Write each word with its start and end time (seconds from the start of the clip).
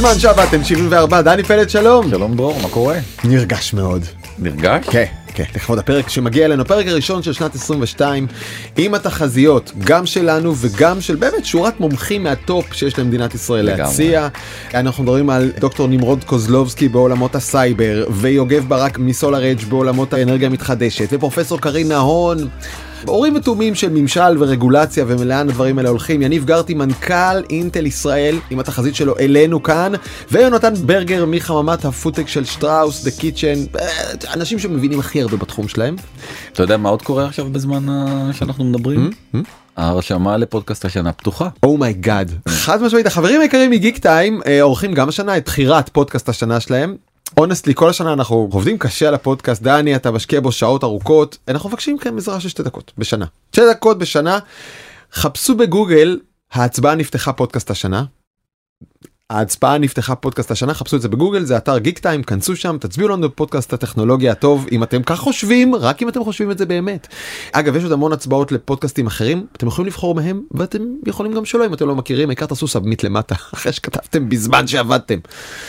בזמן 0.00 0.18
שעבדתם 0.18 0.64
74 0.64 1.22
דני 1.22 1.42
פלד 1.42 1.70
שלום 1.70 2.10
שלום 2.10 2.36
דרור, 2.36 2.60
מה 2.62 2.68
קורה? 2.68 2.96
נרגש 3.24 3.74
מאוד 3.74 4.04
נרגש? 4.38 4.86
כן 4.90 5.04
כן 5.34 5.44
לכבוד 5.54 5.78
הפרק 5.78 6.08
שמגיע 6.08 6.44
אלינו 6.44 6.62
הפרק 6.62 6.86
הראשון 6.86 7.22
של 7.22 7.32
שנת 7.32 7.54
22 7.54 8.26
עם 8.76 8.94
התחזיות 8.94 9.72
גם 9.78 10.06
שלנו 10.06 10.54
וגם 10.56 11.00
של 11.00 11.16
באמת 11.16 11.44
שורת 11.44 11.80
מומחים 11.80 12.22
מה 12.22 12.42
top 12.42 12.72
שיש 12.72 12.98
למדינת 12.98 13.34
ישראל 13.34 13.64
לגמרי. 13.64 13.82
להציע. 13.82 14.28
אנחנו 14.74 15.02
מדברים 15.02 15.30
על 15.30 15.52
דוקטור 15.60 15.88
נמרוד 15.88 16.24
קוזלובסקי 16.24 16.88
בעולמות 16.88 17.34
הסייבר 17.34 18.04
ויוגב 18.10 18.64
ברק 18.68 18.98
מסולר 18.98 19.50
אדג' 19.50 19.64
בעולמות 19.64 20.12
האנרגיה 20.12 20.48
המתחדשת 20.48 21.08
ופרופסור 21.12 21.60
קרין 21.60 21.88
נהון. 21.88 22.48
אורים 23.08 23.36
ותומים 23.36 23.74
של 23.74 23.88
ממשל 23.90 24.36
ורגולציה 24.42 25.04
ולאן 25.08 25.48
הדברים 25.48 25.78
האלה 25.78 25.88
הולכים 25.88 26.22
יניב 26.22 26.44
גרטי 26.44 26.74
מנכ"ל 26.74 27.42
אינטל 27.50 27.86
ישראל 27.86 28.36
עם 28.50 28.58
התחזית 28.60 28.94
שלו 28.94 29.18
אלינו 29.18 29.62
כאן 29.62 29.92
ויונתן 30.30 30.74
ברגר 30.74 31.24
מחממת 31.26 31.84
הפודטק 31.84 32.28
של 32.28 32.44
שטראוס 32.44 33.04
The 33.04 33.10
Kitchen 33.10 33.58
אנשים 34.34 34.58
שמבינים 34.58 35.00
הכי 35.00 35.22
הרבה 35.22 35.36
בתחום 35.36 35.68
שלהם. 35.68 35.96
אתה 36.52 36.62
יודע 36.62 36.76
מה 36.76 36.88
עוד 36.88 37.02
קורה 37.02 37.26
עכשיו 37.26 37.46
בזמן 37.52 37.88
ה- 37.88 38.30
שאנחנו 38.32 38.64
מדברים? 38.64 39.10
ההרשמה 39.76 40.36
לפודקאסט 40.36 40.84
השנה 40.84 41.12
פתוחה. 41.12 41.48
oh 41.62 41.82
my 41.82 42.02
god 42.02 42.32
חד 42.48 42.82
משמעית 42.82 43.06
החברים 43.06 43.40
היקרים 43.40 43.70
מגיק 43.70 43.98
טיים 43.98 44.40
אה, 44.46 44.62
עורכים 44.62 44.94
גם 44.94 45.08
השנה 45.08 45.36
את 45.36 45.44
בחירת 45.44 45.88
פודקאסט 45.88 46.28
השנה 46.28 46.60
שלהם. 46.60 46.96
honestly 47.38 47.74
כל 47.74 47.88
השנה 47.90 48.12
אנחנו 48.12 48.36
עובדים 48.52 48.78
קשה 48.78 49.08
על 49.08 49.14
הפודקאסט. 49.14 49.62
דני 49.62 49.96
אתה 49.96 50.10
משקיע 50.10 50.40
בו 50.40 50.52
שעות 50.52 50.84
ארוכות. 50.84 51.38
אנחנו 51.48 51.68
מבקשים 51.68 51.96
מכם 51.96 52.16
עזרה 52.16 52.40
של 52.40 52.48
שתי 52.48 52.62
דקות 52.62 52.92
בשנה. 52.98 53.26
שתי 53.52 53.60
דקות 53.70 53.98
בשנה. 53.98 54.38
חפשו 55.12 55.56
בגוגל 55.56 56.20
ההצבעה 56.52 56.94
נפתחה 56.94 57.32
פודקאסט 57.32 57.70
השנה. 57.70 58.04
ההצבעה 59.30 59.78
נפתחה 59.78 60.14
פודקאסט 60.14 60.50
השנה 60.50 60.74
חפשו 60.74 60.96
את 60.96 61.02
זה 61.02 61.08
בגוגל 61.08 61.44
זה 61.44 61.56
אתר 61.56 61.78
גיק 61.78 61.98
טיים 61.98 62.22
כנסו 62.22 62.56
שם 62.56 62.76
תצביעו 62.80 63.08
לנו 63.08 63.28
בפודקאסט 63.28 63.72
הטכנולוגיה 63.72 64.32
הטוב 64.32 64.66
אם 64.72 64.82
אתם 64.82 65.02
כך 65.02 65.18
חושבים 65.18 65.74
רק 65.74 66.02
אם 66.02 66.08
אתם 66.08 66.24
חושבים 66.24 66.50
את 66.50 66.58
זה 66.58 66.66
באמת. 66.66 67.06
אגב 67.52 67.76
יש 67.76 67.82
עוד 67.82 67.92
המון 67.92 68.12
הצבעות 68.12 68.52
לפודקאסטים 68.52 69.06
אחרים 69.06 69.46
אתם 69.56 69.66
יכולים 69.66 69.86
לבחור 69.86 70.14
מהם 70.14 70.42
ואתם 70.50 70.78
יכולים 71.06 71.34
גם 71.34 71.44
שלא 71.44 71.66
אם 71.66 71.74
אתם 71.74 71.88
לא 71.88 71.96
מכירים 71.96 72.28
העיקר 72.28 72.46
תעשו 72.46 72.68
submit 72.68 73.02
למטה 73.02 73.34
אחרי 73.54 73.72
שכתבתם 73.72 74.28
בזמן 74.28 74.66
שעבדתם. 74.66 75.18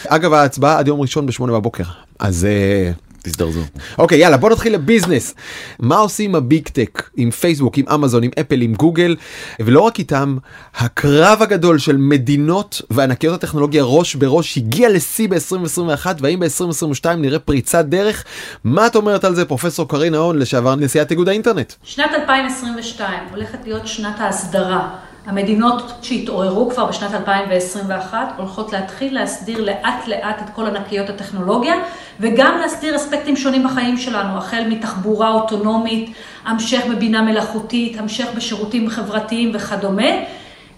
אגב 0.07 0.33
ההצבעה 0.33 0.79
עד 0.79 0.87
יום 0.87 1.01
ראשון 1.01 1.25
בשמונה 1.25 1.53
בבוקר 1.53 1.83
אז 2.19 2.45
אה, 2.45 2.91
תזדרזו. 3.23 3.59
אוקיי 3.97 4.17
יאללה 4.17 4.37
בוא 4.37 4.49
נתחיל 4.49 4.73
ל 4.73 4.80
business 4.80 5.33
מה 5.79 5.97
עושים 5.97 6.29
עם 6.29 6.35
ה 6.35 6.43
big 6.43 6.67
tech 6.67 7.09
עם 7.17 7.31
פייסבוק 7.31 7.77
עם 7.77 7.85
אמזון 7.93 8.23
עם 8.23 8.31
אפל 8.39 8.61
עם 8.61 8.73
גוגל 8.73 9.15
ולא 9.59 9.79
רק 9.79 9.99
איתם 9.99 10.37
הקרב 10.75 11.41
הגדול 11.41 11.77
של 11.77 11.97
מדינות 11.97 12.81
וענקיות 12.89 13.43
הטכנולוגיה 13.43 13.83
ראש 13.83 14.15
בראש 14.15 14.57
הגיע 14.57 14.89
לשיא 14.89 15.29
ב-2021 15.29 16.05
והאם 16.19 16.39
ב-2022 16.39 17.09
נראה 17.17 17.39
פריצת 17.39 17.85
דרך 17.85 18.23
מה 18.63 18.87
את 18.87 18.95
אומרת 18.95 19.23
על 19.23 19.35
זה 19.35 19.45
פרופסור 19.45 19.87
קרין 19.87 20.13
נהון 20.13 20.39
לשעבר 20.39 20.75
נשיאת 20.75 21.11
איגוד 21.11 21.29
האינטרנט. 21.29 21.73
שנת 21.83 22.11
2022 22.13 23.19
הולכת 23.31 23.57
להיות 23.63 23.87
שנת 23.87 24.19
ההסדרה. 24.19 24.89
המדינות 25.25 25.91
שהתעוררו 26.01 26.69
כבר 26.69 26.85
בשנת 26.85 27.13
2021 27.13 28.33
הולכות 28.37 28.73
להתחיל 28.73 29.13
להסדיר 29.13 29.61
לאט 29.61 30.07
לאט 30.07 30.41
את 30.41 30.49
כל 30.55 30.65
ענקיות 30.67 31.09
הטכנולוגיה 31.09 31.75
וגם 32.19 32.57
להסדיר 32.61 32.95
אספקטים 32.95 33.35
שונים 33.35 33.63
בחיים 33.63 33.97
שלנו, 33.97 34.37
החל 34.37 34.63
מתחבורה 34.69 35.31
אוטונומית, 35.31 36.13
המשך 36.45 36.81
בבינה 36.91 37.21
מלאכותית, 37.21 37.99
המשך 37.99 38.25
בשירותים 38.35 38.89
חברתיים 38.89 39.51
וכדומה. 39.53 40.11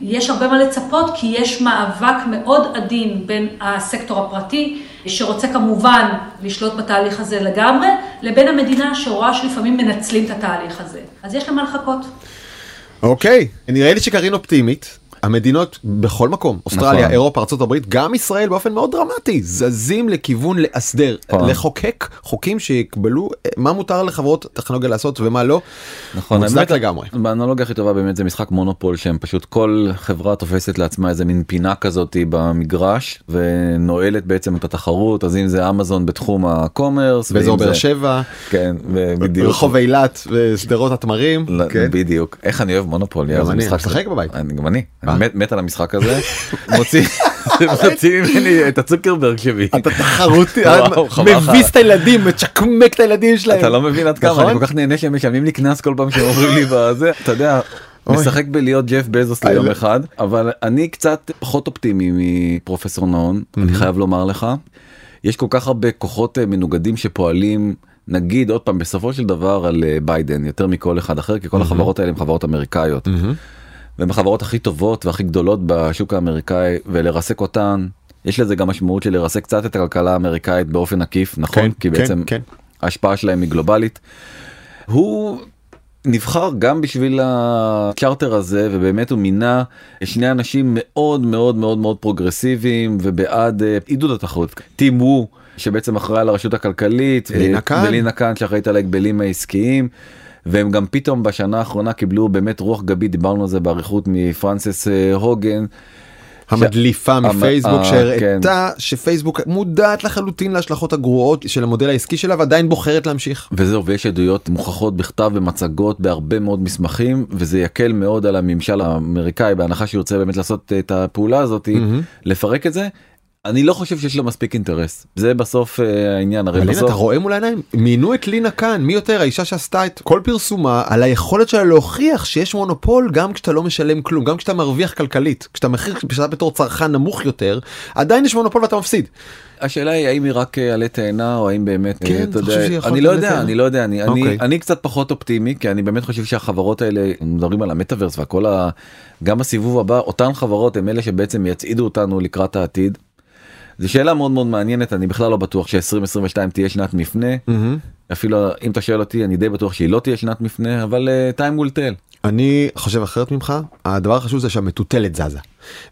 יש 0.01 0.29
הרבה 0.29 0.47
מה 0.47 0.57
לצפות 0.57 1.11
כי 1.15 1.27
יש 1.37 1.61
מאבק 1.61 2.15
מאוד 2.29 2.77
עדין 2.77 3.27
בין 3.27 3.47
הסקטור 3.61 4.19
הפרטי, 4.19 4.81
שרוצה 5.05 5.47
כמובן 5.47 6.09
לשלוט 6.43 6.73
בתהליך 6.73 7.19
הזה 7.19 7.39
לגמרי, 7.39 7.87
לבין 8.21 8.47
המדינה 8.47 8.95
שרואה 8.95 9.33
שלפעמים 9.33 9.77
מנצלים 9.77 10.25
את 10.25 10.29
התהליך 10.29 10.81
הזה. 10.81 11.01
אז 11.23 11.35
יש 11.35 11.49
למה 11.49 11.63
לחכות. 11.63 12.05
אוקיי 13.03 13.47
נראה 13.67 13.93
לי 13.93 13.99
שקרין 13.99 14.33
אופטימית. 14.33 14.99
המדינות 15.23 15.79
בכל 15.83 16.29
מקום 16.29 16.59
אוסטרליה 16.65 17.01
נכון. 17.01 17.11
אירופה 17.11 17.41
ארה"ב 17.51 17.73
גם 17.89 18.15
ישראל 18.15 18.49
באופן 18.49 18.73
מאוד 18.73 18.91
דרמטי 18.91 19.43
זזים 19.43 20.09
לכיוון 20.09 20.57
לאסדר 20.59 21.15
נכון. 21.33 21.49
לחוקק 21.49 22.09
חוקים 22.23 22.59
שיקבלו 22.59 23.29
אה, 23.45 23.51
מה 23.57 23.73
מותר 23.73 24.03
לחברות 24.03 24.45
טכנולוגיה 24.53 24.89
לעשות 24.89 25.19
ומה 25.19 25.43
לא. 25.43 25.61
נכון, 26.15 26.43
מוצדק 26.43 26.71
לגמרי. 26.71 27.07
באנלוגיה 27.13 27.63
הכי 27.63 27.73
טובה 27.73 27.93
באמת 27.93 28.15
זה 28.15 28.23
משחק 28.23 28.51
מונופול 28.51 28.95
שהם 28.95 29.17
פשוט 29.21 29.45
כל 29.45 29.87
חברה 29.95 30.35
תופסת 30.35 30.77
לעצמה 30.77 31.09
איזה 31.09 31.25
מין 31.25 31.43
פינה 31.47 31.75
כזאתי 31.75 32.25
במגרש 32.29 33.23
ונועלת 33.29 34.25
בעצם 34.25 34.55
את 34.55 34.63
התחרות 34.63 35.23
אז 35.23 35.37
אם 35.37 35.47
זה 35.47 35.69
אמזון 35.69 36.05
בתחום 36.05 36.45
הקומרס 36.45 37.31
באזור 37.31 37.57
באר 37.57 37.73
שבע 37.73 38.21
כן 38.49 38.75
בדיוק 39.19 39.49
רחוב 39.49 39.75
אילת 39.75 40.27
ושדרות 40.31 40.91
התמרים. 40.91 41.45
לא, 41.47 41.65
כן. 41.69 41.87
בדיוק 41.91 42.37
איך 42.43 42.61
אני 42.61 42.73
אוהב 42.73 42.85
מונופול 42.85 43.27
גם 43.27 43.49
אני, 43.49 43.65
משחק 43.67 44.07
בבית. 44.07 44.35
אני- 44.35 44.53
גם. 44.53 44.67
אני 44.67 44.83
מת- 45.19 45.35
מת 45.35 45.51
על 45.51 45.59
המשחק 45.59 45.95
הזה 45.95 46.19
מוציא 46.77 47.05
ממני 48.21 48.67
את 48.67 48.77
הצוקרברג 48.77 49.37
שבי 49.37 49.67
אתה 49.77 49.89
תחרותי. 49.89 50.61
מביס 51.49 51.69
את 51.69 51.75
הילדים 51.75 52.25
מצ'קמק 52.25 52.93
את 52.93 52.99
הילדים 52.99 53.37
שלהם. 53.37 53.59
אתה 53.59 53.69
לא 53.69 53.81
מבין 53.81 54.07
עד 54.07 54.19
כמה 54.19 54.31
נכון? 54.31 54.45
אני 54.45 54.59
כל 54.59 54.65
כך 54.65 54.75
נהנה 54.75 54.97
שהם 54.97 55.15
משלמים 55.15 55.43
לי 55.43 55.51
קנס 55.51 55.81
כל 55.81 55.93
פעם 55.97 56.11
שהם 56.11 56.23
אומרים 56.23 56.55
לי 56.55 56.65
בזה 56.71 57.11
אתה 57.23 57.31
יודע. 57.31 57.59
משחק 58.09 58.45
בלהיות 58.47 58.85
ג'ף 58.85 59.07
בזוס 59.11 59.43
ליום 59.43 59.67
אחד 59.67 59.99
אבל 60.19 60.51
אני 60.63 60.87
קצת 60.87 61.31
פחות 61.39 61.67
אופטימי 61.67 62.11
מפרופסור 62.13 63.07
נהון 63.07 63.43
אני 63.57 63.73
חייב 63.73 63.97
לומר 63.97 64.25
לך. 64.25 64.47
יש 65.23 65.35
כל 65.35 65.47
כך 65.49 65.67
הרבה 65.67 65.91
כוחות 65.91 66.37
אה, 66.37 66.45
מנוגדים 66.45 66.97
שפועלים 66.97 67.75
נגיד 68.07 68.49
עוד 68.49 68.61
פעם 68.61 68.77
בסופו 68.77 69.13
של 69.13 69.23
דבר 69.25 69.65
על 69.67 69.83
אה, 69.83 69.97
ביידן 70.01 70.45
יותר 70.45 70.67
מכל 70.67 70.97
אחד 70.99 71.19
אחר 71.19 71.39
כי 71.39 71.49
כל 71.49 71.61
החברות 71.61 71.99
האלה 71.99 72.11
הן 72.11 72.17
חברות 72.17 72.43
אמריקאיות. 72.43 73.07
והן 73.99 74.09
החברות 74.09 74.41
הכי 74.41 74.59
טובות 74.59 75.05
והכי 75.05 75.23
גדולות 75.23 75.59
בשוק 75.65 76.13
האמריקאי 76.13 76.77
ולרסק 76.85 77.41
אותן 77.41 77.87
יש 78.25 78.39
לזה 78.39 78.55
גם 78.55 78.67
משמעות 78.67 79.03
של 79.03 79.13
לרסק 79.13 79.43
קצת 79.43 79.65
את 79.65 79.75
הכלכלה 79.75 80.13
האמריקאית 80.13 80.67
באופן 80.67 81.01
עקיף 81.01 81.37
נכון 81.37 81.63
כן, 81.63 81.71
כי 81.71 81.91
כן, 81.91 81.99
בעצם 81.99 82.23
כן. 82.25 82.41
ההשפעה 82.81 83.17
שלהם 83.17 83.41
היא 83.41 83.49
גלובלית. 83.49 83.99
הוא 84.85 85.39
נבחר 86.05 86.51
גם 86.59 86.81
בשביל 86.81 87.19
הצ'רטר 87.23 88.33
הזה 88.33 88.69
ובאמת 88.71 89.11
הוא 89.11 89.19
מינה 89.19 89.63
שני 90.03 90.31
אנשים 90.31 90.77
מאוד 90.79 91.21
מאוד 91.21 91.55
מאוד 91.55 91.77
מאוד 91.77 91.97
פרוגרסיביים 91.97 92.97
ובעד 93.01 93.63
אה, 93.63 93.77
עידוד 93.85 94.11
התחרות. 94.11 94.61
טים 94.75 95.01
וו 95.01 95.27
שבעצם 95.57 95.95
אחראי 95.95 96.21
על 96.21 96.29
הרשות 96.29 96.53
הכלכלית 96.53 97.29
לינה 97.29 97.59
אה. 97.71 97.83
ולינה 97.87 98.11
קאהן 98.11 98.35
שאחראית 98.35 98.67
על 98.67 98.75
ההגבלים 98.75 99.21
העסקיים. 99.21 99.87
והם 100.45 100.71
גם 100.71 100.85
פתאום 100.91 101.23
בשנה 101.23 101.59
האחרונה 101.59 101.93
קיבלו 101.93 102.29
באמת 102.29 102.59
רוח 102.59 102.81
גבית 102.83 103.11
דיברנו 103.11 103.41
על 103.41 103.47
זה 103.47 103.59
באריכות 103.59 104.03
מפרנסס 104.07 104.87
אה, 104.87 105.13
הוגן. 105.13 105.65
המדליפה 106.49 107.13
המ- 107.13 107.25
מפייסבוק 107.37 107.73
אה, 107.79 107.85
שהראתה 107.85 108.69
שפייסבוק 108.77 109.41
מודעת 109.47 110.03
לחלוטין 110.03 110.51
להשלכות 110.51 110.93
הגרועות 110.93 111.45
של 111.47 111.63
המודל 111.63 111.89
העסקי 111.89 112.17
שלה 112.17 112.35
ועדיין 112.39 112.69
בוחרת 112.69 113.07
להמשיך. 113.07 113.47
וזהו 113.51 113.85
ויש 113.85 114.05
עדויות 114.05 114.49
מוכחות 114.49 114.97
בכתב 114.97 115.31
ומצגות 115.33 116.01
בהרבה 116.01 116.39
מאוד 116.39 116.63
מסמכים 116.63 117.25
וזה 117.29 117.59
יקל 117.59 117.91
מאוד 117.93 118.25
על 118.25 118.35
הממשל 118.35 118.81
האמריקאי 118.81 119.55
בהנחה 119.55 119.87
שירצה 119.87 120.17
באמת 120.17 120.37
לעשות 120.37 120.71
את 120.79 120.91
הפעולה 120.91 121.39
הזאת 121.39 121.69
לפרק 122.25 122.67
את 122.67 122.73
זה. 122.73 122.87
אני 123.45 123.63
לא 123.63 123.73
חושב 123.73 123.97
שיש 123.97 124.15
לו 124.15 124.23
מספיק 124.23 124.53
אינטרס 124.53 125.07
זה 125.15 125.33
בסוף 125.33 125.79
אה, 125.79 126.15
העניין 126.17 126.47
הרי 126.47 126.61
בסוף 126.61 126.83
אתה 126.83 126.93
רואה 126.93 127.19
מול 127.19 127.31
העיניים 127.31 127.61
מינו 127.73 128.13
את 128.13 128.27
לינה 128.27 128.51
כאן 128.51 128.81
מי 128.81 128.93
יותר 128.93 129.21
האישה 129.21 129.45
שעשתה 129.45 129.85
את 129.85 130.01
כל 130.03 130.21
פרסומה 130.23 130.83
על 130.87 131.03
היכולת 131.03 131.49
שלה 131.49 131.63
להוכיח 131.63 132.25
שיש 132.25 132.55
מונופול 132.55 133.11
גם 133.13 133.33
כשאתה 133.33 133.51
לא 133.51 133.63
משלם 133.63 134.01
כלום 134.01 134.23
גם 134.23 134.37
כשאתה 134.37 134.53
מרוויח 134.53 134.93
כלכלית 134.93 135.47
כשאתה 135.53 135.67
מחיר 135.67 135.95
כשאתה 136.09 136.27
בתור 136.27 136.51
צרכן 136.51 136.91
נמוך 136.91 137.25
יותר 137.25 137.59
עדיין 137.95 138.25
יש 138.25 138.35
מונופול 138.35 138.61
ואתה 138.61 138.77
מפסיד. 138.77 139.07
השאלה 139.61 139.91
היא 139.91 140.07
האם 140.07 140.23
היא 140.23 140.33
רק 140.35 140.57
אה, 140.57 140.73
עלה 140.73 140.87
תאנה 140.87 141.37
או 141.37 141.49
האם 141.49 141.65
באמת 141.65 142.03
אה, 142.03 142.07
כן, 142.07 142.23
אתה 142.23 142.39
אתה 142.39 142.51
יודע, 142.51 142.79
אני 142.87 143.01
לא 143.01 143.09
יודע? 143.09 143.41
אני 143.41 143.55
לא 143.55 143.63
יודע 143.63 143.83
אני 143.83 144.07
אוקיי. 144.07 144.23
אני 144.23 144.37
אני 144.39 144.59
קצת 144.59 144.79
פחות 144.83 145.11
אופטימי 145.11 145.55
כי 145.59 145.71
אני 145.71 145.81
באמת 145.81 146.05
חושב 146.05 146.25
שהחברות 146.25 146.81
האלה 146.81 147.11
מדברים 147.21 147.61
על 147.61 147.71
המטאוורס 147.71 148.17
והכל 148.17 148.45
ה... 148.45 148.69
גם 149.23 149.41
הסיבוב 149.41 149.79
הבא 149.79 149.99
אותן 149.99 150.33
חברות 150.33 150.77
הם 150.77 150.89
אלה 150.89 151.01
שבעצם 151.01 151.45
יצעידו 151.47 151.83
אותנו 151.83 152.19
לקראת 152.19 152.55
העתיד. 152.55 152.97
זו 153.79 153.89
שאלה 153.89 154.13
מאוד 154.13 154.31
מאוד 154.31 154.47
מעניינת 154.47 154.93
אני 154.93 155.07
בכלל 155.07 155.31
לא 155.31 155.37
בטוח 155.37 155.67
ש-2022 155.67 156.49
תהיה 156.53 156.69
שנת 156.69 156.93
מפנה 156.93 157.27
אפילו 158.11 158.37
אם 158.63 158.71
אתה 158.71 158.81
שואל 158.81 158.99
אותי 158.99 159.25
אני 159.25 159.37
די 159.37 159.49
בטוח 159.49 159.73
שהיא 159.73 159.89
לא 159.89 159.99
תהיה 159.99 160.17
שנת 160.17 160.41
מפנה 160.41 160.83
אבל 160.83 161.09
uh, 161.09 161.39
time 161.39 161.59
will 161.59 161.71
tell. 161.71 162.13
אני 162.23 162.69
חושב 162.75 163.01
אחרת 163.01 163.31
ממך 163.31 163.53
הדבר 163.85 164.15
החשוב 164.15 164.39
זה 164.39 164.49
שהמטוטלת 164.49 165.15
זזה 165.15 165.39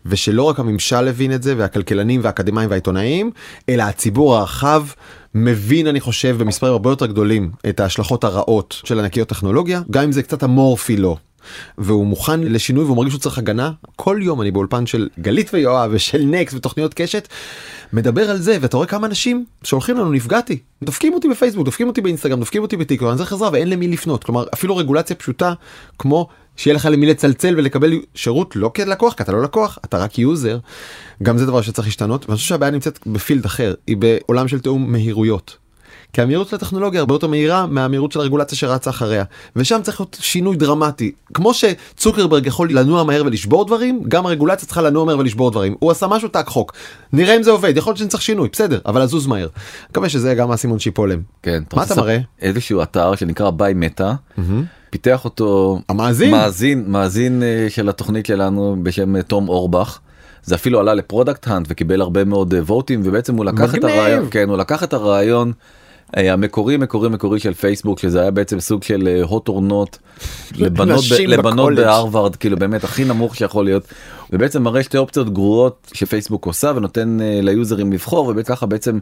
ושלא 0.05 0.43
רק 0.43 0.59
הממשל 0.59 1.07
הבין 1.07 1.33
את 1.33 1.43
זה 1.43 1.53
והכלכלנים 1.57 2.21
והאקדמאים 2.23 2.69
והעיתונאים 2.69 3.31
אלא 3.69 3.83
הציבור 3.83 4.37
הרחב 4.37 4.85
מבין 5.35 5.87
אני 5.87 5.99
חושב 5.99 6.37
במספרים 6.39 6.73
הרבה 6.73 6.89
יותר 6.89 7.05
גדולים 7.05 7.51
את 7.69 7.79
ההשלכות 7.79 8.23
הרעות 8.23 8.81
של 8.83 8.99
ענקיות 8.99 9.27
טכנולוגיה 9.27 9.81
גם 9.91 10.03
אם 10.03 10.11
זה 10.11 10.23
קצת 10.23 10.43
אמורפי 10.43 10.97
לו. 10.97 11.17
והוא 11.77 12.05
מוכן 12.05 12.39
לשינוי 12.39 12.83
והוא 12.83 12.97
מרגיש 12.97 13.13
שהוא 13.13 13.21
צריך 13.21 13.37
הגנה. 13.37 13.71
כל 13.95 14.19
יום 14.21 14.41
אני 14.41 14.51
באולפן 14.51 14.85
של 14.85 15.09
גלית 15.19 15.53
ויואב 15.53 15.89
ושל 15.93 16.23
נקס 16.25 16.53
ותוכניות 16.53 16.93
קשת 16.93 17.27
מדבר 17.93 18.29
על 18.29 18.37
זה 18.37 18.57
ואתה 18.61 18.77
רואה 18.77 18.87
כמה 18.87 19.07
אנשים 19.07 19.45
שהולכים 19.63 19.97
לנו 19.97 20.11
נפגעתי. 20.11 20.59
דופקים 20.83 21.13
אותי 21.13 21.29
בפייסבוק 21.29 21.65
דופקים 21.65 21.87
אותי 21.87 22.01
באינסטגרם 22.01 22.39
דופקים 22.39 22.61
אותי 22.61 22.77
בטיקטוק 22.77 23.09
אני 23.09 23.17
צריך 23.17 23.33
עזרה 23.33 23.49
ואין 23.53 23.69
למי 23.69 23.87
לפנות. 23.87 24.23
כלומר 24.23 24.45
אפילו 24.53 24.77
רגולציה 24.77 25.15
פשוטה 25.15 25.53
כמו 25.99 26.27
שיהיה 26.57 26.75
לך 26.75 26.87
למי 26.91 27.05
לצלצל 27.05 27.53
ולקבל 27.57 27.93
שירות 28.15 28.55
לא 28.55 28.71
כלקוח 28.75 29.13
כי 29.13 29.23
אתה 29.23 29.31
לא 29.31 29.41
לקוח 29.41 29.77
אתה 29.85 29.97
רק 29.97 30.19
user 30.19 30.59
גם 31.23 31.37
זה 31.37 31.45
דבר 31.45 31.61
שצריך 31.61 31.87
להשתנות. 31.87 32.25
ואני 32.25 32.35
חושב 32.35 32.49
שהבעיה 32.49 32.71
נמצאת 32.71 32.99
ב 33.07 33.13
field 33.13 33.45
אחר 33.45 33.73
היא 33.87 33.97
בעולם 33.97 34.47
של 34.47 34.59
תיאום 34.59 34.91
מהירויות. 34.91 35.60
כי 36.13 36.21
המהירות 36.21 36.47
של 36.47 36.55
הטכנולוגיה 36.55 36.99
הרבה 36.99 37.15
יותר 37.15 37.27
מהירה 37.27 37.65
מהמהירות 37.65 38.11
של 38.11 38.19
הרגולציה 38.19 38.57
שרצה 38.57 38.89
אחריה 38.89 39.23
ושם 39.55 39.79
צריך 39.83 39.99
להיות 39.99 40.17
שינוי 40.21 40.55
דרמטי 40.55 41.11
כמו 41.33 41.53
שצוקרברג 41.53 42.45
יכול 42.45 42.69
לנוע 42.71 43.03
מהר 43.03 43.23
ולשבור 43.25 43.65
דברים 43.65 44.03
גם 44.07 44.25
הרגולציה 44.25 44.65
צריכה 44.65 44.81
לנוע 44.81 45.05
מהר 45.05 45.17
ולשבור 45.17 45.51
דברים 45.51 45.75
הוא 45.79 45.91
עשה 45.91 46.07
משהו 46.07 46.27
טק 46.27 46.47
חוק 46.47 46.73
נראה 47.13 47.37
אם 47.37 47.43
זה 47.43 47.51
עובד 47.51 47.77
יכול 47.77 47.91
להיות 47.91 47.97
שנצטרך 47.97 48.21
שינוי 48.21 48.49
בסדר 48.51 48.79
אבל 48.85 49.03
לזוז 49.03 49.27
מהר. 49.27 49.47
מקווה 49.91 50.09
שזה 50.09 50.35
גם 50.35 50.51
האסימון 50.51 50.79
שיפול 50.79 51.03
להם. 51.03 51.19
כן, 51.43 51.63
מה 51.73 51.83
אתה 51.83 51.95
מראה? 51.95 52.17
איזשהו 52.41 52.81
אתר 52.81 53.15
שנקרא 53.15 53.49
ביי 53.49 53.73
מטא. 53.73 54.13
פיתח 54.89 55.25
אותו 55.25 55.79
המאזין 55.89 56.31
מאזין 56.31 56.83
מאזין 56.87 57.43
אה, 57.43 57.67
של 57.69 57.89
התוכנית 57.89 58.25
שלנו 58.25 58.75
בשם 58.83 59.15
אה, 59.15 59.21
תום 59.21 59.49
אורבך. 59.49 59.99
זה 60.43 60.55
אפילו 60.55 60.79
עלה 60.79 60.93
ל 60.93 61.00
Product 61.00 61.47
Hunt 61.47 61.65
וקיבל 61.69 62.01
הרבה 62.01 62.23
מאוד 62.23 62.53
vote 62.53 62.85
ים 62.85 63.01
ובעצם 63.03 63.35
הוא 63.35 63.45
לקח 63.45 63.75
את 63.75 63.79
מגניב. 63.79 63.95
הרעיון 63.95 64.27
כן 64.31 64.49
הוא 64.49 64.57
לקח 64.57 64.83
את 64.83 64.93
הרעיון 64.93 65.47
אה, 65.47 65.80
המקורי 66.13 66.77
מקורי 66.77 67.09
מקורי 67.09 67.39
של 67.39 67.53
פייסבוק 67.53 67.99
שזה 67.99 68.21
היה 68.21 68.31
בעצם 68.31 68.59
סוג 68.59 68.83
של 68.83 69.21
hot 69.23 69.47
or 69.47 69.61
not 69.61 69.97
לבנות 70.55 71.03
ב- 71.11 71.13
לבנות. 71.27 71.73
בהרווארד 71.75 72.35
כאילו 72.35 72.57
באמת 72.57 72.83
הכי 72.83 73.03
נמוך 73.05 73.35
שיכול 73.35 73.65
להיות 73.65 73.83
ובעצם 74.33 74.63
מראה 74.63 74.83
שתי 74.83 74.97
אופציות 74.97 75.33
גרועות 75.33 75.91
שפייסבוק 75.93 76.45
עושה 76.45 76.71
ונותן 76.75 77.17
אה, 77.21 77.39
ל 77.41 77.49
user 77.49 77.78
ים 77.78 77.93
לבחור 77.93 78.33
וככה 78.35 78.65
בעצם 78.65 78.99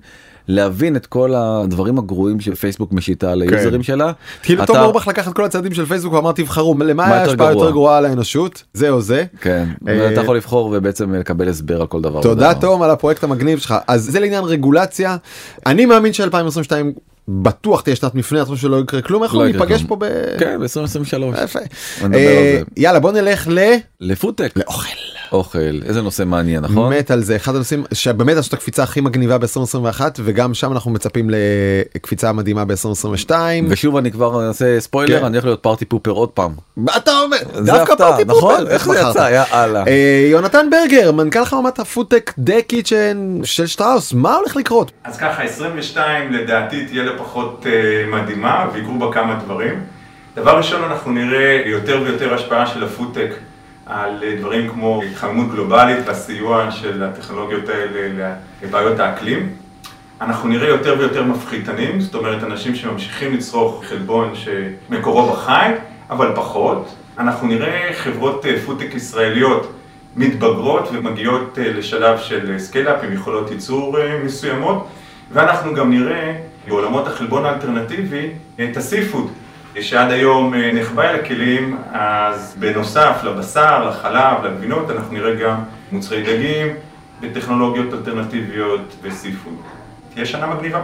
להבין 0.47 0.95
את 0.95 1.05
כל 1.05 1.33
הדברים 1.35 1.97
הגרועים 1.99 2.39
שפייסבוק 2.39 2.93
משיתה 2.93 3.31
על 3.31 3.41
היוזרים 3.41 3.83
שלה. 3.83 4.11
כאילו 4.43 4.63
אתה- 4.63 4.73
תום 4.73 4.81
אורבך 4.81 5.07
לקח 5.07 5.27
את 5.27 5.33
כל 5.33 5.43
הצעדים 5.45 5.73
של 5.73 5.85
פייסבוק 5.85 6.13
ואמר 6.13 6.31
תבחרו 6.31 6.75
למה 6.79 6.93
מה 6.93 7.15
היה 7.15 7.23
יותר 7.49 7.71
גרועה 7.71 7.97
על 7.97 8.05
האנושות 8.05 8.63
זה 8.73 8.89
או 8.89 9.01
זה. 9.01 9.25
כן, 9.41 9.65
אה, 9.87 9.97
ואתה 10.09 10.21
יכול 10.21 10.37
לבחור 10.37 10.73
ובעצם 10.77 11.13
לקבל 11.15 11.49
הסבר 11.49 11.81
על 11.81 11.87
כל 11.87 12.01
דבר. 12.01 12.21
תודה. 12.21 12.53
תום 12.53 12.81
על 12.81 12.91
הפרויקט 12.91 13.23
המגניב 13.23 13.59
שלך 13.59 13.75
אז 13.87 14.03
זה 14.11 14.19
לעניין 14.19 14.43
רגולציה 14.43 15.17
אני 15.65 15.85
מאמין 15.85 16.11
ש2022 16.13 16.71
בטוח 17.41 17.81
תהיה 17.81 17.95
שנת 17.95 18.15
מפנה, 18.15 18.41
אתה 18.41 18.49
חושב 18.49 18.61
שלא 18.61 18.81
יקרה 18.81 19.01
כלום, 19.01 19.23
אנחנו 19.23 19.39
לא 19.39 19.47
ניפגש 19.47 19.83
כלום. 19.83 19.87
פה 19.87 19.95
ב... 19.95 20.05
כן, 20.39 20.59
ב-2023. 20.59 21.43
יפה. 21.43 21.59
אה. 22.13 22.61
יאללה 22.77 22.99
בוא 22.99 23.11
נלך 23.11 23.47
ל... 23.47 23.59
לפודטק. 24.01 24.51
לאוכל. 24.55 25.18
אוכל, 25.31 25.79
איזה 25.85 26.01
נושא 26.01 26.23
מעניין, 26.23 26.63
נכון? 26.63 26.93
מת 26.93 27.11
על 27.11 27.21
זה 27.21 27.35
אחד 27.35 27.55
הנושאים 27.55 27.83
שבאמת 27.93 28.37
עשו 28.37 28.47
את 28.47 28.53
הקפיצה 28.53 28.83
הכי 28.83 29.01
מגניבה 29.01 29.37
ב-2021 29.37 30.01
וגם 30.19 30.53
שם 30.53 30.71
אנחנו 30.71 30.91
מצפים 30.91 31.29
לקפיצה 31.95 32.31
מדהימה 32.31 32.65
ב-2022. 32.65 33.31
ושוב 33.69 33.97
אני 33.97 34.11
כבר 34.11 34.47
אעשה 34.47 34.79
ספוילר, 34.79 35.19
כן. 35.19 35.25
אני 35.25 35.37
הולך 35.37 35.45
להיות 35.45 35.63
party 35.63 35.85
pooper 35.85 36.11
עוד 36.11 36.29
פעם. 36.29 36.51
מה 36.77 36.91
אתה 36.97 37.11
אומר? 37.19 37.37
זה 37.53 37.71
דווקא 37.71 37.95
party 37.95 38.23
נכון? 38.25 38.55
pooper, 38.55 38.69
איך 38.69 38.85
זה? 38.85 38.99
יצא? 39.09 39.43
יאללה. 39.53 39.83
אה, 39.87 40.27
יונתן 40.31 40.69
ברגר 40.71 41.11
מנכ"ל 41.11 41.45
חממת 41.45 41.79
הפודטק 41.79 42.33
The 42.37 42.61
Kitchen 42.61 43.39
של 43.43 43.67
שטראוס 43.67 44.13
מה 44.13 44.35
הולך 44.35 44.55
לקרות? 44.55 44.91
אז 45.03 45.17
ככה, 45.17 45.43
22 45.43 46.33
לדעתי 46.33 46.85
תהיה 46.85 47.03
לפחות 47.03 47.65
אה, 47.69 48.05
מדהימה, 48.11 48.65
ויקרו 48.73 48.99
בה 48.99 49.13
כמה 49.13 49.39
דברים. 49.45 49.73
דבר 50.35 50.57
ראשון, 50.57 50.83
אנחנו 50.83 51.11
נראה 51.11 51.61
יותר 51.65 52.01
ויותר 52.03 52.33
השפעה 52.33 52.67
של 52.67 52.83
הפודטק 52.83 53.29
על 53.89 54.23
אה, 54.23 54.35
דברים 54.39 54.69
כמו 54.69 55.01
התחממות 55.03 55.51
גלובלית 55.51 55.97
והסיוע 56.05 56.71
של 56.71 57.03
הטכנולוגיות 57.03 57.69
האלה 57.69 58.33
לבעיות 58.63 58.99
האקלים. 58.99 59.49
אנחנו 60.21 60.49
נראה 60.49 60.67
יותר 60.67 60.95
ויותר 60.99 61.23
מפחיתנים, 61.23 62.01
זאת 62.01 62.15
אומרת 62.15 62.43
אנשים 62.43 62.75
שממשיכים 62.75 63.33
לצרוך 63.33 63.85
חלבון 63.85 64.33
שמקורו 64.35 65.31
בחי, 65.31 65.71
אבל 66.09 66.31
פחות. 66.35 66.95
אנחנו 67.17 67.47
נראה 67.47 67.89
חברות 67.93 68.45
אה, 68.45 68.55
פודטק 68.65 68.95
ישראליות 68.95 69.73
מתבגרות 70.15 70.89
ומגיעות 70.93 71.59
אה, 71.59 71.73
לשלב 71.73 72.19
של 72.19 72.59
scale-up 72.59 73.03
עם 73.03 73.13
יכולות 73.13 73.51
ייצור 73.51 73.99
אה, 73.99 74.19
מסוימות, 74.23 74.87
ואנחנו 75.31 75.73
גם 75.73 75.91
נראה 75.91 76.35
בעולמות 76.67 77.07
החלבון 77.07 77.45
האלטרנטיבי 77.45 78.29
את 78.63 78.77
ה 78.77 78.83
seafood, 78.83 79.27
שעד 79.81 80.11
היום 80.11 80.53
אה, 80.53 80.71
נחבא 80.73 81.09
אל 81.09 81.15
הכלים, 81.15 81.77
אז 81.91 82.55
בנוסף 82.59 83.19
לבשר, 83.23 83.89
לחלב, 83.89 84.45
לגבינות, 84.45 84.91
אנחנו 84.91 85.13
נראה 85.13 85.35
גם 85.35 85.63
מוצרי 85.91 86.23
דגים 86.23 86.67
וטכנולוגיות 87.21 87.93
אלטרנטיביות 87.93 88.95
ו 89.01 89.07
seafood. 89.07 89.53
תהיה 90.13 90.25
שנה 90.25 90.47
מגניבה. 90.47 90.81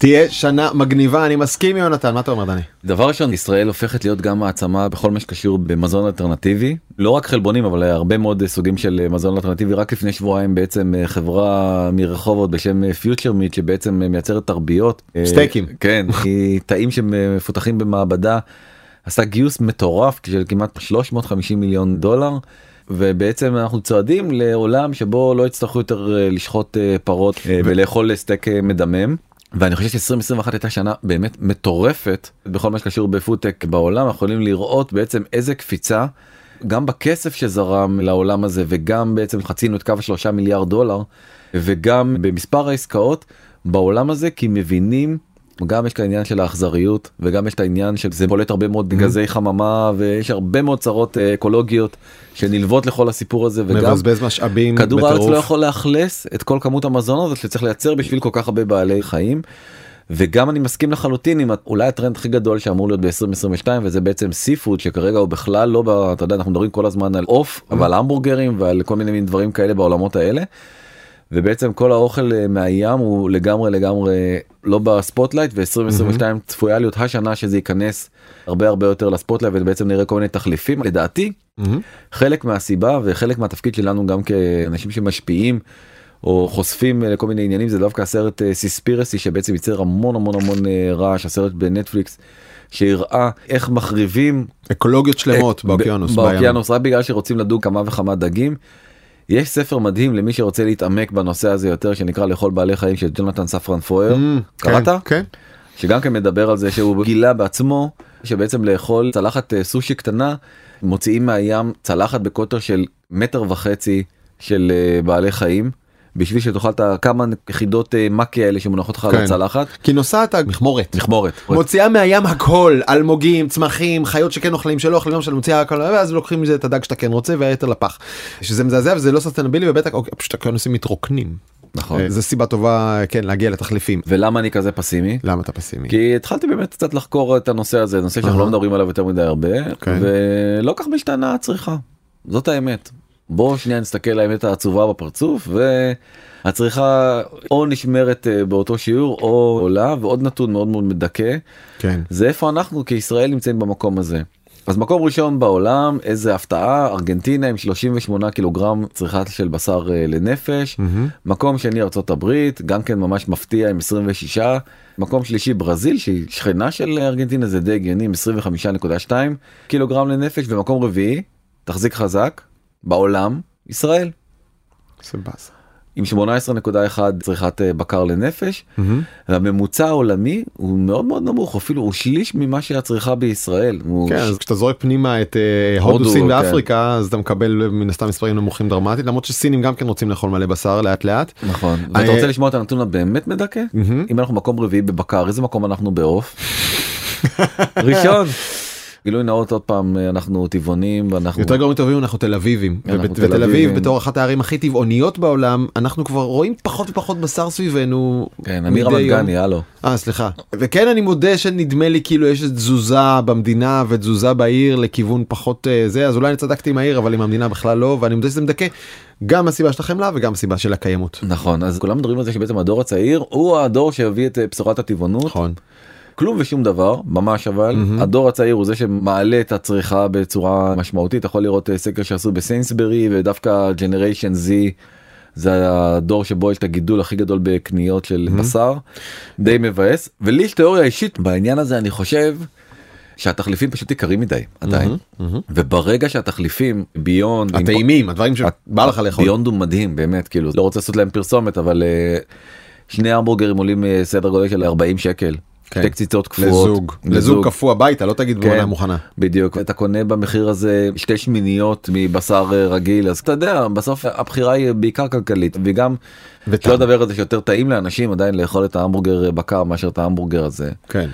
תהיה 0.00 0.30
שנה 0.30 0.70
מגניבה 0.74 1.26
אני 1.26 1.36
מסכים 1.36 1.76
יונתן 1.76 2.14
מה 2.14 2.20
אתה 2.20 2.30
אומר 2.30 2.44
דני? 2.44 2.60
דבר 2.84 3.08
ראשון 3.08 3.32
ישראל 3.32 3.66
הופכת 3.66 4.04
להיות 4.04 4.20
גם 4.20 4.38
מעצמה 4.38 4.88
בכל 4.88 5.10
מה 5.10 5.20
שקשור 5.20 5.58
במזון 5.58 6.06
אלטרנטיבי 6.06 6.76
לא 6.98 7.10
רק 7.10 7.26
חלבונים 7.26 7.64
אבל 7.64 7.82
הרבה 7.82 8.18
מאוד 8.18 8.46
סוגים 8.46 8.76
של 8.76 9.06
מזון 9.10 9.36
אלטרנטיבי 9.36 9.74
רק 9.74 9.92
לפני 9.92 10.12
שבועיים 10.12 10.54
בעצם 10.54 10.94
חברה 11.04 11.90
מרחובות 11.92 12.50
בשם 12.50 12.92
Future 12.92 13.32
Meat 13.32 13.54
שבעצם 13.54 14.02
מייצרת 14.10 14.46
תרביות 14.46 15.02
אה, 15.16 15.26
סטייקים. 15.26 15.66
כן 15.80 16.06
היא 16.24 16.60
תאים 16.66 16.90
שמפותחים 16.90 17.78
במעבדה 17.78 18.38
עשה 19.04 19.24
גיוס 19.24 19.60
מטורף 19.60 20.20
של 20.26 20.44
כמעט 20.48 20.80
350 20.80 21.60
מיליון 21.60 21.96
דולר. 21.96 22.32
ובעצם 22.92 23.56
אנחנו 23.56 23.80
צועדים 23.80 24.30
לעולם 24.30 24.94
שבו 24.94 25.34
לא 25.34 25.46
יצטרכו 25.46 25.78
יותר 25.78 26.16
אה, 26.16 26.30
לשחוט 26.30 26.76
אה, 26.76 26.96
פרות 27.04 27.40
ולאכול 27.46 28.16
סטייק 28.16 28.48
מדמם. 28.48 29.16
ואני 29.52 29.76
חושב 29.76 29.98
ש-2021 29.98 30.50
הייתה 30.52 30.70
שנה 30.70 30.92
באמת 31.02 31.36
מטורפת 31.40 32.28
בכל 32.46 32.70
מה 32.70 32.78
שקשור 32.78 33.08
בפודטק 33.08 33.64
בעולם. 33.64 34.06
אנחנו 34.06 34.16
יכולים 34.16 34.40
לראות 34.40 34.92
בעצם 34.92 35.22
איזה 35.32 35.54
קפיצה 35.54 36.06
גם 36.66 36.86
בכסף 36.86 37.34
שזרם 37.34 38.00
לעולם 38.00 38.44
הזה 38.44 38.64
וגם 38.68 39.14
בעצם 39.14 39.42
חצינו 39.42 39.76
את 39.76 39.82
קו 39.82 39.92
השלושה 39.98 40.30
מיליארד 40.30 40.68
דולר 40.68 41.02
וגם 41.54 42.16
במספר 42.20 42.68
העסקאות 42.68 43.24
בעולם 43.64 44.10
הזה 44.10 44.30
כי 44.30 44.48
מבינים 44.48 45.18
גם 45.66 45.86
יש 45.86 45.92
את 45.92 46.00
העניין 46.00 46.24
של 46.24 46.40
האכזריות 46.40 47.10
וגם 47.20 47.46
יש 47.46 47.54
את 47.54 47.60
העניין 47.60 47.96
של 47.96 48.12
זה 48.12 48.28
פולט 48.28 48.50
הרבה 48.50 48.68
מאוד 48.68 48.88
גזי 48.88 49.28
חממה 49.28 49.92
ויש 49.96 50.30
הרבה 50.30 50.62
מאוד 50.62 50.80
צרות 50.80 51.18
אה, 51.18 51.34
אקולוגיות 51.34 51.96
שנלוות 52.34 52.86
לכל 52.86 53.08
הסיפור 53.08 53.46
הזה 53.46 53.62
וגם 53.66 53.92
מבזבז 53.92 54.22
משאבים 54.22 54.76
כדור 54.76 55.06
הארץ. 55.06 55.28
לא 55.28 55.36
יכול 55.36 55.60
לאכלס 55.60 56.26
את 56.34 56.42
כל 56.42 56.58
כמות 56.60 56.84
המזון 56.84 57.26
הזאת 57.26 57.38
שצריך 57.38 57.64
לייצר 57.64 57.94
בשביל 57.94 58.20
כל 58.20 58.30
כך 58.32 58.48
הרבה 58.48 58.64
בעלי 58.64 59.02
חיים. 59.02 59.42
וגם 60.12 60.50
אני 60.50 60.58
מסכים 60.58 60.92
לחלוטין 60.92 61.40
עם 61.40 61.50
אולי 61.66 61.86
הטרנד 61.86 62.16
הכי 62.16 62.28
גדול 62.28 62.58
שאמור 62.58 62.88
להיות 62.88 63.00
ב-2022 63.00 63.68
וזה 63.82 64.00
בעצם 64.00 64.32
seafood 64.32 64.80
שכרגע 64.80 65.18
הוא 65.18 65.28
בכלל 65.28 65.68
לא, 65.68 66.12
אתה 66.12 66.24
יודע 66.24 66.34
אנחנו 66.34 66.50
מדברים 66.50 66.70
כל 66.70 66.86
הזמן 66.86 67.14
על 67.14 67.24
עוף 67.24 67.60
ועל 67.70 67.94
המבורגרים 67.94 68.56
ועל 68.58 68.82
כל 68.82 68.96
מיני 68.96 69.10
מין 69.10 69.26
דברים 69.26 69.52
כאלה 69.52 69.74
בעולמות 69.74 70.16
האלה. 70.16 70.42
ובעצם 71.32 71.72
כל 71.72 71.92
האוכל 71.92 72.32
אה, 72.32 72.48
מהים 72.48 72.98
הוא 72.98 73.30
לגמרי 73.30 73.70
לגמרי 73.70 74.38
לא 74.64 74.78
ב 74.78 74.85
spotlight 74.85 75.50
ו-2022 75.54 76.22
צפויה 76.46 76.78
להיות 76.78 76.96
השנה 76.96 77.36
שזה 77.36 77.56
ייכנס 77.56 78.10
הרבה 78.46 78.68
הרבה 78.68 78.86
יותר 78.86 79.08
ל 79.08 79.13
spotlight 79.13 79.54
ובעצם 79.56 79.88
נראה 79.88 80.04
כל 80.04 80.14
מיני 80.14 80.28
תחליפים 80.28 80.82
לדעתי 80.82 81.32
מהמם. 81.58 81.80
חלק 82.12 82.44
מהסיבה 82.44 83.00
וחלק 83.04 83.38
מהתפקיד 83.38 83.74
שלנו 83.74 84.06
גם 84.06 84.22
כאנשים 84.22 84.90
שמשפיעים 84.90 85.58
או 86.24 86.48
חושפים 86.48 87.02
לכל 87.02 87.26
מיני 87.26 87.44
עניינים 87.44 87.68
זה 87.68 87.78
דווקא 87.78 88.02
הסרט 88.02 88.42
Seaspiracy 88.52 89.18
שבעצם 89.18 89.52
ייצר 89.52 89.80
המון 89.80 90.16
המון 90.16 90.34
המון 90.34 90.66
אה, 90.66 90.92
רעש 90.92 91.26
הסרט 91.26 91.52
בנטפליקס 91.52 92.18
שהראה 92.70 93.30
איך 93.48 93.68
מחריבים 93.68 94.46
אקולוגיות 94.72 95.18
שלמות 95.18 95.62
אה, 95.64 95.68
באוקיינוס. 95.68 96.14
באוקיינוס 96.14 96.70
רק 96.70 96.80
בגלל 96.80 97.02
שרוצים 97.02 97.38
לדוג 97.38 97.64
כמה 97.64 97.82
וכמה 97.86 98.14
דגים. 98.14 98.56
יש 99.30 99.48
ספר 99.48 99.78
מדהים 99.78 100.14
למי 100.14 100.32
שרוצה 100.32 100.64
להתעמק 100.64 101.10
בנושא 101.10 101.48
הזה 101.48 101.68
יותר 101.68 101.94
שנקרא 101.94 102.26
לאכול 102.26 102.50
בעלי 102.50 102.76
חיים 102.76 102.96
של 102.96 103.10
ג'ונתן 103.14 103.46
ספרן 103.46 103.80
פואר 103.80 104.14
אמ, 104.14 104.40
קראת? 104.56 104.88
כן, 104.88 104.98
כן. 105.04 105.22
שגם 105.76 106.00
כן 106.00 106.12
מדבר 106.12 106.50
על 106.50 106.56
זה 106.56 106.70
שהוא 106.70 107.04
גילה 107.04 107.32
בעצמו 107.32 107.90
שבעצם 108.24 108.64
לאכול 108.64 109.10
צלחת 109.12 109.54
אה, 109.54 109.64
סושי 109.64 109.94
קטנה 109.94 110.34
מוציאים 110.82 111.26
מהים 111.26 111.72
צלחת 111.82 112.20
בקוטר 112.20 112.58
של 112.58 112.84
מטר 113.10 113.42
וחצי 113.42 114.02
של 114.38 114.72
אה, 114.74 115.02
בעלי 115.02 115.32
חיים 115.32 115.70
בשביל 116.16 116.42
שתאכל 116.42 116.70
את 116.70 116.80
הכמה 116.80 117.24
יחידות 117.50 117.94
אה, 117.94 118.06
מקי 118.10 118.44
האלה 118.44 118.60
שמונחות 118.60 118.96
לך 118.96 119.04
על 119.04 119.10
כן. 119.10 119.22
הצלחת. 119.22 119.66
כי 119.82 119.92
נוסעת 119.92 120.34
מכמורת. 120.34 120.96
מכמורת. 120.96 121.32
מוציאה 121.48 121.88
מהים 121.88 122.26
הכל 122.26 122.80
אלמוגים 122.88 123.48
צמחים 123.48 124.04
חיות 124.04 124.32
שכן 124.32 124.52
אוכלים 124.52 124.78
שלא 124.78 124.96
אוכלים 124.96 125.12
לא 125.12 125.18
משנה 125.18 125.34
מוציאה 125.34 125.60
הכל 125.60 125.74
ואז 125.74 126.12
לוקחים 126.12 126.42
מזה 126.42 126.54
את 126.54 126.64
הדג 126.64 126.84
שאתה 126.84 126.94
כן 126.94 127.12
רוצה 127.12 127.34
והיתר 127.38 127.66
לפח. 127.66 127.98
שזה 128.40 128.64
מזעזע 128.64 128.94
וזה 128.96 129.12
לא 129.12 129.20
ססטנבילי 129.20 129.68
ובטח 129.68 129.92
אוקיי, 129.92 130.12
פשוט 130.16 130.34
האוקיינוסים 130.34 130.72
מתרוקנים. 130.72 131.36
נכון. 131.74 132.00
אה, 132.00 132.10
זה 132.10 132.22
סיבה 132.22 132.46
טובה 132.46 133.02
כן 133.08 133.24
להגיע 133.24 133.50
לתחליפים. 133.50 134.00
ולמה 134.06 134.40
אני 134.40 134.50
כזה 134.50 134.72
פסימי? 134.72 135.18
למה 135.24 135.42
אתה 135.42 135.52
פסימי? 135.52 135.88
כי 135.88 136.16
התחלתי 136.16 136.46
באמת 136.46 136.74
קצת 136.74 136.94
לחקור 136.94 137.36
את 137.36 137.48
הנושא 137.48 137.78
הזה, 137.78 138.00
נושא 138.00 138.20
שאנחנו. 138.20 138.38
לא 138.38 138.46
מדברים 138.46 138.72
עליו 138.72 138.86
יותר 138.86 139.04
מדי 139.04 139.22
הרבה, 139.22 139.74
כן. 139.74 139.98
ולא 140.00 140.74
כך 140.76 140.86
משתנה 140.88 141.34
הצריכה. 141.34 141.76
זאת 142.28 142.48
האמת. 142.48 142.90
בוא 143.30 143.56
שנייה 143.56 143.80
נסתכל 143.80 144.10
לאמת 144.10 144.44
העצובה 144.44 144.86
בפרצוף, 144.86 145.48
והצריכה 146.44 147.20
או 147.50 147.66
נשמרת 147.66 148.26
אה, 148.26 148.44
באותו 148.44 148.78
שיעור 148.78 149.18
או 149.22 149.58
עולה, 149.62 149.94
ועוד 150.00 150.22
נתון 150.22 150.52
מאוד 150.52 150.68
מאוד 150.68 150.84
מדכא, 150.84 151.36
כן. 151.78 152.00
זה 152.10 152.28
איפה 152.28 152.48
אנחנו 152.48 152.84
כישראל 152.84 153.30
נמצאים 153.30 153.58
במקום 153.58 153.98
הזה. 153.98 154.22
אז 154.66 154.76
מקום 154.76 155.02
ראשון 155.02 155.38
בעולם, 155.38 155.98
איזה 156.02 156.34
הפתעה, 156.34 156.86
ארגנטינה 156.86 157.46
עם 157.46 157.56
38 157.56 158.30
קילוגרם 158.30 158.84
צריכה 158.94 159.22
של 159.28 159.48
בשר 159.48 159.88
אה, 159.90 160.06
לנפש. 160.08 160.78
מהמם. 160.78 161.08
מקום 161.26 161.58
שני 161.58 161.82
ארצות 161.82 162.10
הברית, 162.10 162.62
גם 162.62 162.82
כן 162.82 162.98
ממש 162.98 163.28
מפתיע 163.28 163.70
עם 163.70 163.78
26. 163.78 164.38
מקום 164.98 165.24
שלישי 165.24 165.54
ברזיל 165.54 165.98
שהיא 165.98 166.24
שכנה 166.28 166.70
של 166.70 166.98
ארגנטינה 166.98 167.46
זה 167.46 167.60
די 167.60 167.74
הגיוני 167.74 168.04
עם 168.04 168.12
25.2 169.08 169.12
קילוגרם 169.68 170.08
לנפש. 170.08 170.44
ומקום 170.48 170.84
רביעי, 170.84 171.22
תחזיק 171.64 171.94
חזק, 171.94 172.40
בעולם, 172.84 173.40
ישראל. 173.68 174.10
עם 175.96 176.04
18.1 176.04 176.98
צריכת 177.22 177.60
אה, 177.60 177.72
בקר 177.72 178.04
לנפש. 178.04 178.64
מהמם. 178.78 179.02
והממוצע 179.28 179.86
העולמי 179.86 180.44
הוא 180.56 180.78
מאוד 180.78 181.04
מאוד 181.04 181.22
נמוך 181.22 181.56
אפילו 181.56 181.82
הוא 181.82 181.92
שליש 181.92 182.34
ממה 182.34 182.62
שהצריכה 182.62 183.14
בישראל. 183.14 183.78
כן, 184.08 184.18
ש- 184.18 184.20
אז 184.20 184.38
כשאתה 184.38 184.54
זורק 184.54 184.76
פנימה 184.78 185.22
את 185.22 185.36
אה, 185.36 185.82
הודו, 185.82 185.92
הודו, 185.98 186.10
סין 186.10 186.22
כן. 186.22 186.30
ואפריקה, 186.30 186.94
אז 186.94 187.06
אתה 187.06 187.16
מקבל 187.16 187.68
מן 187.72 187.90
הסתם 187.90 188.08
מספרים 188.08 188.36
נמוכים 188.36 188.68
דרמטית, 188.68 189.06
למרות 189.06 189.24
שסינים 189.24 189.62
גם 189.62 189.74
כן 189.74 189.86
רוצים 189.86 190.10
לאכול 190.10 190.30
מלא 190.30 190.46
בשר 190.46 190.80
לאט 190.80 191.04
לאט. 191.04 191.32
נכון. 191.48 191.78
אה, 191.80 192.00
ואתה 192.00 192.12
רוצה 192.12 192.26
לשמוע 192.26 192.48
את 192.48 192.54
הנתון 192.54 192.80
הבאמת 192.80 193.26
מדכא? 193.26 193.62
מהמם. 193.74 194.06
אם 194.10 194.18
אנחנו 194.18 194.34
מקום 194.34 194.60
רביעי 194.60 194.82
בבקר 194.82 195.26
איזה 195.26 195.42
מקום 195.42 195.64
אנחנו 195.64 195.90
בעוף? 195.90 196.36
ראשון. 197.76 198.26
גילוי 199.04 199.22
נאות 199.22 199.52
עוד 199.52 199.62
פעם 199.62 199.96
אנחנו 200.08 200.46
טבעונים 200.46 201.12
ואנחנו 201.12 201.42
יותר 201.42 201.56
גרועים 201.56 201.76
טובים 201.76 201.98
אנחנו 201.98 202.18
תל 202.18 202.34
אביבים 202.34 202.80
תל 202.84 203.24
ותל 203.24 203.42
אביב. 203.42 203.74
בתור 203.74 203.98
אחת 203.98 204.16
הערים 204.16 204.40
הכי 204.40 204.58
טבעוניות 204.58 205.18
בעולם 205.18 205.66
אנחנו 205.76 206.04
כבר 206.04 206.22
רואים 206.22 206.54
פחות 206.62 206.90
ופחות 206.90 207.20
בשר 207.20 207.50
סביבנו. 207.50 208.28
כן 208.44 208.64
אני 208.64 208.82
רמת. 208.82 209.06
גני 209.06 209.36
הלו. 209.36 209.62
אה 209.84 209.96
סליחה 209.96 210.30
וכן 210.54 210.88
אני 210.88 211.00
מודה 211.00 211.38
שנדמה 211.38 211.88
לי 211.88 212.00
כאילו 212.04 212.26
יש 212.26 212.40
תזוזה 212.40 213.20
במדינה 213.24 213.84
ותזוזה 213.88 214.34
בעיר 214.34 214.76
לכיוון 214.76 215.24
פחות 215.28 215.66
אה, 215.70 215.88
זה 215.88 216.08
אז 216.08 216.16
אולי 216.16 216.28
אני 216.28 216.36
צדקתי 216.36 216.70
עם 216.70 216.78
העיר 216.78 216.98
אבל 216.98 217.14
עם 217.14 217.20
המדינה 217.20 217.48
בכלל 217.48 217.78
לא 217.78 217.98
ואני 218.00 218.14
מודה 218.14 218.28
שזה 218.28 218.40
מדכא 218.40 218.66
גם 219.26 219.48
הסיבה 219.48 219.72
של 219.72 219.82
החמלה 219.82 220.10
וגם 220.14 220.32
הסיבה 220.32 220.58
של 220.58 220.72
הקיימות. 220.72 221.20
נכון 221.22 221.62
אז 221.62 221.78
כולם 221.78 221.98
מדברים 221.98 222.18
על 222.18 222.24
זה 222.24 222.32
שבעצם 222.32 222.58
הדור 222.58 222.80
הצעיר 222.80 223.24
הוא 223.28 223.58
הדור 223.58 223.92
שהביא 223.92 224.26
את 224.26 224.38
אה, 224.38 224.46
בשורת 224.46 224.78
הטבעונות. 224.78 225.24
נכון. 225.24 225.54
כלום 226.20 226.36
ושום 226.40 226.62
דבר 226.62 227.00
ממש 227.04 227.48
אבל 227.48 227.76
מהמם. 227.76 228.02
הדור 228.02 228.28
הצעיר 228.28 228.54
הוא 228.54 228.64
זה 228.64 228.74
שמעלה 228.74 229.40
את 229.40 229.52
הצריכה 229.52 230.08
בצורה 230.08 230.74
משמעותית 230.76 231.24
יכול 231.24 231.42
לראות 231.42 231.70
אה, 231.70 231.78
סקר 231.78 232.02
שעשו 232.02 232.32
בסיינסברי 232.32 233.08
ודווקא 233.12 233.72
ג'נריישן 233.72 234.32
Z. 234.32 234.50
זה 235.34 235.50
הדור 235.70 236.24
שבו 236.24 236.52
יש 236.52 236.58
את 236.58 236.64
הגידול 236.64 237.00
הכי 237.00 237.16
גדול 237.16 237.38
בקניות 237.42 238.04
של 238.04 238.28
מהמם. 238.30 238.42
בשר 238.42 238.74
די 239.38 239.56
מבאס 239.60 240.08
ולי 240.20 240.42
יש 240.42 240.52
תיאוריה 240.52 240.82
אישית 240.82 241.18
בעניין 241.18 241.58
הזה 241.58 241.78
אני 241.78 241.90
חושב 241.90 242.36
שהתחליפים 243.16 243.70
פשוט 243.70 243.90
יקרים 243.90 244.20
מדי 244.20 244.42
עדיין 244.60 244.88
מהמם, 244.88 244.98
מהמם. 245.18 245.40
וברגע 245.50 246.08
שהתחליפים 246.08 246.84
ביונד 246.96 247.56
הטעימים 247.56 248.08
הדברים 248.08 248.36
שבא 248.36 248.86
לך 248.86 248.98
לאכול. 248.98 249.24
ביונד 249.24 249.46
הוא 249.46 249.54
מדהים 249.54 249.96
באמת 249.96 250.28
כאילו 250.28 250.50
לא 250.54 250.62
רוצה 250.62 250.78
לעשות 250.78 250.96
להם 250.96 251.10
פרסומת 251.10 251.58
אבל 251.58 251.82
אה, 251.82 252.18
שני 252.88 253.12
המבורגרים 253.12 253.56
עולים 253.56 253.84
אה, 253.84 254.00
סדר 254.04 254.28
גודל 254.28 254.48
של 254.48 254.64
40 254.64 254.98
שקל. 254.98 255.34
כן. 255.70 255.80
שתי 255.80 255.90
קציצות 255.90 256.28
קפואות. 256.28 256.68
לזוג 256.68 256.92
לזוג 257.04 257.44
קפוא 257.44 257.72
הביתה 257.72 258.06
לא 258.06 258.12
תגיד 258.12 258.42
כן. 258.42 258.48
בעונה 258.48 258.66
מוכנה. 258.66 258.96
בדיוק 259.18 259.58
אתה 259.58 259.72
קונה 259.72 260.04
במחיר 260.04 260.48
הזה 260.48 260.88
שתי 260.96 261.16
שמיניות 261.16 261.90
מבשר 261.92 262.46
אה, 262.52 262.66
רגיל 262.66 263.08
אז 263.08 263.18
אתה 263.18 263.32
יודע 263.32 263.68
בסוף 263.68 264.04
הבחירה 264.04 264.52
היא 264.52 264.72
בעיקר 264.72 265.08
כלכלית 265.08 265.56
וגם 265.64 265.94
וטעם. 266.48 266.70
לא 266.70 266.76
לדבר 266.76 267.02
על 267.02 267.08
זה 267.08 267.14
שיותר 267.14 267.40
טעים 267.40 267.70
לאנשים 267.70 268.12
עדיין 268.12 268.34
לאכול 268.34 268.64
את 268.64 268.76
ההמבורגר 268.76 269.30
בקר 269.30 269.64
מאשר 269.64 269.88
את 269.88 269.98
ההמבורגר 269.98 270.44
הזה. 270.44 270.70
כן 270.88 271.10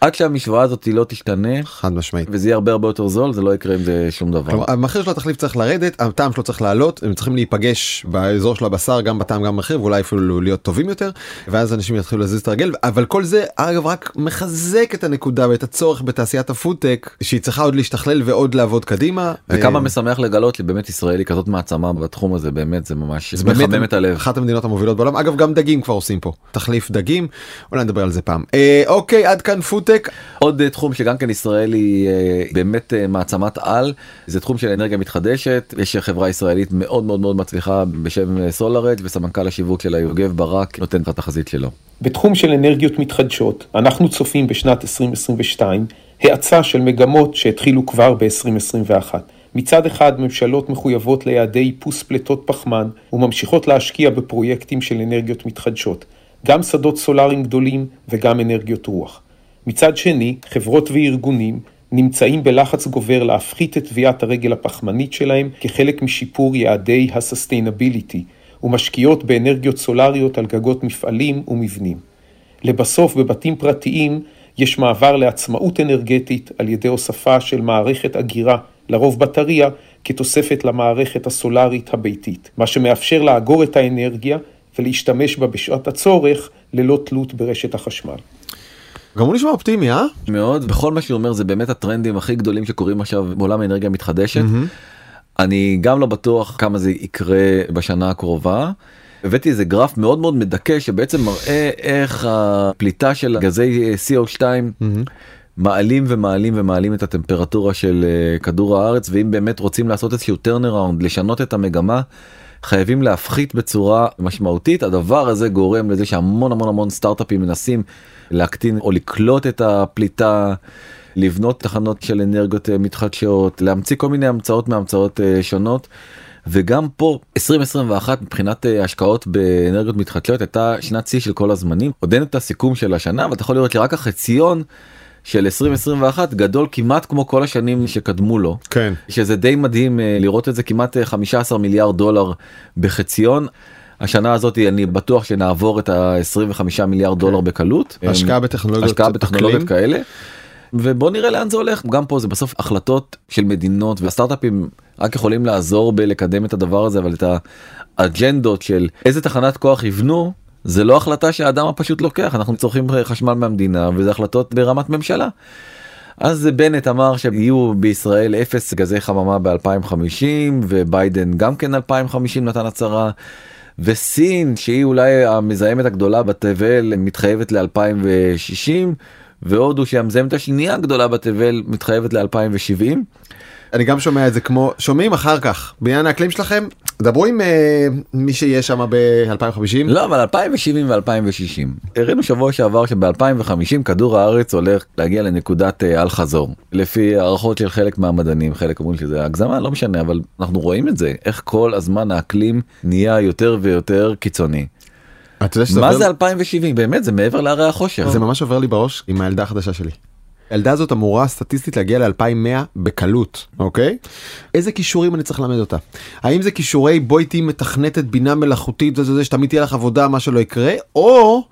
עד 0.00 0.14
שהמשוואה 0.14 0.62
הזאת 0.62 0.88
לא 0.92 1.04
תשתנה 1.04 1.62
חד 1.64 1.92
משמעית. 1.92 2.28
וזה 2.30 2.48
יהיה 2.48 2.54
הרבה 2.54 2.72
הרבה 2.72 2.88
יותר 2.88 3.08
זול 3.08 3.32
זה 3.32 3.42
לא 3.42 3.54
יקרה 3.54 3.74
עם 3.74 3.82
זה 3.84 4.08
שום 4.10 4.30
דבר. 4.30 4.50
כלומר, 4.50 4.64
המחיר 4.68 5.02
של 5.02 5.10
התחליף 5.10 5.36
צריך 5.36 5.56
לרדת 5.56 6.00
הטעם 6.00 6.32
שלו 6.32 6.42
צריך 6.42 6.62
לעלות 6.62 7.02
הם 7.02 7.14
צריכים 7.14 7.34
להיפגש 7.34 8.06
באזור 8.08 8.54
של 8.56 8.64
הבשר 8.64 9.00
גם 9.00 9.18
בטעם 9.18 9.42
גם 9.42 9.56
במחיר 9.56 9.80
ואולי 9.80 10.00
אפילו 10.00 10.40
להיות 10.40 10.62
טובים 10.62 10.88
יותר 10.88 11.10
ואז 11.48 11.74
אנשים 11.74 11.96
יתחילו 11.96 12.20
להזיז 12.20 12.40
את 12.40 12.48
הרגל 12.48 12.72
אבל 12.82 13.04
כל 13.04 13.24
זה 13.24 13.44
אגב 13.56 13.86
רק 13.86 14.12
מחזק 14.16 14.94
את 14.94 15.04
הנקודה 15.04 15.48
ואת 15.48 15.62
הצורך 15.62 16.02
בתעשיית 16.02 16.50
הפודטק 16.50 17.10
שהיא 17.22 17.40
צריכה 17.40 17.62
עוד 17.62 17.74
להשתכלל 17.74 18.22
ועוד 18.24 18.54
לעבוד 18.54 18.84
קדימה. 18.84 19.34
וכמה 19.48 19.80
משמח 19.80 20.18
לגלות 20.18 20.54
שבאמת 20.54 20.88
ישראל 20.88 21.18
היא 21.18 21.26
כזאת 21.26 21.48
מעצמה 21.48 21.92
בתחום 21.92 22.34
הזה 22.34 22.50
באמת 22.50 22.86
זה 22.86 22.94
ממש 22.94 23.34
זה 23.34 23.44
באמת 23.44 23.68
מחמם 23.68 23.84
את 23.84 23.92
הלב. 23.92 24.16
אחת 24.16 24.36
המדינות 24.36 24.64
המובילות 24.64 24.96
בעולם 24.96 25.16
אגב 25.16 25.36
גם 25.36 25.54
דגים 25.54 25.82
כבר 25.82 25.94
עושים 25.94 26.20
פה 26.20 26.32
תחליף 26.50 26.90
דגים 26.90 27.28
אולי 27.72 27.84
נדבר 27.84 28.02
על 28.02 28.10
זה 28.10 28.22
פעם 28.22 28.44
אה, 28.54 28.82
אוקיי 28.86 29.26
עד 29.26 29.42
כאן 29.42 29.60
פודטק 29.60 29.89
עוד 30.38 30.60
אה, 30.60 30.70
תחום 30.70 30.94
שגם 30.94 31.18
כן 31.18 31.30
ישראל 31.30 31.72
היא 31.72 32.08
אה, 32.08 32.42
באמת 32.52 32.94
אה, 32.94 33.06
מעצמת 33.06 33.58
על 33.58 33.92
זה 34.26 34.40
תחום 34.40 34.58
של 34.58 34.68
אנרגיה 34.68 34.98
מתחדשת 34.98 35.74
יש 35.78 35.96
חברה 35.96 36.28
ישראלית 36.28 36.68
מאוד 36.72 37.04
מאוד 37.04 37.20
מאוד 37.20 37.36
מצליחה 37.36 37.84
בשם 38.02 38.50
סולארג' 38.50 39.00
וסמנכ"ל 39.02 39.48
השיווק 39.48 39.82
שלה 39.82 39.98
יוגב 39.98 40.32
ברק 40.32 40.78
נותן 40.78 41.00
לך 41.00 41.08
תחזית 41.08 41.48
שלו. 41.48 41.70
בתחום 42.02 42.34
של 42.34 42.50
אנרגיות 42.50 42.98
מתחדשות, 42.98 43.66
אנחנו 43.74 44.08
צופים 44.08 44.46
בשנת 44.46 44.82
2022 44.82 45.86
האצה 46.22 46.62
של 46.62 46.80
מגמות 46.80 47.34
שהתחילו 47.34 47.86
כבר 47.86 48.14
ב-2021. 48.14 49.14
מצד 49.54 49.86
אחד, 49.86 50.20
ממשלות 50.20 50.70
מחויבות 50.70 51.26
ליעדי 51.26 51.60
איפוס 51.60 52.02
פליטות 52.02 52.42
פחמן 52.46 52.88
וממשיכות 53.12 53.68
להשקיע 53.68 54.10
בפרויקטים 54.10 54.80
של 54.80 55.00
אנרגיות 55.00 55.46
מתחדשות, 55.46 56.04
גם 56.46 56.62
שדות 56.62 56.98
סולאריים 56.98 57.42
גדולים 57.42 57.86
וגם 58.08 58.40
אנרגיות 58.40 58.86
רוח. 58.86 59.22
מצד 59.70 59.96
שני, 59.96 60.36
חברות 60.48 60.90
וארגונים 60.90 61.60
נמצאים 61.92 62.42
בלחץ 62.42 62.86
גובר 62.86 63.22
להפחית 63.22 63.76
את 63.76 63.88
טביעת 63.88 64.22
הרגל 64.22 64.52
הפחמנית 64.52 65.12
שלהם 65.12 65.50
כחלק 65.60 66.02
משיפור 66.02 66.56
יעדי 66.56 67.08
ה-sustainability, 67.12 68.18
ומשקיעות 68.62 69.24
באנרגיות 69.24 69.78
סולריות 69.78 70.38
על 70.38 70.46
גגות 70.46 70.84
מפעלים 70.84 71.42
ומבנים. 71.48 71.98
לבסוף, 72.64 73.16
בבתים 73.16 73.56
פרטיים 73.56 74.22
יש 74.58 74.78
מעבר 74.78 75.16
לעצמאות 75.16 75.80
אנרגטית 75.80 76.50
על 76.58 76.68
ידי 76.68 76.88
הוספה 76.88 77.40
של 77.40 77.60
מערכת 77.60 78.16
אגירה, 78.16 78.58
לרוב 78.88 79.18
בטריה, 79.18 79.68
כתוספת 80.04 80.64
למערכת 80.64 81.26
הסולרית 81.26 81.94
הביתית, 81.94 82.50
מה 82.56 82.66
שמאפשר 82.66 83.22
לאגור 83.22 83.62
את 83.62 83.76
האנרגיה 83.76 84.38
ולהשתמש 84.78 85.36
בה 85.36 85.46
בשעת 85.46 85.88
הצורך 85.88 86.50
ללא 86.72 86.98
תלות 87.04 87.34
ברשת 87.34 87.74
החשמל. 87.74 88.16
גם 89.18 89.26
הוא 89.26 89.34
נשמע 89.34 89.50
אופטימי 89.50 89.90
אה? 89.90 90.04
מאוד 90.28 90.64
בכל 90.64 90.92
מה 90.92 91.02
שהוא 91.02 91.18
אומר 91.18 91.32
זה 91.32 91.44
באמת 91.44 91.68
הטרנדים 91.68 92.16
הכי 92.16 92.34
גדולים 92.34 92.64
שקורים 92.64 93.00
עכשיו 93.00 93.26
בעולם 93.36 93.60
האנרגיה 93.60 93.86
המתחדשת. 93.86 94.42
אני 95.38 95.78
גם 95.80 96.00
לא 96.00 96.06
בטוח 96.06 96.56
כמה 96.58 96.78
זה 96.78 96.90
יקרה 96.90 97.60
בשנה 97.72 98.10
הקרובה. 98.10 98.70
הבאתי 99.24 99.50
איזה 99.50 99.64
גרף 99.64 99.98
מאוד 99.98 100.18
מאוד 100.18 100.34
מדכא 100.34 100.78
שבעצם 100.78 101.20
מראה 101.20 101.70
איך 101.78 102.26
הפליטה 102.28 103.14
של 103.14 103.38
גזי 103.40 103.94
CO2 104.08 104.42
מעלים 105.56 106.04
ומעלים 106.06 106.54
ומעלים 106.56 106.94
את 106.94 107.02
הטמפרטורה 107.02 107.74
של 107.74 108.04
אה, 108.04 108.38
כדור 108.38 108.78
הארץ 108.78 109.08
ואם 109.12 109.30
באמת 109.30 109.60
רוצים 109.60 109.88
לעשות 109.88 110.12
איזשהו 110.12 110.36
turnaround 110.36 111.02
לשנות 111.02 111.40
את 111.40 111.52
המגמה 111.52 112.00
חייבים 112.62 113.02
להפחית 113.02 113.54
בצורה 113.54 114.08
משמעותית 114.18 114.82
הדבר 114.82 115.28
הזה 115.28 115.48
גורם 115.48 115.90
לזה 115.90 116.06
שהמון 116.06 116.52
המון 116.52 116.68
המון 116.68 116.90
סטארט-אפים 116.90 117.40
מנסים 117.40 117.82
להקטין 118.30 118.78
או 118.78 118.90
לקלוט 118.90 119.46
את 119.46 119.60
הפליטה. 119.60 120.54
לבנות 121.16 121.60
תחנות 121.60 122.02
של 122.02 122.20
אנרגיות 122.20 122.70
אה, 122.70 122.78
מתחדשות 122.78 123.62
להמציא 123.62 123.96
כל 123.96 124.08
מיני 124.08 124.26
המצאות 124.26 124.68
מהמצאות 124.68 125.20
אה, 125.20 125.42
שונות. 125.42 125.88
וגם 126.46 126.88
פה 126.96 127.18
2021 127.36 128.22
מבחינת 128.22 128.66
אה, 128.66 128.84
השקעות 128.84 129.26
באנרגיות 129.26 129.96
מתחדשות 129.96 130.40
הייתה 130.40 130.76
שנת 130.80 131.06
שיא 131.06 131.20
של 131.20 131.32
כל 131.32 131.50
הזמנים 131.50 131.92
עוד 132.00 132.14
אין 132.14 132.22
את 132.22 132.34
הסיכום 132.34 132.74
של 132.74 132.94
השנה 132.94 133.24
אבל 133.24 133.32
אתה 133.34 133.42
יכול 133.42 133.56
לראות 133.56 133.72
שרק 133.72 133.94
החציון 133.94 134.62
של 135.24 135.44
2021 135.44 136.34
גדול 136.34 136.66
כמעט 136.72 137.06
כמו 137.08 137.26
כל 137.26 137.42
השנים 137.42 137.86
שקדמו 137.86 138.38
לו 138.38 138.58
כן. 138.70 138.92
שזה 139.08 139.36
די 139.36 139.56
מדהים 139.56 140.00
אה, 140.00 140.18
לראות 140.20 140.48
את 140.48 140.54
זה 140.54 140.62
כמעט 140.62 140.96
אה, 140.96 141.06
15 141.06 141.58
מיליארד 141.58 141.96
דולר 141.96 142.32
בחציון. 142.76 143.46
השנה 144.00 144.32
הזאת 144.32 144.58
אני 144.58 144.86
בטוח 144.86 145.24
שנעבור 145.24 145.80
את 145.80 145.88
ה-25 145.88 146.86
מיליארד 146.86 147.18
דולר 147.18 147.40
בקלות. 147.40 147.98
השקעה 148.02 148.40
בטכנולוגיות 148.40 148.84
השקעה 148.90 149.10
בטכנולוגיות 149.10 149.62
אקלים. 149.62 149.66
כאלה. 149.66 149.98
ובוא 150.72 151.10
נראה 151.10 151.30
לאן 151.30 151.50
זה 151.50 151.56
הולך 151.56 151.86
גם 151.86 152.06
פה 152.06 152.18
זה 152.18 152.28
בסוף 152.28 152.54
החלטות 152.58 153.16
של 153.28 153.44
מדינות 153.44 154.00
והסטארט-אפים 154.00 154.68
רק 154.98 155.14
יכולים 155.14 155.46
לעזור 155.46 155.92
בלקדם 155.92 156.44
את 156.44 156.52
הדבר 156.52 156.84
הזה 156.84 156.98
אבל 156.98 157.14
את 157.14 157.24
האג'נדות 157.98 158.62
של 158.62 158.88
איזה 159.06 159.20
תחנת 159.20 159.56
כוח 159.56 159.84
יבנו 159.84 160.32
זה 160.64 160.84
לא 160.84 160.96
החלטה 160.96 161.32
שהאדם 161.32 161.66
הפשוט 161.66 162.00
לוקח 162.00 162.34
אנחנו 162.34 162.56
צורכים 162.56 162.86
חשמל 163.04 163.34
מהמדינה 163.34 163.90
וזה 163.94 164.10
החלטות 164.10 164.54
ברמת 164.54 164.88
ממשלה. 164.88 165.28
אז 166.18 166.48
בנט 166.56 166.88
אמר 166.88 167.16
שיהיו 167.16 167.74
בישראל 167.74 168.34
אפס 168.34 168.74
גזי 168.74 169.00
חממה 169.00 169.38
ב-2050 169.38 170.24
וביידן 170.68 171.30
גם 171.36 171.56
כן 171.56 171.74
2050 171.74 172.44
נתן 172.44 172.66
הצהרה. 172.66 173.10
וסין 173.78 174.56
שהיא 174.56 174.84
אולי 174.84 175.24
המזהמת 175.24 175.84
הגדולה 175.84 176.22
בתבל 176.22 176.92
מתחייבת 176.96 177.52
ל-2060 177.52 178.94
והודו 179.42 179.86
שהמזהמת 179.86 180.32
השנייה 180.32 180.74
הגדולה 180.74 181.08
בתבל 181.08 181.62
מתחייבת 181.66 182.12
ל-2070. 182.12 182.96
אני 183.72 183.84
גם 183.84 184.00
שומע 184.00 184.28
את 184.28 184.34
זה 184.34 184.40
כמו 184.40 184.72
שומעים 184.78 185.12
אחר 185.12 185.40
כך 185.40 185.74
בעניין 185.80 186.06
האקלים 186.06 186.30
שלכם 186.30 186.64
דברו 187.02 187.26
עם 187.26 187.40
אה, 187.40 187.86
מי 188.14 188.32
שיהיה 188.32 188.62
שם 188.62 188.86
ב-2050 188.90 189.84
לא 189.84 190.04
אבל 190.04 190.20
2070 190.20 190.90
ו2060 190.90 191.88
הראינו 191.96 192.22
שבוע 192.22 192.52
שעבר 192.52 192.84
שב2050 192.84 193.82
כדור 193.84 194.18
הארץ 194.18 194.54
הולך 194.54 194.84
להגיע 194.98 195.22
לנקודת 195.22 195.84
אה, 195.84 196.02
אל 196.02 196.08
חזור 196.08 196.54
לפי 196.72 197.16
הערכות 197.16 197.58
של 197.58 197.68
חלק 197.68 197.98
מהמדענים 197.98 198.54
חלק 198.54 198.80
אומרים 198.80 198.98
שזה 198.98 199.24
הגזמה 199.24 199.60
לא 199.60 199.70
משנה 199.70 200.00
אבל 200.00 200.20
אנחנו 200.40 200.60
רואים 200.60 200.88
את 200.88 200.96
זה 200.96 201.14
איך 201.24 201.42
כל 201.44 201.74
הזמן 201.74 202.10
האקלים 202.10 202.60
נהיה 202.84 203.20
יותר 203.20 203.56
ויותר 203.60 204.14
קיצוני. 204.20 204.66
מה 205.80 205.94
זה 205.94 206.06
2070 206.06 206.74
באמת 206.74 207.04
זה 207.04 207.12
מעבר 207.12 207.40
להרי 207.40 207.64
החושר 207.64 208.10
זה 208.10 208.18
ממש 208.18 208.42
עובר 208.42 208.58
לי 208.58 208.66
בראש 208.66 209.02
עם 209.06 209.20
הילדה 209.20 209.42
החדשה 209.42 209.72
שלי. 209.72 209.90
הילדה 210.50 210.72
הזאת 210.72 210.92
אמורה 210.92 211.28
סטטיסטית 211.28 211.76
להגיע 211.76 211.98
ל-2100 211.98 212.64
בקלות, 212.76 213.46
אוקיי? 213.58 213.98
איזה 214.54 214.72
כישורים 214.72 215.14
אני 215.14 215.22
צריך 215.22 215.40
ללמד 215.40 215.58
אותה? 215.58 215.76
האם 216.22 216.42
זה 216.42 216.50
כישורי 216.50 217.00
בואי 217.00 217.24
תהיי 217.24 217.40
מתכנתת 217.40 218.04
בינה 218.04 218.34
מלאכותית 218.34 218.98
וזה 218.98 219.14
זה 219.14 219.24
שתמיד 219.24 219.50
תהיה 219.50 219.62
לך 219.62 219.72
עבודה 219.72 220.08
מה 220.08 220.20
שלא 220.20 220.40
יקרה, 220.40 220.72
או 220.94 221.42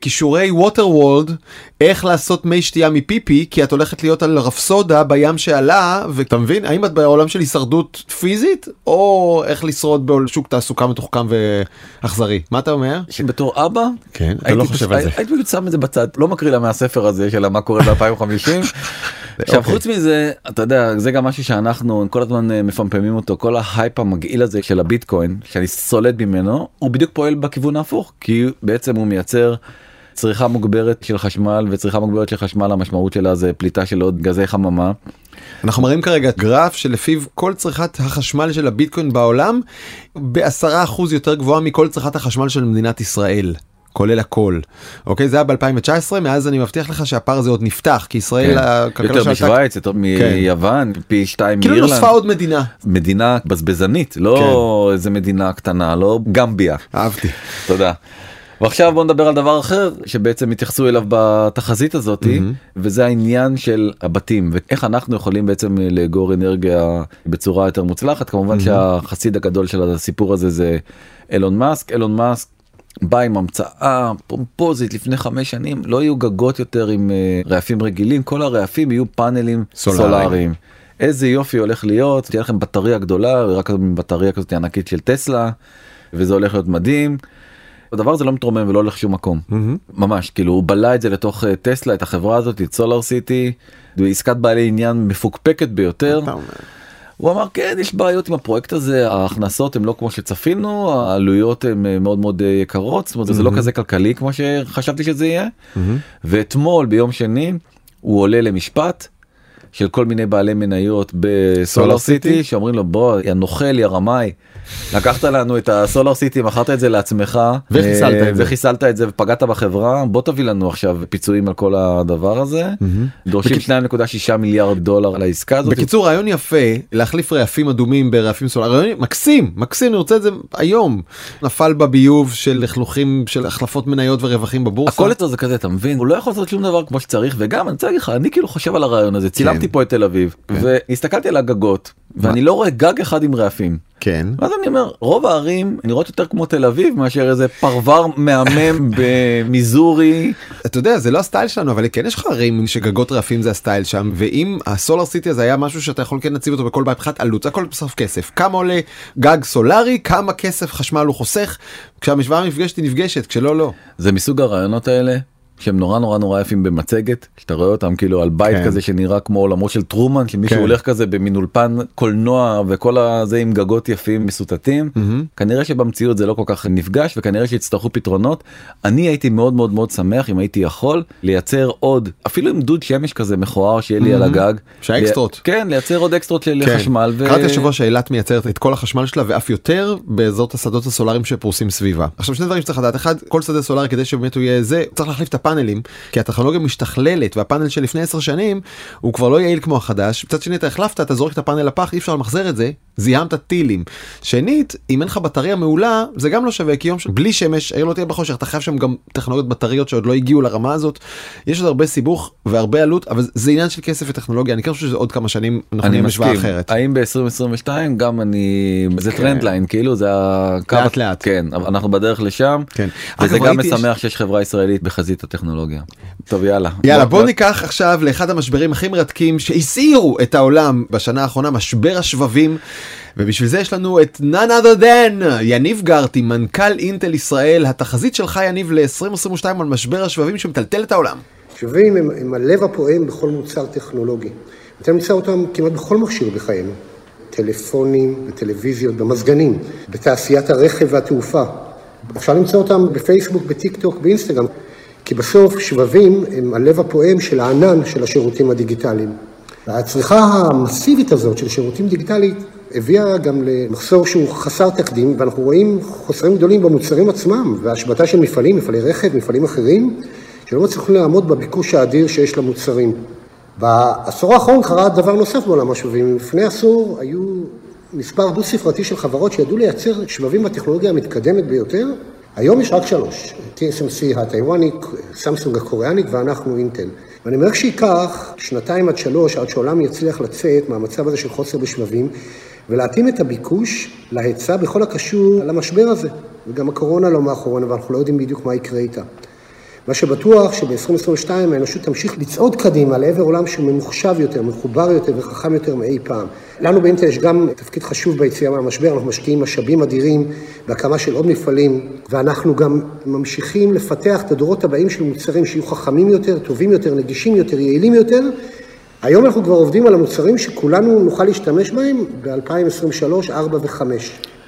כישורי 0.00 0.50
ווטר 0.50 0.88
וולד, 0.88 1.36
איך 1.80 2.04
לעשות 2.04 2.44
מי 2.44 2.62
שתייה 2.62 2.90
מפיפי, 2.90 3.46
כי 3.50 3.64
את 3.64 3.72
הולכת 3.72 4.02
להיות 4.02 4.22
על 4.22 4.38
רפסודה 4.38 5.04
בים 5.04 5.38
שעלה, 5.38 6.04
ואתה 6.08 6.38
מבין? 6.38 6.64
האם 6.64 6.84
את 6.84 6.94
בעולם 6.94 7.28
של 7.28 7.40
הישרדות 7.40 8.02
פיזית, 8.20 8.68
או 8.86 9.42
איך 9.46 9.64
לשרוד 9.64 10.06
בשוק 10.06 10.48
תעסוקה 10.48 10.86
מתוחכם 10.86 11.26
ואכזרי? 12.02 12.42
מה 12.50 12.58
אתה 12.58 12.70
אומר? 12.70 13.00
שבתור 13.10 13.66
אבא, 13.66 13.86
כן, 14.12 14.36
אתה 14.42 14.54
לא 14.54 14.64
חושב 14.64 14.92
על 14.92 15.02
זה. 15.02 15.10
הייתי 15.16 15.32
פשוט 15.32 15.46
שם 15.46 15.66
את 15.66 15.72
זה 15.72 15.78
בצד, 15.78 16.08
לא 16.16 16.28
מקריא 16.28 16.50
לה 16.50 16.58
מהספר 16.58 17.06
הזה 17.06 17.30
של 17.30 17.48
מה 17.48 17.60
קורה 17.60 17.82
ב-2050. 17.82 18.66
עכשיו 19.38 19.58
אוקיי. 19.58 19.72
חוץ 19.72 19.86
מזה 19.86 20.32
אתה 20.48 20.62
יודע 20.62 20.98
זה 20.98 21.10
גם 21.10 21.24
משהו 21.24 21.44
שאנחנו 21.44 22.06
כל 22.10 22.22
הזמן 22.22 22.50
אה, 22.50 22.62
מפמפמים 22.62 23.16
אותו 23.16 23.36
כל 23.36 23.56
ההייפ 23.56 23.98
המגעיל 23.98 24.42
הזה 24.42 24.62
של 24.62 24.80
הביטקוין 24.80 25.36
שאני 25.44 25.66
סולד 25.66 26.22
ממנו 26.22 26.68
הוא 26.78 26.90
בדיוק 26.90 27.10
פועל 27.14 27.34
בכיוון 27.34 27.76
ההפוך 27.76 28.12
כי 28.20 28.46
בעצם 28.62 28.96
הוא 28.96 29.06
מייצר 29.06 29.54
צריכה 30.16 30.48
מוגברת 30.48 31.04
של 31.04 31.18
חשמל 31.18 31.66
וצריכה 31.70 32.00
מוגברת 32.00 32.28
של 32.28 32.36
חשמל 32.36 32.72
המשמעות 32.72 33.12
שלה 33.12 33.34
זה 33.34 33.52
פליטה 33.52 33.86
של 33.86 34.00
עוד 34.00 34.22
גזי 34.22 34.46
חממה. 34.46 34.92
אנחנו 35.64 35.82
מראים 35.82 36.02
כרגע 36.02 36.30
גרף 36.38 36.76
שלפיו 36.76 37.20
כל 37.34 37.54
צריכת 37.54 38.00
החשמל 38.00 38.52
של 38.52 38.66
הביטקוין 38.66 39.12
בעולם 39.12 39.60
בעשרה 40.16 40.84
אחוז 40.84 41.12
יותר 41.12 41.34
גבוהה 41.34 41.60
מכל 41.60 41.88
צריכת 41.88 42.16
החשמל 42.16 42.48
של 42.48 42.64
מדינת 42.64 43.00
ישראל. 43.00 43.54
כולל 43.92 44.18
הכל. 44.18 44.60
אוקיי 45.06 45.28
זה 45.28 45.36
היה 45.36 45.44
ב2019 45.44 46.20
מאז 46.20 46.48
אני 46.48 46.58
מבטיח 46.58 46.90
לך 46.90 47.06
שהפער 47.06 47.38
הזה 47.38 47.50
עוד 47.50 47.62
נפתח 47.62 48.06
כי 48.08 48.18
ישראל 48.18 48.54
כן. 48.54 48.64
הכלכלה 48.64 49.18
יותר 49.18 49.30
משוויץ 49.30 49.76
יותר 49.76 49.92
מיוון 49.92 50.92
פי 51.08 51.26
שתיים 51.26 51.60
כאילו 51.60 51.74
מאירלנד 51.74 51.94
נוספה 51.94 52.08
עוד 52.08 52.26
מדינה. 52.26 52.64
מדינה 52.84 53.38
בזבזנית 53.46 54.16
לא 54.16 54.90
איזה 54.92 55.10
מדינה 55.10 55.52
קטנה 55.52 55.96
לא 55.96 56.20
גמביה 56.32 56.76
אהבתי. 56.94 57.28
תודה. 57.66 57.92
ועכשיו 58.60 58.92
בוא 58.94 59.04
נדבר 59.04 59.28
על 59.28 59.34
דבר 59.34 59.60
אחר 59.60 59.90
שבעצם 60.06 60.50
התייחסו 60.50 60.88
אליו 60.88 61.02
בתחזית 61.08 61.94
הזאתי 61.94 62.40
וזה 62.76 63.04
העניין 63.04 63.56
של 63.56 63.92
הבתים 64.00 64.50
ואיך 64.52 64.84
אנחנו 64.84 65.16
יכולים 65.16 65.46
בעצם 65.46 65.76
לאגור 65.90 66.34
אנרגיה 66.34 67.02
בצורה 67.26 67.66
יותר 67.66 67.84
מוצלחת 67.84 68.30
כמובן 68.30 68.60
שהחסיד 68.60 69.36
הגדול 69.36 69.66
של 69.66 69.82
הסיפור 69.82 70.32
הזה 70.32 70.50
זה 70.50 70.78
אילון 71.30 71.58
מאסק 71.58 71.92
אילון 71.92 72.16
מאסק. 72.16 72.48
בא 73.02 73.18
עם 73.18 73.36
המצאה 73.36 74.12
פומפוזית 74.26 74.94
לפני 74.94 75.16
חמש 75.16 75.50
שנים 75.50 75.82
לא 75.84 76.02
יהיו 76.02 76.16
גגות 76.16 76.58
יותר 76.58 76.88
עם 76.88 77.10
אה, 77.10 77.40
רעפים 77.46 77.82
רגילים 77.82 78.22
כל 78.22 78.42
הרעפים 78.42 78.90
יהיו 78.90 79.04
פאנלים 79.14 79.64
סולאריים. 79.74 80.06
סולאריים. 80.06 80.54
איזה 81.00 81.28
יופי 81.28 81.58
הולך 81.58 81.84
להיות 81.84 82.24
תהיה 82.24 82.40
לכם 82.40 82.58
בטריה 82.58 82.98
גדולה 82.98 83.44
רק 83.44 83.70
בטריה 83.94 84.32
כזאת 84.32 84.52
ענקית 84.52 84.88
של 84.88 85.00
טסלה 85.00 85.50
וזה 86.12 86.34
הולך 86.34 86.54
להיות 86.54 86.68
מדהים. 86.68 87.16
הדבר 87.92 88.12
הזה 88.12 88.24
לא 88.24 88.32
מתרומם 88.32 88.68
ולא 88.68 88.78
הולך 88.78 88.98
שום 88.98 89.14
מקום. 89.14 89.40
ממש 89.94 90.30
כאילו 90.30 90.52
הוא 90.52 90.64
בלע 90.66 90.94
את 90.94 91.02
זה 91.02 91.08
לתוך 91.08 91.44
אה, 91.44 91.56
טסלה 91.56 91.94
את 91.94 92.02
החברה 92.02 92.36
הזאת 92.36 92.62
את 92.62 92.74
סולאר 92.74 93.02
סיטי 93.02 93.52
עסקת 94.10 94.36
בעלי 94.36 94.68
עניין 94.68 95.08
מפוקפקת 95.08 95.68
ביותר. 95.68 96.20
הוא 97.16 97.30
אמר 97.30 97.46
כן 97.54 97.76
יש 97.80 97.94
בעיות 97.94 98.28
עם 98.28 98.34
הפרויקט 98.34 98.72
הזה 98.72 99.10
ההכנסות 99.10 99.76
הן 99.76 99.84
לא 99.84 99.94
כמו 99.98 100.10
שצפינו 100.10 100.92
העלויות 100.92 101.64
הן 101.64 101.86
אה, 101.86 101.98
מאוד 101.98 102.18
מאוד 102.18 102.42
אה, 102.42 102.48
יקרות 102.48 103.06
זאת 103.06 103.14
אומרת 103.14 103.34
זה 103.34 103.42
לא 103.42 103.50
כזה 103.56 103.72
כלכלי 103.72 104.14
כמו 104.14 104.30
שחשבתי 104.32 105.04
שזה 105.04 105.26
יהיה. 105.26 105.46
ואתמול 106.24 106.86
ביום 106.86 107.12
שני 107.12 107.52
הוא 108.00 108.20
עולה 108.20 108.40
למשפט 108.40 109.08
של 109.76 109.88
כל 109.88 110.04
מיני 110.04 110.26
בעלי 110.26 110.54
מניות 110.54 111.12
בסולר 111.14 111.98
סיטי? 111.98 112.44
שאומרים 112.44 112.74
לו 112.74 112.84
בוא 112.84 113.20
יא 113.24 113.32
נוכל 113.32 113.78
יא 113.78 113.86
רמאי 113.86 114.32
לקחת 114.94 115.24
לנו 115.24 115.58
את 115.58 115.68
הסולר 115.68 116.14
סיטי 116.14 116.42
מכרת 116.42 116.70
את 116.70 116.80
זה 116.80 116.88
לעצמך 116.88 117.40
וחיסלת 117.70 118.22
אה, 118.22 118.28
את 118.28 118.36
זה. 118.36 118.42
וחיסלת 118.42 118.84
את 118.84 118.96
זה 118.96 119.08
ופגעת 119.08 119.42
בחברה 119.42 120.04
בוא 120.06 120.22
תביא 120.22 120.44
לנו 120.44 120.68
עכשיו 120.68 120.98
פיצויים 121.08 121.48
על 121.48 121.54
כל 121.54 121.74
הדבר 121.74 122.40
הזה 122.40 122.70
דורשים 123.26 123.56
2.6 124.28 124.36
מיליארד 124.36 124.78
דולר 124.78 125.14
על 125.14 125.22
העסקה 125.22 125.58
הזאת. 125.58 125.72
בקיצור 125.72 126.06
רעיון 126.06 126.28
יפה 126.28 126.56
להחליף 126.92 127.32
רעפים 127.32 127.68
אדומים 127.68 128.10
ברעפים 128.10 128.48
סולאריים 128.48 128.80
רעיון 128.80 129.00
מקסים 129.00 129.52
מקסים 129.56 129.88
אני 129.88 129.96
רוצה 129.96 130.16
את 130.16 130.22
זה 130.22 130.30
היום 130.54 131.02
נפל 131.42 131.72
בביוב 131.72 132.32
של 132.32 132.58
לכלוכים 132.58 133.24
של 133.26 133.46
החלפות 133.46 133.86
מניות 133.86 134.22
ורווחים 134.22 134.64
בבורסה. 134.64 134.92
הכל 134.94 135.12
אצלו 135.12 135.28
זה 135.28 135.36
כזה 135.36 135.54
אתה 135.54 135.68
מבין 135.68 135.98
הוא 135.98 136.06
לא 136.06 136.14
יכול 136.14 136.30
לעשות 136.30 136.48
שום 136.48 136.62
דבר 136.62 136.86
כמו 136.86 137.00
שצריך 137.00 137.34
וגם 137.38 137.66
אני 137.66 137.72
רוצה 137.72 137.86
להגיד 137.86 138.00
לך 138.00 138.08
אני 138.08 138.30
כאילו 138.30 138.48
חושב 138.48 138.76
על 138.76 138.82
הרעיון 138.82 139.14
הזה 139.14 139.30
צילמתי 139.30 139.65
פה 139.68 139.82
את 139.82 139.88
תל 139.88 140.04
אביב 140.04 140.34
והסתכלתי 140.50 141.28
על 141.28 141.36
הגגות 141.36 141.92
ואני 142.16 142.42
לא 142.42 142.52
רואה 142.52 142.70
גג 142.70 143.00
אחד 143.00 143.22
עם 143.22 143.34
רעפים. 143.34 143.78
כן. 144.00 144.26
ואז 144.38 144.50
אני 144.58 144.66
אומר 144.66 144.90
רוב 145.00 145.26
הערים 145.26 145.78
נראות 145.84 146.08
יותר 146.08 146.26
כמו 146.26 146.46
תל 146.46 146.64
אביב 146.64 146.94
מאשר 146.94 147.30
איזה 147.30 147.48
פרבר 147.48 148.06
מהמם 148.16 148.90
במיזורי 148.98 150.32
אתה 150.66 150.78
יודע 150.78 150.98
זה 150.98 151.10
לא 151.10 151.18
הסטייל 151.18 151.48
שלנו 151.48 151.72
אבל 151.72 151.86
כן 151.92 152.06
יש 152.06 152.14
לך 152.14 152.26
ערים 152.26 152.66
שגגות 152.66 153.12
רעפים 153.12 153.42
זה 153.42 153.50
הסטייל 153.50 153.84
שם 153.84 154.10
ואם 154.14 154.58
הסולר 154.66 155.04
סיטי 155.04 155.30
הזה 155.30 155.42
היה 155.42 155.56
משהו 155.56 155.82
שאתה 155.82 156.02
יכול 156.02 156.18
כן 156.22 156.32
להציב 156.32 156.52
אותו 156.52 156.64
בכל 156.64 156.82
בית 156.84 156.96
מבחינת 156.96 157.20
עלות 157.20 157.42
זה 157.42 157.48
הכל 157.48 157.64
בסוף 157.64 157.94
כסף 157.94 158.30
כמה 158.36 158.58
עולה 158.58 158.80
גג 159.18 159.44
סולארי 159.44 159.98
כמה 160.04 160.32
כסף 160.32 160.72
חשמל 160.72 161.06
הוא 161.06 161.14
חוסך 161.14 161.58
כשהמשוואה 162.00 162.46
נפגשת 162.46 162.76
היא 162.76 162.84
נפגשת 162.84 163.26
כשלא 163.26 163.56
לא. 163.56 163.72
זה 163.98 164.12
מסוג 164.12 164.40
הרעיונות 164.40 164.88
האלה 164.88 165.16
שהם 165.58 165.78
נורא 165.78 165.98
נורא 165.98 166.18
נורא 166.18 166.40
יפים 166.40 166.62
במצגת 166.62 167.26
שאתה 167.36 167.54
רואה 167.54 167.68
אותם 167.68 167.96
כאילו 167.96 168.22
על 168.22 168.28
בית 168.28 168.56
כן. 168.56 168.64
כזה 168.64 168.80
שנראה 168.80 169.20
כמו 169.20 169.40
עולמו 169.40 169.68
של 169.68 169.82
טרומן 169.82 170.28
שמישהו 170.28 170.56
כן. 170.56 170.62
הולך 170.62 170.80
כזה 170.80 171.06
במין 171.06 171.36
אולפן 171.36 171.76
קולנוע 171.94 172.62
וכל 172.68 172.98
הזה 172.98 173.38
עם 173.38 173.52
גגות 173.52 173.88
יפים 173.88 174.26
מסוטטים 174.26 174.90
כנראה 175.36 175.64
שבמציאות 175.64 176.18
זה 176.18 176.26
לא 176.26 176.34
כל 176.34 176.42
כך 176.46 176.66
נפגש 176.70 177.14
וכנראה 177.18 177.46
שיצטרכו 177.46 177.92
פתרונות 177.92 178.44
אני 178.84 179.02
הייתי 179.02 179.28
מאוד 179.28 179.54
מאוד 179.54 179.72
מאוד 179.72 179.90
שמח 179.90 180.30
אם 180.30 180.38
הייתי 180.38 180.60
יכול 180.60 181.02
לייצר 181.22 181.70
עוד 181.80 182.08
אפילו 182.26 182.50
עם 182.50 182.60
דוד 182.60 182.82
שמש 182.82 183.12
כזה 183.12 183.36
מכוער 183.36 183.80
שיהיה 183.80 184.00
לי 184.00 184.14
על 184.14 184.22
הגג 184.22 184.54
שהאקסטרות. 184.80 185.40
כן 185.44 185.66
לייצר 185.70 185.96
עוד 185.96 186.14
אקסטרות 186.14 186.42
של 186.42 186.62
כן. 186.66 186.78
חשמל 186.78 187.12
ו- 187.16 187.26
קראתי 187.26 187.44
השבוע 187.44 187.72
שאילת 187.72 188.10
מייצרת 188.10 188.46
את 188.46 188.58
כל 188.58 188.72
החשמל 188.72 189.06
שלה 189.06 189.22
ואף 189.26 189.50
יותר 189.50 189.96
באזור 190.04 190.48
השדות 190.54 190.86
הסולאריים 190.86 191.24
שפרוסים 191.24 191.70
סביבה. 191.70 192.06
עכשיו 192.16 192.34
שני 192.34 192.46
דברים 192.46 192.62
שצריך 192.62 192.78
לדעת 192.78 192.96
אחד 192.96 193.14
כל 193.28 193.42
שדה 193.42 193.62
סולארי 193.62 193.88
כדי 193.88 194.04
שבאמת 194.04 194.34
הוא 194.34 194.42
יהיה 194.42 194.62
זה 194.62 194.84
צריך 194.94 195.08
להחליף 195.08 195.28
את 195.28 195.34
הפאנלים 195.46 195.82
כי 196.12 196.20
הטכנולוגיה 196.20 196.60
משתכללת 196.60 197.36
והפאנל 197.36 197.68
של 197.68 197.82
לפני 197.82 198.00
10 198.00 198.20
שנים 198.20 198.60
הוא 199.00 199.12
כבר 199.12 199.28
לא 199.28 199.40
יעיל 199.40 199.60
כמו 199.60 199.76
החדש. 199.76 200.24
מצד 200.24 200.42
שני 200.42 200.56
אתה 200.56 200.66
החלפת 200.66 201.00
אתה 201.00 201.14
זורק 201.14 201.32
את 201.32 201.38
הפאנל 201.38 201.62
לפח 201.62 201.92
אי 201.92 201.98
אפשר 201.98 202.14
למחזר 202.14 202.48
את 202.48 202.56
זה 202.56 202.70
זיהמת 202.96 203.34
טילים. 203.34 203.84
שנית, 204.22 204.76
אם 204.90 205.02
אין 205.02 205.08
לך 205.08 205.16
בטריה 205.16 205.56
מעולה, 205.56 206.04
זה 206.16 206.30
גם 206.30 206.44
לא 206.44 206.50
שווה, 206.50 206.76
כי 206.76 206.88
יום 206.88 206.98
ש... 206.98 207.06
בלי 207.06 207.32
שמש, 207.32 207.72
העיר 207.72 207.84
לא 207.84 207.92
תהיה 207.92 208.06
בחושך, 208.06 208.34
אתה 208.34 208.46
חייב 208.46 208.62
שם 208.62 208.76
גם 208.76 208.94
טכנולוגיות 209.12 209.48
בטריות 209.48 209.88
שעוד 209.88 210.06
לא 210.06 210.14
הגיעו 210.14 210.40
לרמה 210.40 210.72
הזאת. 210.72 210.98
יש 211.46 211.58
עוד 211.58 211.66
הרבה 211.66 211.86
סיבוך 211.86 212.32
והרבה 212.46 212.82
עלות, 212.82 213.08
אבל 213.08 213.24
זה 213.34 213.50
עניין 213.50 213.70
של 213.70 213.82
כסף 213.82 214.06
וטכנולוגיה, 214.08 214.54
אני 214.54 214.62
כן 214.62 214.72
חושב 214.72 214.86
שזה 214.86 214.96
עוד 214.96 215.12
כמה 215.12 215.28
שנים 215.28 215.60
אנחנו 215.72 215.88
נהיה 215.88 216.02
משוואה 216.02 216.34
אחרת. 216.34 216.70
האם 216.70 216.94
ב-2022 216.94 217.68
גם 217.96 218.20
אני, 218.20 218.88
זה 218.98 219.12
כן. 219.12 219.16
trend 219.16 219.42
line, 219.42 219.66
כאילו 219.66 219.96
זה 219.96 220.06
הקו, 220.10 220.76
לאט 220.76 220.96
לאט. 220.96 221.22
כן, 221.24 221.46
אנחנו 221.52 221.90
בדרך 221.90 222.20
לשם, 222.20 222.62
כן. 222.74 222.88
וזה 223.22 223.38
גם 223.38 223.58
משמח 223.58 223.98
שיש 223.98 224.16
חברה 224.16 224.42
ישראלית 224.42 224.82
בחזית 224.82 225.24
הטכנולוגיה. 225.24 225.82
טוב 226.24 226.44
יאללה. 226.44 226.70
יאללה 226.84 227.04
בוא 227.04 227.22
ניקח 227.22 227.60
עכשיו 227.64 227.98
לאחד 228.02 228.30
המשברים 228.30 228.72
הכי 228.72 228.88
מרתקים 228.88 229.38
שהסעירו 229.38 230.16
את 230.22 230.34
העולם 230.34 230.84
בשנה 230.90 231.22
האחרונה 231.22 231.50
משבר 231.50 231.98
השבבים 231.98 232.58
ובשביל 233.16 233.48
זה 233.48 233.58
יש 233.58 233.72
לנו 233.72 234.02
את 234.02 234.20
none 234.20 234.50
other 234.62 234.80
than 234.80 235.24
יניב 235.40 235.80
גרטי 235.84 236.22
מנכ"ל 236.22 236.78
אינטל 236.78 237.14
ישראל 237.14 237.66
התחזית 237.66 238.14
שלך 238.14 238.40
יניב 238.46 238.72
ל-2022 238.72 239.44
על 239.44 239.66
משבר 239.66 240.04
השבבים 240.04 240.38
שמטלטל 240.38 240.82
את 240.82 240.92
העולם. 240.92 241.16
שבבים 241.58 241.96
הם, 241.96 242.10
הם 242.20 242.34
הלב 242.34 242.64
הפועם 242.64 243.06
בכל 243.06 243.30
מוצר 243.30 243.66
טכנולוגי. 243.66 244.28
אתה 244.82 244.92
נמצא 244.92 245.12
אותם 245.12 245.44
כמעט 245.54 245.72
בכל 245.72 245.96
מכשיר 245.96 246.30
בחיינו. 246.34 246.70
טלפונים 247.30 248.24
וטלוויזיות, 248.28 248.94
במזגנים, 248.94 249.58
בתעשיית 249.88 250.50
הרכב 250.50 250.86
והתעופה. 250.90 251.42
אפשר 252.16 252.34
למצוא 252.34 252.62
אותם 252.62 252.92
בפייסבוק, 252.92 253.42
בטיק 253.46 253.76
טוק, 253.76 253.98
באינסטגרם. 253.98 254.46
כי 255.04 255.14
בסוף 255.14 255.58
שבבים 255.58 256.24
הם 256.32 256.54
הלב 256.54 256.80
הפועם 256.80 257.20
של 257.20 257.40
הענן 257.40 257.84
של 257.84 258.02
השירותים 258.02 258.50
הדיגיטליים. 258.50 259.12
והצריכה 259.66 260.18
המסיבית 260.18 261.12
הזאת 261.12 261.38
של 261.38 261.48
שירותים 261.48 261.88
דיגיטליים 261.88 262.34
הביאה 262.74 263.18
גם 263.18 263.42
למחסור 263.44 264.06
שהוא 264.06 264.28
חסר 264.28 264.70
תקדים, 264.70 265.14
ואנחנו 265.18 265.42
רואים 265.42 265.80
חוסרים 265.82 266.36
גדולים 266.36 266.62
במוצרים 266.62 267.08
עצמם, 267.08 267.58
והשבתה 267.62 268.06
של 268.06 268.20
מפעלים, 268.20 268.56
מפעלי 268.56 268.80
רכב, 268.80 269.16
מפעלים 269.16 269.44
אחרים, 269.44 270.00
שלא 270.46 270.60
מצליחים 270.60 270.94
לעמוד 270.94 271.28
בביקוש 271.28 271.74
האדיר 271.74 272.06
שיש 272.06 272.38
למוצרים. 272.38 272.92
בעשור 273.58 274.34
האחרון 274.34 274.62
קרה 274.62 274.88
דבר 274.88 275.12
נוסף 275.12 275.46
בעולם 275.46 275.70
השבבים. 275.70 276.16
לפני 276.16 276.44
עשור 276.44 276.98
היו 277.00 277.20
מספר 277.92 278.30
דו-ספרתי 278.30 278.84
של 278.84 278.96
חברות 278.96 279.32
שידעו 279.32 279.56
לייצר 279.56 280.06
שבבים 280.06 280.42
בטכנולוגיה 280.42 280.90
המתקדמת 280.90 281.46
ביותר. 281.46 281.86
היום 282.36 282.60
יש 282.60 282.72
רק 282.72 282.86
שלוש, 282.86 283.34
TSMC 283.56 284.18
הטיוואנית, 284.18 284.74
סמסונג 285.14 285.56
הקוריאנית 285.56 286.06
ואנחנו 286.10 286.56
אינטל. 286.56 286.88
ואני 287.24 287.36
אומר 287.36 287.52
שייקח 287.52 288.34
שנתיים 288.36 288.88
עד 288.88 288.98
שלוש, 288.98 289.36
עד 289.36 289.48
שהעולם 289.48 289.80
יצליח 289.80 290.20
לצאת 290.20 290.68
מהמצב 290.68 291.08
הזה 291.08 291.16
של 291.16 291.28
חוסר 291.28 291.58
בשבבים, 291.58 292.08
ולהתאים 292.70 293.08
את 293.08 293.20
הביקוש 293.20 293.90
להיצע 294.12 294.56
בכל 294.56 294.82
הקשור 294.82 295.44
למשבר 295.44 295.88
הזה. 295.88 296.08
וגם 296.48 296.68
הקורונה 296.68 297.10
לא 297.10 297.22
מאחורינו, 297.22 297.68
ואנחנו 297.70 297.94
לא 297.94 297.98
יודעים 297.98 298.18
בדיוק 298.18 298.46
מה 298.46 298.54
יקרה 298.54 298.78
איתה. 298.78 299.02
מה 299.88 299.94
שבטוח 299.94 300.52
שב-2022 300.52 301.30
האנושות 301.30 301.82
תמשיך 301.82 302.18
לצעוד 302.18 302.56
קדימה 302.56 302.98
לעבר 302.98 303.22
עולם 303.22 303.46
שהוא 303.46 303.72
ממוחשב 303.72 304.14
יותר, 304.18 304.42
מחובר 304.42 304.90
יותר 304.90 305.12
וחכם 305.16 305.54
יותר 305.54 305.74
מאי 305.74 305.98
פעם. 306.04 306.26
לנו 306.60 306.80
באינטל 306.80 307.06
יש 307.06 307.18
גם 307.18 307.48
תפקיד 307.56 307.82
חשוב 307.82 308.18
ביציאה 308.18 308.50
מהמשבר, 308.50 308.92
אנחנו 308.92 309.08
משקיעים 309.08 309.40
משאבים 309.40 309.82
אדירים 309.82 310.26
בהקמה 310.68 310.98
של 310.98 311.14
עוד 311.14 311.26
מפעלים, 311.26 311.88
ואנחנו 312.10 312.56
גם 312.56 312.80
ממשיכים 313.06 313.74
לפתח 313.74 314.22
את 314.22 314.32
הדורות 314.32 314.64
הבאים 314.64 314.90
של 314.90 315.02
מוצרים 315.04 315.46
שיהיו 315.46 315.66
חכמים 315.66 316.08
יותר, 316.08 316.38
טובים 316.38 316.72
יותר, 316.72 316.94
נגישים 316.94 317.36
יותר, 317.36 317.60
יעילים 317.60 317.94
יותר. 317.94 318.20
היום 319.02 319.26
אנחנו 319.26 319.44
כבר 319.44 319.54
עובדים 319.54 319.86
על 319.86 319.94
המוצרים 319.94 320.38
שכולנו 320.38 321.00
נוכל 321.00 321.24
להשתמש 321.24 321.70
בהם 321.70 322.04
ב-2023, 322.22 323.30
4 323.32 323.58
ו-5. 323.58 323.82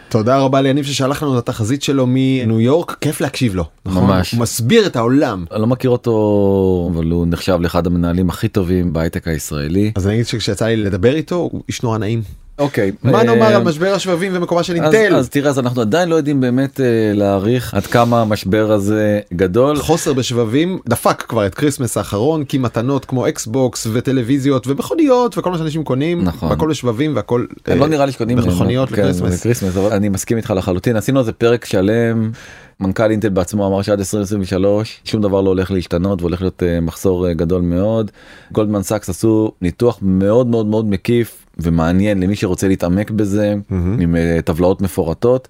תודה 0.08 0.38
רבה 0.38 0.60
ליניב 0.60 0.84
ששלח 0.84 1.22
לנו 1.22 1.38
את 1.38 1.48
התחזית 1.48 1.82
שלו 1.82 2.04
מניו 2.08 2.60
יורק 2.60 2.96
כיף 3.00 3.20
להקשיב 3.20 3.54
לו. 3.54 3.64
נכון? 3.86 4.04
ממש. 4.04 4.32
הוא 4.32 4.40
מסביר 4.40 4.86
את 4.86 4.96
העולם. 4.96 5.44
אני 5.52 5.60
לא 5.60 5.66
מכיר 5.66 5.90
אותו, 5.90 6.90
אבל 6.94 7.10
הוא 7.10 7.26
נחשב 7.28 7.58
לאחד 7.60 7.86
המנהלים 7.86 8.30
הכי 8.30 8.48
טובים 8.48 8.92
בהייטק 8.92 9.28
הישראלי. 9.28 9.92
אז 9.96 10.06
אני 10.06 10.14
אגיד 10.14 10.26
שכשיצא 10.26 10.66
לי 10.66 10.76
לדבר 10.76 11.14
איתו 11.14 11.34
הוא 11.34 11.62
איש 11.68 11.82
נורא 11.82 11.98
נעים. 11.98 12.22
אוקיי. 12.58 12.92
מה 13.02 13.18
אה, 13.18 13.22
נאמר 13.22 13.46
על 13.46 13.62
משבר 13.62 13.94
השבבים 13.94 14.32
ומקומה 14.34 14.62
של 14.62 14.72
אז, 14.72 14.94
אינטל? 14.94 15.16
אז 15.16 15.28
תראה 15.28 15.50
אז 15.50 15.58
אנחנו 15.58 15.80
עדיין 15.80 16.08
לא 16.08 16.14
יודעים 16.14 16.40
באמת 16.40 16.80
אה, 16.80 16.86
להעריך 17.14 17.74
עד 17.74 17.86
כמה 17.86 18.20
המשבר 18.20 18.72
הזה 18.72 19.20
גדול. 19.34 19.76
חוסר 19.76 20.12
בשבבים 20.12 20.78
דפק 20.88 21.22
כבר 21.22 21.46
את 21.46 21.54
Christmas 21.54 21.96
האחרון 21.96 22.44
כי 22.44 22.58
מתנות 22.58 23.04
כמו 23.04 23.28
אקסבוקס 23.28 23.86
וטלוויזיות 23.92 24.66
ומכוניות 24.66 25.38
וכל 25.38 25.50
מה 25.50 25.58
שאנשים 25.58 25.84
קונים 25.84 26.24
נכון. 26.24 26.52
הכל 26.52 26.70
בשבבים 26.70 27.16
והכל 27.16 27.44
אה, 27.68 27.74
לא 27.74 27.86
נראה 27.86 28.06
לי 28.06 28.12
שקונים 28.12 28.38
מכוניות 28.38 28.88
כן. 28.88 29.08
ל 29.08 29.15
Christmas 29.15 29.76
אבל 29.76 29.92
אני 29.92 30.08
מסכים 30.08 30.36
איתך 30.36 30.52
לחלוטין 30.56 30.96
עשינו 30.96 31.18
על 31.18 31.24
זה 31.24 31.32
פרק 31.32 31.64
שלם. 31.64 32.30
מנכ"ל 32.80 33.10
אינטל 33.10 33.28
בעצמו 33.28 33.66
אמר 33.66 33.82
שעד 33.82 33.98
2023 33.98 35.00
שום 35.04 35.22
דבר 35.22 35.40
לא 35.40 35.48
הולך 35.48 35.70
להשתנות 35.70 36.22
והולך 36.22 36.40
להיות 36.40 36.62
מחסור 36.82 37.32
גדול 37.32 37.62
מאוד. 37.62 38.10
גולדמן 38.52 38.82
סאקס 38.82 39.08
עשו 39.08 39.52
ניתוח 39.62 39.98
מאוד 40.02 40.46
מאוד 40.46 40.66
מאוד 40.66 40.86
מקיף 40.86 41.47
ומעניין 41.58 42.20
למי 42.20 42.36
שרוצה 42.36 42.68
להתעמק 42.68 43.10
בזה 43.10 43.54
עם 44.00 44.16
אה, 44.16 44.38
טבלאות 44.44 44.80
מפורטות. 44.80 45.48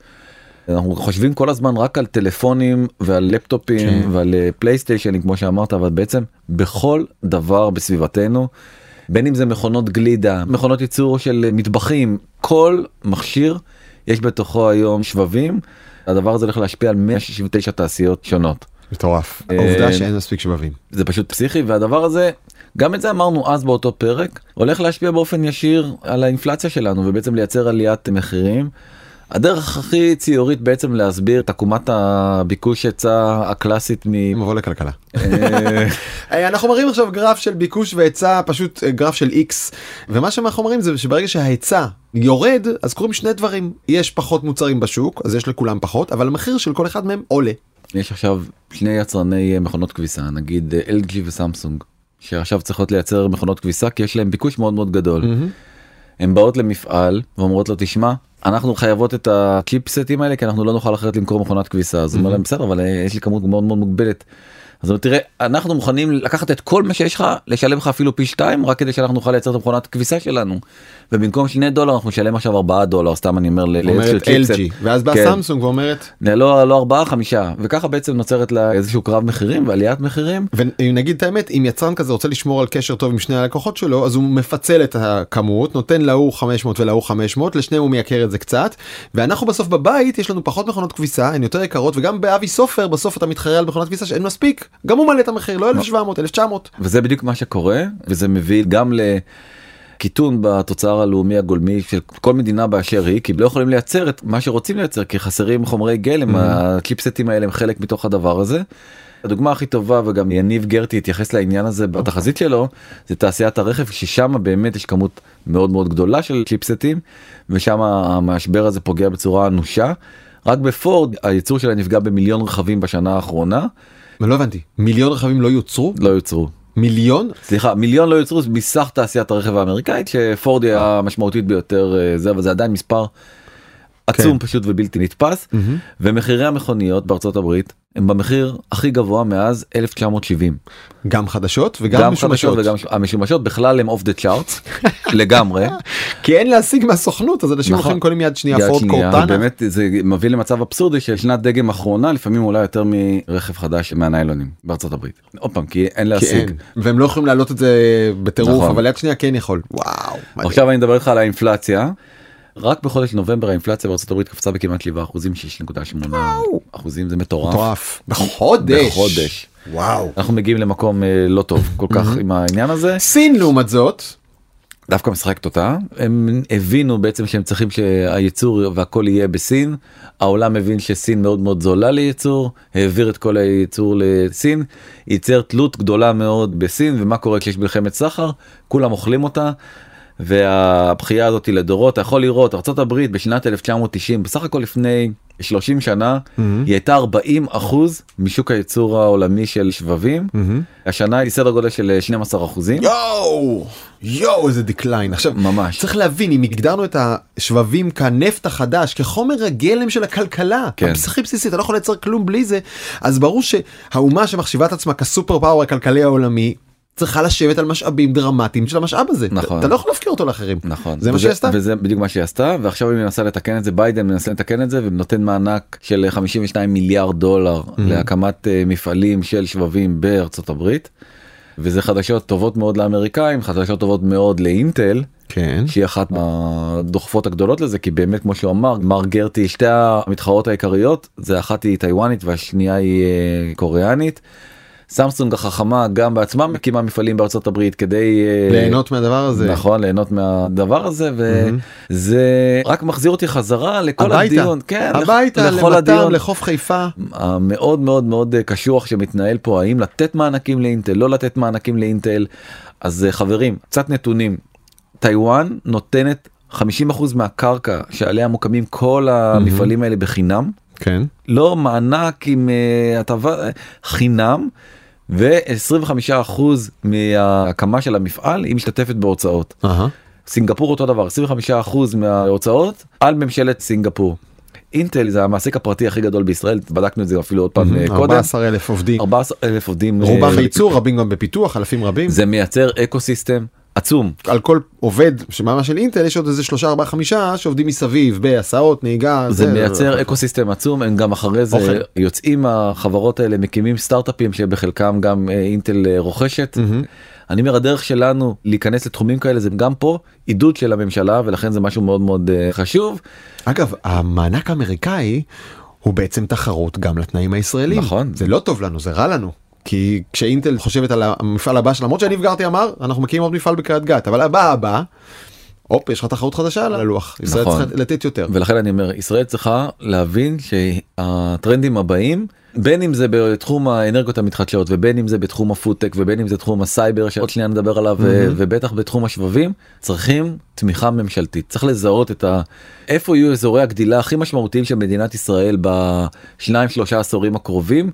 אנחנו 0.68 0.96
חושבים 0.96 1.34
כל 1.34 1.48
הזמן 1.48 1.76
רק 1.76 1.98
על 1.98 2.06
טלפונים 2.06 2.86
ועל 3.00 3.24
לפטופים 3.24 4.02
כן. 4.02 4.08
ועל 4.10 4.34
אה, 4.34 4.48
פלייסטיישנים 4.58 5.22
כמו 5.22 5.36
שאמרת 5.36 5.72
אבל 5.72 5.90
בעצם 5.90 6.22
בכל 6.48 7.04
דבר 7.24 7.70
בסביבתנו 7.70 8.48
בין 9.08 9.26
אם 9.26 9.34
זה 9.34 9.46
מכונות 9.46 9.90
גלידה 9.90 10.44
מכונות 10.46 10.80
ייצור 10.80 11.18
של 11.18 11.44
אה, 11.44 11.52
מטבחים 11.52 12.18
כל 12.40 12.84
מכשיר 13.04 13.58
יש 14.06 14.20
בתוכו 14.20 14.70
היום 14.70 15.02
שבבים 15.02 15.60
הדבר 16.06 16.34
הזה 16.34 16.44
הולך 16.46 16.56
להשפיע 16.56 16.90
על 16.90 16.96
169 16.96 17.70
תעשיות 17.70 18.24
שונות 18.24 18.66
מטורף. 18.92 19.42
העובדה 19.48 19.92
שאין 19.92 20.16
מספיק 20.16 20.40
שבבים. 20.40 20.72
זה 20.90 21.04
פשוט 21.04 21.28
פסיכי 21.32 21.62
והדבר 21.62 22.04
הזה 22.04 22.30
גם 22.78 22.94
את 22.94 23.00
זה 23.00 23.10
אמרנו 23.10 23.52
אז 23.52 23.64
באותו 23.64 23.92
פרק 23.98 24.40
הולך 24.54 24.80
להשפיע 24.80 25.10
באופן 25.10 25.44
ישיר 25.44 25.94
על 26.02 26.24
האינפלציה 26.24 26.70
שלנו 26.70 27.06
ובעצם 27.06 27.34
לייצר 27.34 27.68
עליית 27.68 28.08
מחירים. 28.08 28.70
הדרך 29.30 29.78
הכי 29.78 30.16
ציורית 30.16 30.60
בעצם 30.60 30.94
להסביר 30.94 31.40
את 31.40 31.50
עקומת 31.50 31.88
הביקוש 31.88 32.82
היצע 32.82 33.42
הקלאסית 33.46 34.02
מ... 34.06 34.40
מבוא 34.40 34.54
לכלכלה. 34.54 34.90
אה, 35.16 35.22
אה, 36.32 36.48
אנחנו 36.48 36.68
מראים 36.68 36.88
עכשיו 36.88 37.12
גרף 37.12 37.38
של 37.38 37.54
ביקוש 37.54 37.94
והיצע 37.94 38.40
פשוט 38.46 38.84
אה, 38.84 38.90
גרף 38.90 39.14
של 39.14 39.28
x 39.28 39.74
ומה 40.08 40.30
שאנחנו 40.30 40.62
אומרים 40.62 40.80
זה 40.80 40.98
שברגע 40.98 41.28
שההיצע 41.28 41.86
יורד 42.14 42.66
אז 42.82 42.94
קורים 42.94 43.12
שני 43.12 43.32
דברים 43.32 43.72
יש 43.88 44.10
פחות 44.10 44.44
מוצרים 44.44 44.80
בשוק 44.80 45.22
אז 45.24 45.34
יש 45.34 45.48
לכולם 45.48 45.78
פחות 45.80 46.12
אבל 46.12 46.26
המחיר 46.26 46.58
של 46.58 46.74
כל 46.74 46.86
אחד 46.86 47.06
מהם 47.06 47.22
עולה. 47.28 47.52
יש 47.94 48.12
עכשיו 48.12 48.42
שני 48.72 48.90
יצרני 48.90 49.58
מכונות 49.58 49.92
כביסה 49.92 50.22
נגיד 50.30 50.74
LG 50.88 51.12
וסמסונג 51.24 51.84
שעכשיו 52.20 52.60
צריכות 52.62 52.92
לייצר 52.92 53.28
מכונות 53.28 53.60
כביסה 53.60 53.90
כי 53.90 54.02
יש 54.02 54.16
להם 54.16 54.30
ביקוש 54.30 54.58
מאוד 54.58 54.74
מאוד 54.74 54.90
גדול. 54.90 55.24
הן 56.20 56.34
באות 56.34 56.56
למפעל 56.56 57.22
ואומרות 57.38 57.68
לו 57.68 57.74
תשמע 57.78 58.12
אנחנו 58.46 58.74
חייבות 58.74 59.14
את 59.14 59.28
הצ'יפסטים 59.30 60.22
האלה 60.22 60.36
כי 60.36 60.44
אנחנו 60.44 60.64
לא 60.64 60.72
נוכל 60.72 60.94
אחרת 60.94 61.16
למכור 61.16 61.40
מכונת 61.40 61.68
כביסה 61.68 62.02
אז 62.02 62.14
הוא 62.14 62.20
אומר 62.20 62.30
להם 62.30 62.42
בסדר 62.42 62.64
אבל 62.64 62.80
אה, 62.80 62.86
יש 62.86 63.14
לי 63.14 63.20
כמות 63.20 63.42
מאוד 63.42 63.64
מאוד 63.64 63.78
מוגבלת. 63.78 64.24
אז 64.82 64.92
תראה 65.00 65.18
אנחנו 65.40 65.74
מוכנים 65.74 66.12
לקחת 66.12 66.50
את 66.50 66.60
כל 66.60 66.82
מה 66.82 66.94
שיש 66.94 67.14
לך 67.14 67.24
לשלם 67.46 67.78
לך 67.78 67.88
אפילו 67.88 68.16
פי 68.16 68.26
שתיים 68.26 68.66
רק 68.66 68.78
כדי 68.78 68.92
שאנחנו 68.92 69.14
נוכל 69.14 69.30
לייצר 69.30 69.50
את 69.50 69.54
המכונת 69.54 69.86
כביסה 69.86 70.20
שלנו. 70.20 70.60
ובמקום 71.12 71.48
שני 71.48 71.70
דולר 71.70 71.94
אנחנו 71.94 72.08
נשלם 72.08 72.36
עכשיו 72.36 72.56
ארבעה 72.56 72.84
דולר 72.84 73.14
סתם 73.14 73.38
אני 73.38 73.48
אומר 73.48 73.64
ל- 73.64 73.72
לעץ 73.72 73.84
של 73.84 73.90
אומרת 73.90 74.22
צ'יפסט. 74.22 74.50
LG 74.50 74.58
ואז 74.82 75.02
בא 75.02 75.14
כן. 75.14 75.24
סמסונג 75.24 75.62
ואומרת 75.62 76.06
לא 76.20 76.68
לא 76.68 76.76
ארבעה 76.76 77.04
חמישה 77.04 77.52
וככה 77.58 77.88
בעצם 77.88 78.16
נוצרת 78.16 78.52
לה 78.52 78.72
איזשהו 78.72 79.02
קרב 79.02 79.24
מחירים 79.24 79.68
ועליית 79.68 80.00
מחירים. 80.00 80.46
ואם 80.52 80.94
נגיד 80.94 81.16
את 81.16 81.22
האמת 81.22 81.50
אם 81.50 81.62
יצרן 81.66 81.94
כזה 81.94 82.12
רוצה 82.12 82.28
לשמור 82.28 82.60
על 82.60 82.66
קשר 82.70 82.94
טוב 82.94 83.12
עם 83.12 83.18
שני 83.18 83.36
הלקוחות 83.36 83.76
שלו 83.76 84.06
אז 84.06 84.14
הוא 84.14 84.24
מפצל 84.24 84.82
את 84.84 84.96
הכמות 84.98 85.74
נותן 85.74 86.00
להוא 86.02 86.32
500 86.32 86.80
ולהוא 86.80 87.02
500 87.02 87.56
לשניהם 87.56 87.82
הוא 87.82 87.90
מייקר 87.90 88.24
את 88.24 88.30
זה 88.30 88.38
קצת 88.38 88.74
ואנחנו 89.14 89.46
בסוף 89.46 89.68
בבית 89.68 90.18
יש 90.18 90.30
לנו 90.30 90.44
פחות 90.44 90.66
מכונות 90.66 90.92
כביסה 90.92 91.28
הן 91.28 91.42
יותר 91.42 91.62
יקרות 91.62 91.96
וגם 91.96 92.20
באבי 92.20 92.48
סופר 92.48 92.88
בסוף 92.88 93.16
אתה 93.16 93.26
מתחרה 93.26 93.58
על 93.58 93.64
מכונת 93.64 93.86
כביסה 93.88 94.06
שאין 94.06 94.22
מספיק 94.22 94.67
גם 94.86 94.98
הוא 94.98 95.06
מעלה 95.06 95.20
את 95.20 95.28
המחיר 95.28 95.58
לא 95.58 95.70
1700 95.70 96.18
1900 96.18 96.70
וזה 96.80 97.00
בדיוק 97.00 97.22
מה 97.22 97.34
שקורה 97.34 97.84
וזה 98.06 98.28
מביא 98.28 98.64
גם 98.68 98.92
לקיטון 98.92 100.38
בתוצר 100.40 101.00
הלאומי 101.00 101.38
הגולמי 101.38 101.82
של 101.82 102.00
כל 102.20 102.34
מדינה 102.34 102.66
באשר 102.66 103.04
היא 103.04 103.20
כי 103.20 103.32
לא 103.32 103.46
יכולים 103.46 103.68
לייצר 103.68 104.08
את 104.08 104.20
מה 104.24 104.40
שרוצים 104.40 104.76
לייצר 104.76 105.04
כי 105.04 105.18
חסרים 105.18 105.66
חומרי 105.66 105.96
גלם 105.96 106.36
הצ'יפסטים 106.36 107.28
האלה 107.28 107.44
הם 107.44 107.50
חלק 107.50 107.80
מתוך 107.80 108.04
הדבר 108.04 108.40
הזה. 108.40 108.62
הדוגמה 109.24 109.52
הכי 109.52 109.66
טובה 109.66 110.02
וגם 110.04 110.30
יניב 110.30 110.64
גרטי 110.64 110.98
התייחס 110.98 111.32
לעניין 111.32 111.66
הזה 111.66 111.86
בתחזית 111.86 112.36
שלו 112.36 112.68
זה 113.08 113.14
תעשיית 113.14 113.58
הרכב 113.58 113.86
ששם 113.86 114.34
באמת 114.42 114.76
יש 114.76 114.86
כמות 114.86 115.20
מאוד 115.46 115.70
מאוד 115.70 115.88
גדולה 115.88 116.22
של 116.22 116.44
צ'יפסטים 116.48 117.00
ושם 117.50 117.80
המשבר 117.80 118.66
הזה 118.66 118.80
פוגע 118.80 119.08
בצורה 119.08 119.46
אנושה. 119.46 119.92
רק 120.46 120.58
בפורד 120.58 121.14
הייצור 121.22 121.58
שלה 121.58 121.74
נפגע 121.74 121.98
במיליון 121.98 122.40
רכבים 122.40 122.80
בשנה 122.80 123.14
האחרונה 123.14 123.66
לא 124.20 124.34
הבנתי 124.34 124.60
מיליון 124.78 125.12
רכבים 125.12 125.40
לא 125.40 125.48
יוצרו 125.48 125.94
לא 126.00 126.08
יוצרו. 126.08 126.48
מיליון? 126.76 127.30
סליחה 127.42 127.74
מיליון 127.74 128.08
לא 128.08 128.14
יוצרו 128.16 128.40
מסך 128.50 128.90
תעשיית 128.94 129.30
הרכב 129.30 129.56
האמריקאית 129.56 130.08
שפורד 130.08 130.64
היא 130.64 130.74
המשמעותית 130.74 131.46
ביותר 131.46 131.96
אה, 131.98 132.18
זה 132.18 132.30
אבל 132.30 132.42
זה 132.42 132.50
עדיין 132.50 132.72
מספר 132.72 133.04
עצום 134.08 134.38
כן. 134.38 134.46
פשוט 134.46 134.62
ובלתי 134.66 134.98
נתפס 134.98 135.48
ומחירי 136.00 136.46
המכוניות 136.46 137.06
בארצות 137.06 137.36
הברית 137.36 137.72
הם 137.96 138.06
במחיר 138.06 138.56
הכי 138.72 138.90
גבוה 138.90 139.24
מאז 139.24 139.64
1970 139.76 140.56
גם 141.08 141.28
חדשות 141.28 141.78
וגם 141.80 142.00
גם 142.00 142.12
משומשות. 142.12 142.58
חדשות 142.58 142.74
וגם 142.76 142.94
המשומשות 142.96 143.44
בכלל 143.44 143.80
הם 143.80 143.88
אוף 143.88 144.02
דה 144.02 144.12
צ'ארטס 144.12 144.60
לגמרי. 145.12 145.66
כי 146.22 146.36
אין 146.36 146.50
להשיג 146.50 146.84
מהסוכנות 146.84 147.44
אז 147.44 147.52
אנשים 147.52 147.74
נכון. 147.74 147.84
הולכים 147.84 148.00
קונים 148.00 148.20
יד 148.20 148.36
שנייה 148.36 148.58
פורד 148.68 148.88
קורטנה. 148.88 149.26
באמת 149.26 149.62
זה 149.66 149.88
מביא 150.04 150.30
למצב 150.30 150.60
אבסורדי 150.60 151.00
של 151.00 151.16
שנת 151.16 151.40
דגם 151.40 151.68
אחרונה 151.68 152.12
לפעמים 152.12 152.44
אולי 152.44 152.60
יותר 152.60 152.84
מרכב 152.86 153.56
חדש 153.56 153.92
מהניילונים 153.92 154.50
בארצות 154.64 154.92
הברית. 154.92 155.20
עוד 155.38 155.50
פעם 155.50 155.66
כי 155.66 155.86
אין 155.86 156.04
כי 156.04 156.04
להשיג. 156.04 156.48
אין. 156.48 156.56
והם 156.76 156.98
לא 156.98 157.04
יכולים 157.04 157.26
להעלות 157.26 157.50
את 157.50 157.58
זה 157.58 157.72
בטירוף 158.22 158.54
נכון. 158.54 158.70
אבל 158.70 158.86
יד 158.86 158.96
שנייה 158.96 159.14
כן 159.14 159.34
יכול. 159.34 159.62
וואו. 159.70 160.16
עכשיו 160.36 160.68
אני 160.70 160.76
מדבר 160.76 160.94
איתך 160.94 161.08
על 161.08 161.18
האינפלציה. 161.18 161.90
רק 162.62 162.82
בחודש 162.82 163.14
נובמבר 163.14 163.48
האינפלציה 163.48 163.88
בארצות 163.88 164.10
הברית 164.10 164.28
קפצה 164.28 164.50
בכמעט 164.50 164.80
7 164.80 165.02
אחוזים 165.02 165.32
6.8 165.66 166.06
אחוזים 166.72 167.08
זה 167.08 167.16
מטורף. 167.16 167.54
מטורף. 167.54 168.02
בחודש. 168.08 168.86
בחודש. 168.86 169.46
וואו. 169.72 170.12
אנחנו 170.16 170.32
מגיעים 170.32 170.58
למקום 170.58 171.02
אה, 171.02 171.26
לא 171.28 171.42
טוב 171.42 171.68
כל 171.76 171.86
כך 171.90 172.16
עם 172.16 172.32
העניין 172.32 172.70
הזה 172.70 172.98
סין 172.98 173.36
לעומת 173.36 173.68
זאת. 173.68 174.02
דווקא 174.90 175.10
משחקת 175.10 175.44
אותה 175.44 175.76
הם 175.96 176.42
הבינו 176.50 176.98
בעצם 176.98 177.26
שהם 177.26 177.42
צריכים 177.42 177.70
שהייצור 177.70 178.62
והכל 178.74 179.04
יהיה 179.08 179.28
בסין 179.28 179.76
העולם 180.20 180.52
מבין 180.52 180.78
שסין 180.78 181.22
מאוד 181.22 181.40
מאוד 181.40 181.62
זולה 181.62 181.90
לייצור 181.90 182.50
העביר 182.74 183.10
את 183.10 183.16
כל 183.16 183.36
הייצור 183.36 183.94
לסין 183.98 184.64
ייצר 185.06 185.40
תלות 185.42 185.76
גדולה 185.76 186.12
מאוד 186.12 186.58
בסין 186.58 187.02
ומה 187.02 187.16
קורה 187.16 187.40
כשיש 187.40 187.58
מלחמת 187.58 187.94
סחר 187.94 188.30
כולם 188.68 188.92
אוכלים 188.92 189.24
אותה. 189.24 189.52
והבכייה 190.20 191.26
הזאת 191.26 191.48
לדורות 191.48 191.92
אתה 191.92 192.00
יכול 192.00 192.20
לראות 192.20 192.54
ארה"ב 192.54 192.94
בשנת 192.94 193.46
1990 193.46 194.22
בסך 194.22 194.42
הכל 194.42 194.58
לפני 194.58 195.10
30 195.40 195.80
שנה 195.80 196.18
היא 196.38 196.44
הייתה 196.66 196.94
40 196.94 197.46
אחוז 197.50 198.02
משוק 198.18 198.50
הייצור 198.50 199.00
העולמי 199.02 199.46
של 199.46 199.70
שבבים 199.70 200.26
השנה 200.86 201.18
היא 201.18 201.30
סדר 201.30 201.50
גודל 201.50 201.68
של 201.68 201.96
12 202.00 202.44
אחוזים. 202.44 202.82
יואו. 202.82 203.66
יואו 204.02 204.48
איזה 204.48 204.62
decline. 204.62 205.12
עכשיו 205.12 205.32
ממש. 205.36 205.78
צריך 205.78 205.96
להבין 205.96 206.32
אם 206.32 206.42
הגדרנו 206.42 206.84
את 206.84 206.96
השבבים 206.98 207.90
כנפט 207.90 208.46
החדש 208.46 208.94
כחומר 208.94 209.44
הגלם 209.46 209.90
של 209.90 210.02
הכלכלה. 210.04 210.68
כן. 210.76 210.92
הכי 211.06 211.22
בסיסי 211.22 211.48
אתה 211.48 211.56
לא 211.56 211.62
יכול 211.62 211.74
לייצר 211.74 211.96
כלום 211.96 212.26
בלי 212.26 212.44
זה 212.44 212.58
אז 213.00 213.18
ברור 213.18 213.42
שהאומה 213.42 214.26
שמחשיבה 214.26 214.66
את 214.66 214.72
עצמה 214.72 214.94
כ 214.94 215.07
super 215.07 215.38
power 215.38 215.62
הכלכלי 215.62 216.02
העולמי. 216.02 216.54
צריכה 216.98 217.22
לשבת 217.22 217.58
על 217.58 217.64
משאבים 217.64 218.12
דרמטיים 218.12 218.66
של 218.66 218.76
המשאב 218.76 219.06
הזה. 219.08 219.28
נכון. 219.30 219.58
אתה 219.58 219.68
לא 219.68 219.74
יכול 219.74 219.90
להפקיר 219.90 220.10
אותו 220.10 220.24
לאחרים. 220.24 220.58
נכון 220.64 221.00
זה 221.00 221.12
מה 221.12 221.18
שהיא 221.18 221.30
עשתה. 221.30 221.50
וזה 221.52 221.76
בדיוק 221.76 222.00
מה 222.00 222.08
שהיא 222.08 222.22
עשתה 222.22 222.56
ועכשיו 222.62 222.90
היא 222.90 222.98
מנסה 222.98 223.22
לתקן 223.22 223.56
את 223.56 223.64
זה 223.64 223.72
ביידן 223.72 224.06
מנסה 224.06 224.30
לתקן 224.30 224.62
את 224.62 224.70
זה 224.70 224.80
ונותן 224.84 225.22
מענק 225.22 225.78
של 225.80 226.06
52 226.10 226.72
מיליארד 226.72 227.20
דולר 227.20 227.62
להקמת 227.78 228.48
אה, 228.48 228.62
מפעלים 228.66 229.22
של 229.22 229.46
שבבים 229.46 230.00
בארצות 230.00 230.48
הברית. 230.48 230.90
וזה 231.58 231.82
חדשות 231.82 232.26
טובות 232.26 232.56
מאוד 232.56 232.76
לאמריקאים 232.76 233.42
חדשות 233.42 233.80
טובות 233.80 234.02
מאוד 234.02 234.40
לאינטל 234.40 235.02
כן. 235.28 235.64
שהיא 235.66 235.84
אחת 235.84 236.10
מהדוחפות 236.10 237.26
הגדולות 237.26 237.60
לזה 237.60 237.78
כי 237.78 237.90
באמת 237.90 238.22
כמו 238.22 238.34
שהוא 238.34 238.50
אמר 238.50 238.78
מר 238.78 239.04
גרטי 239.04 239.48
שתי 239.48 239.66
המתחרות 239.68 240.48
העיקריות 240.48 241.08
זה 241.16 241.38
אחת 241.38 241.62
היא 241.62 241.78
טיוואנית 241.78 242.24
והשנייה 242.24 242.74
היא 242.74 243.04
אה, 243.04 243.52
קוריאנית. 243.56 244.20
סמסונג 244.90 245.34
החכמה 245.34 245.88
גם 245.92 246.14
בעצמה 246.14 246.46
מקימה 246.46 246.82
מפעלים 246.82 247.16
בארצות 247.16 247.46
הברית 247.46 247.74
כדי 247.74 248.24
אה, 248.26 248.48
ליהנות 248.50 248.90
מהדבר 248.90 249.24
הזה. 249.24 249.52
נכון 249.52 249.80
ליהנות 249.80 250.12
מהדבר 250.12 250.86
הזה 250.86 251.10
וזה 251.90 252.22
רק 252.66 252.82
מחזיר 252.82 253.10
אותי 253.10 253.28
חזרה 253.28 253.82
לכל 253.82 254.04
הביתה. 254.12 254.24
הדיון 254.34 254.60
כן 254.66 254.92
הביתה 254.94 255.50
לכל 255.50 255.66
למתם 255.66 255.76
הדיון 255.76 256.12
לחוף 256.12 256.42
חיפה. 256.42 256.86
המאוד 257.12 257.80
מאוד 257.80 258.04
מאוד 258.04 258.34
קשוח 258.46 258.86
שמתנהל 258.86 259.38
פה 259.38 259.62
האם 259.62 259.80
לתת 259.80 260.14
מענקים 260.14 260.60
לאינטל 260.60 260.92
לא 260.92 261.10
לתת 261.10 261.36
מענקים 261.36 261.76
לאינטל 261.76 262.26
אז 262.80 263.04
אה, 263.04 263.12
חברים 263.12 263.56
קצת 263.68 263.90
נתונים 263.90 264.36
טיוואן 264.98 265.58
נותנת 265.64 266.28
50% 266.52 266.62
מהקרקע 267.14 267.80
שעליה 267.90 268.28
מוקמים 268.28 268.64
כל 268.64 269.08
המפעלים 269.08 269.82
האלה 269.82 269.96
בחינם 269.96 270.50
כן. 270.80 271.02
לא 271.28 271.56
מענק 271.56 272.26
עם 272.26 272.48
אה, 272.48 273.00
הטבה 273.00 273.44
אה, 273.44 273.50
חינם 273.84 274.48
ו-25% 275.10 276.42
מההקמה 276.84 277.80
של 277.80 277.94
המפעל 277.94 278.44
היא 278.44 278.54
משתתפת 278.54 278.94
בהוצאות. 278.94 279.54
אהה. 279.64 279.88
סינגפור 280.26 280.70
אותו 280.70 280.86
דבר 280.86 281.08
25% 281.70 281.96
מההוצאות 281.96 282.84
על 283.00 283.14
ממשלת 283.14 283.60
סינגפור. 283.60 284.16
אינטל 284.74 285.10
זה 285.10 285.24
המעסיק 285.24 285.56
הפרטי 285.56 285.86
הכי 285.86 286.00
גדול 286.00 286.22
בישראל 286.22 286.60
בדקנו 286.70 287.02
את 287.02 287.08
זה 287.08 287.20
אפילו 287.20 287.42
עוד 287.42 287.50
פעם 287.50 287.76
אה, 287.76 287.88
קודם 287.88 288.00
14 288.00 288.48
אלף 288.48 288.68
עובדים. 288.68 289.00
14 289.00 289.38
אלף 289.42 289.68
עובדים 289.68 290.02
רובם 290.02 290.24
אה, 290.24 290.36
בייצור 290.36 290.74
רבים 290.74 290.96
גם 290.96 291.08
בפיתוח 291.08 291.56
אלפים 291.56 291.84
רבים. 291.84 292.10
זה 292.10 292.26
מייצר 292.26 292.70
אקו 292.84 293.00
סיסטם 293.00 293.44
עצום 293.78 294.12
על 294.26 294.40
כל 294.40 294.58
עובד 294.80 295.12
שממה 295.28 295.64
של 295.64 295.76
אינטל 295.76 296.06
יש 296.06 296.16
עוד 296.16 296.26
איזה 296.26 296.44
שלושה 296.44 296.68
ארבעה 296.68 296.86
חמישה 296.86 297.36
שעובדים 297.36 297.66
מסביב 297.66 298.18
בהסעות 298.22 298.84
נהיגה 298.84 299.26
זה 299.30 299.52
מייצר 299.52 300.00
אקו 300.00 300.16
סיסטם 300.16 300.50
עצום 300.50 300.82
הם 300.82 300.96
גם 300.96 301.12
אחרי 301.12 301.46
זה 301.46 301.56
אוכל. 301.56 301.78
יוצאים 301.96 302.46
החברות 302.46 303.20
האלה 303.20 303.38
מקימים 303.38 303.76
סטארט-אפים 303.76 304.32
שבחלקם 304.32 305.00
גם 305.00 305.28
אה, 305.28 305.40
אינטל 305.40 305.86
אה, 305.86 305.94
רוכשת. 305.98 306.58
אני 307.30 307.40
אומר 307.40 307.56
הדרך 307.56 307.84
שלנו 307.84 308.34
להיכנס 308.44 308.86
לתחומים 308.86 309.18
כאלה 309.18 309.40
זה 309.40 309.50
גם 309.50 309.74
פה 309.74 309.98
עידוד 310.26 310.56
של 310.56 310.72
הממשלה 310.72 311.22
ולכן 311.24 311.52
זה 311.52 311.60
משהו 311.60 311.82
מאוד 311.82 312.00
מאוד 312.00 312.30
אה, 312.30 312.48
חשוב. 312.52 313.00
אגב 313.44 313.72
המענק 313.84 314.50
האמריקאי 314.50 315.22
הוא 315.80 315.94
בעצם 315.94 316.26
תחרות 316.26 316.78
גם 316.78 316.98
לתנאים 316.98 317.32
הישראלים 317.32 317.78
נכון. 317.78 318.12
זה 318.14 318.26
לא 318.26 318.38
טוב 318.38 318.62
לנו 318.62 318.80
זה 318.80 318.92
רע 318.92 319.06
לנו. 319.06 319.47
כי 319.68 320.02
כשאינטל 320.12 320.58
חושבת 320.58 320.90
על 320.90 321.02
המפעל 321.06 321.56
הבא 321.56 321.72
שלה 321.72 321.84
למרות 321.86 322.00
שאני 322.00 322.16
גרתי 322.16 322.46
אמר 322.46 322.72
אנחנו 322.80 323.02
מקימים 323.02 323.22
עוד 323.22 323.32
מפעל 323.32 323.54
בקריית 323.54 323.84
גת 323.84 324.08
אבל 324.08 324.20
הבא 324.20 324.52
הבא. 324.52 324.82
הופ 325.62 325.88
יש 325.88 326.00
לך 326.00 326.06
תחרות 326.06 326.34
חדשה 326.34 326.66
על 326.66 326.74
הלוח 326.74 327.20
ישראל 327.22 327.42
נכון. 327.42 327.58
צריכה 327.58 327.76
לתת 327.76 328.04
יותר. 328.04 328.26
ולכן 328.30 328.56
אני 328.56 328.70
אומר 328.70 328.94
ישראל 328.94 329.24
צריכה 329.24 329.68
להבין 329.80 330.36
שהטרנדים 330.38 331.76
הבאים 331.76 332.26
בין 332.56 332.82
אם 332.82 332.94
זה 332.94 333.06
בתחום 333.10 333.68
האנרגיות 333.68 334.18
המתחדשות 334.18 334.66
ובין 334.70 334.98
אם 334.98 335.08
זה 335.08 335.18
בתחום 335.18 335.50
הפודטק 335.50 335.92
ובין 335.96 336.20
אם 336.20 336.28
זה 336.28 336.36
תחום 336.36 336.62
הסייבר 336.62 337.08
שעוד 337.08 337.30
שנייה 337.30 337.48
נדבר 337.48 337.78
עליו 337.78 337.96
ו- 338.00 338.28
ובטח 338.36 338.72
בתחום 338.72 339.04
השבבים 339.04 339.52
צריכים 339.80 340.36
תמיכה 340.54 340.90
ממשלתית 340.90 341.44
צריך 341.48 341.64
לזהות 341.64 342.10
את 342.10 342.24
ה... 342.24 342.40
איפה 342.88 343.16
יהיו 343.16 343.32
אזורי 343.32 343.62
הגדילה 343.62 343.98
הכי 343.98 344.16
משמעותיים 344.16 344.64
של 344.64 344.74
מדינת 344.74 345.14
ישראל 345.14 345.56
בשניים 345.60 346.68
שלושה 346.68 347.00
עשורים 347.00 347.36
הקרובים 347.36 347.90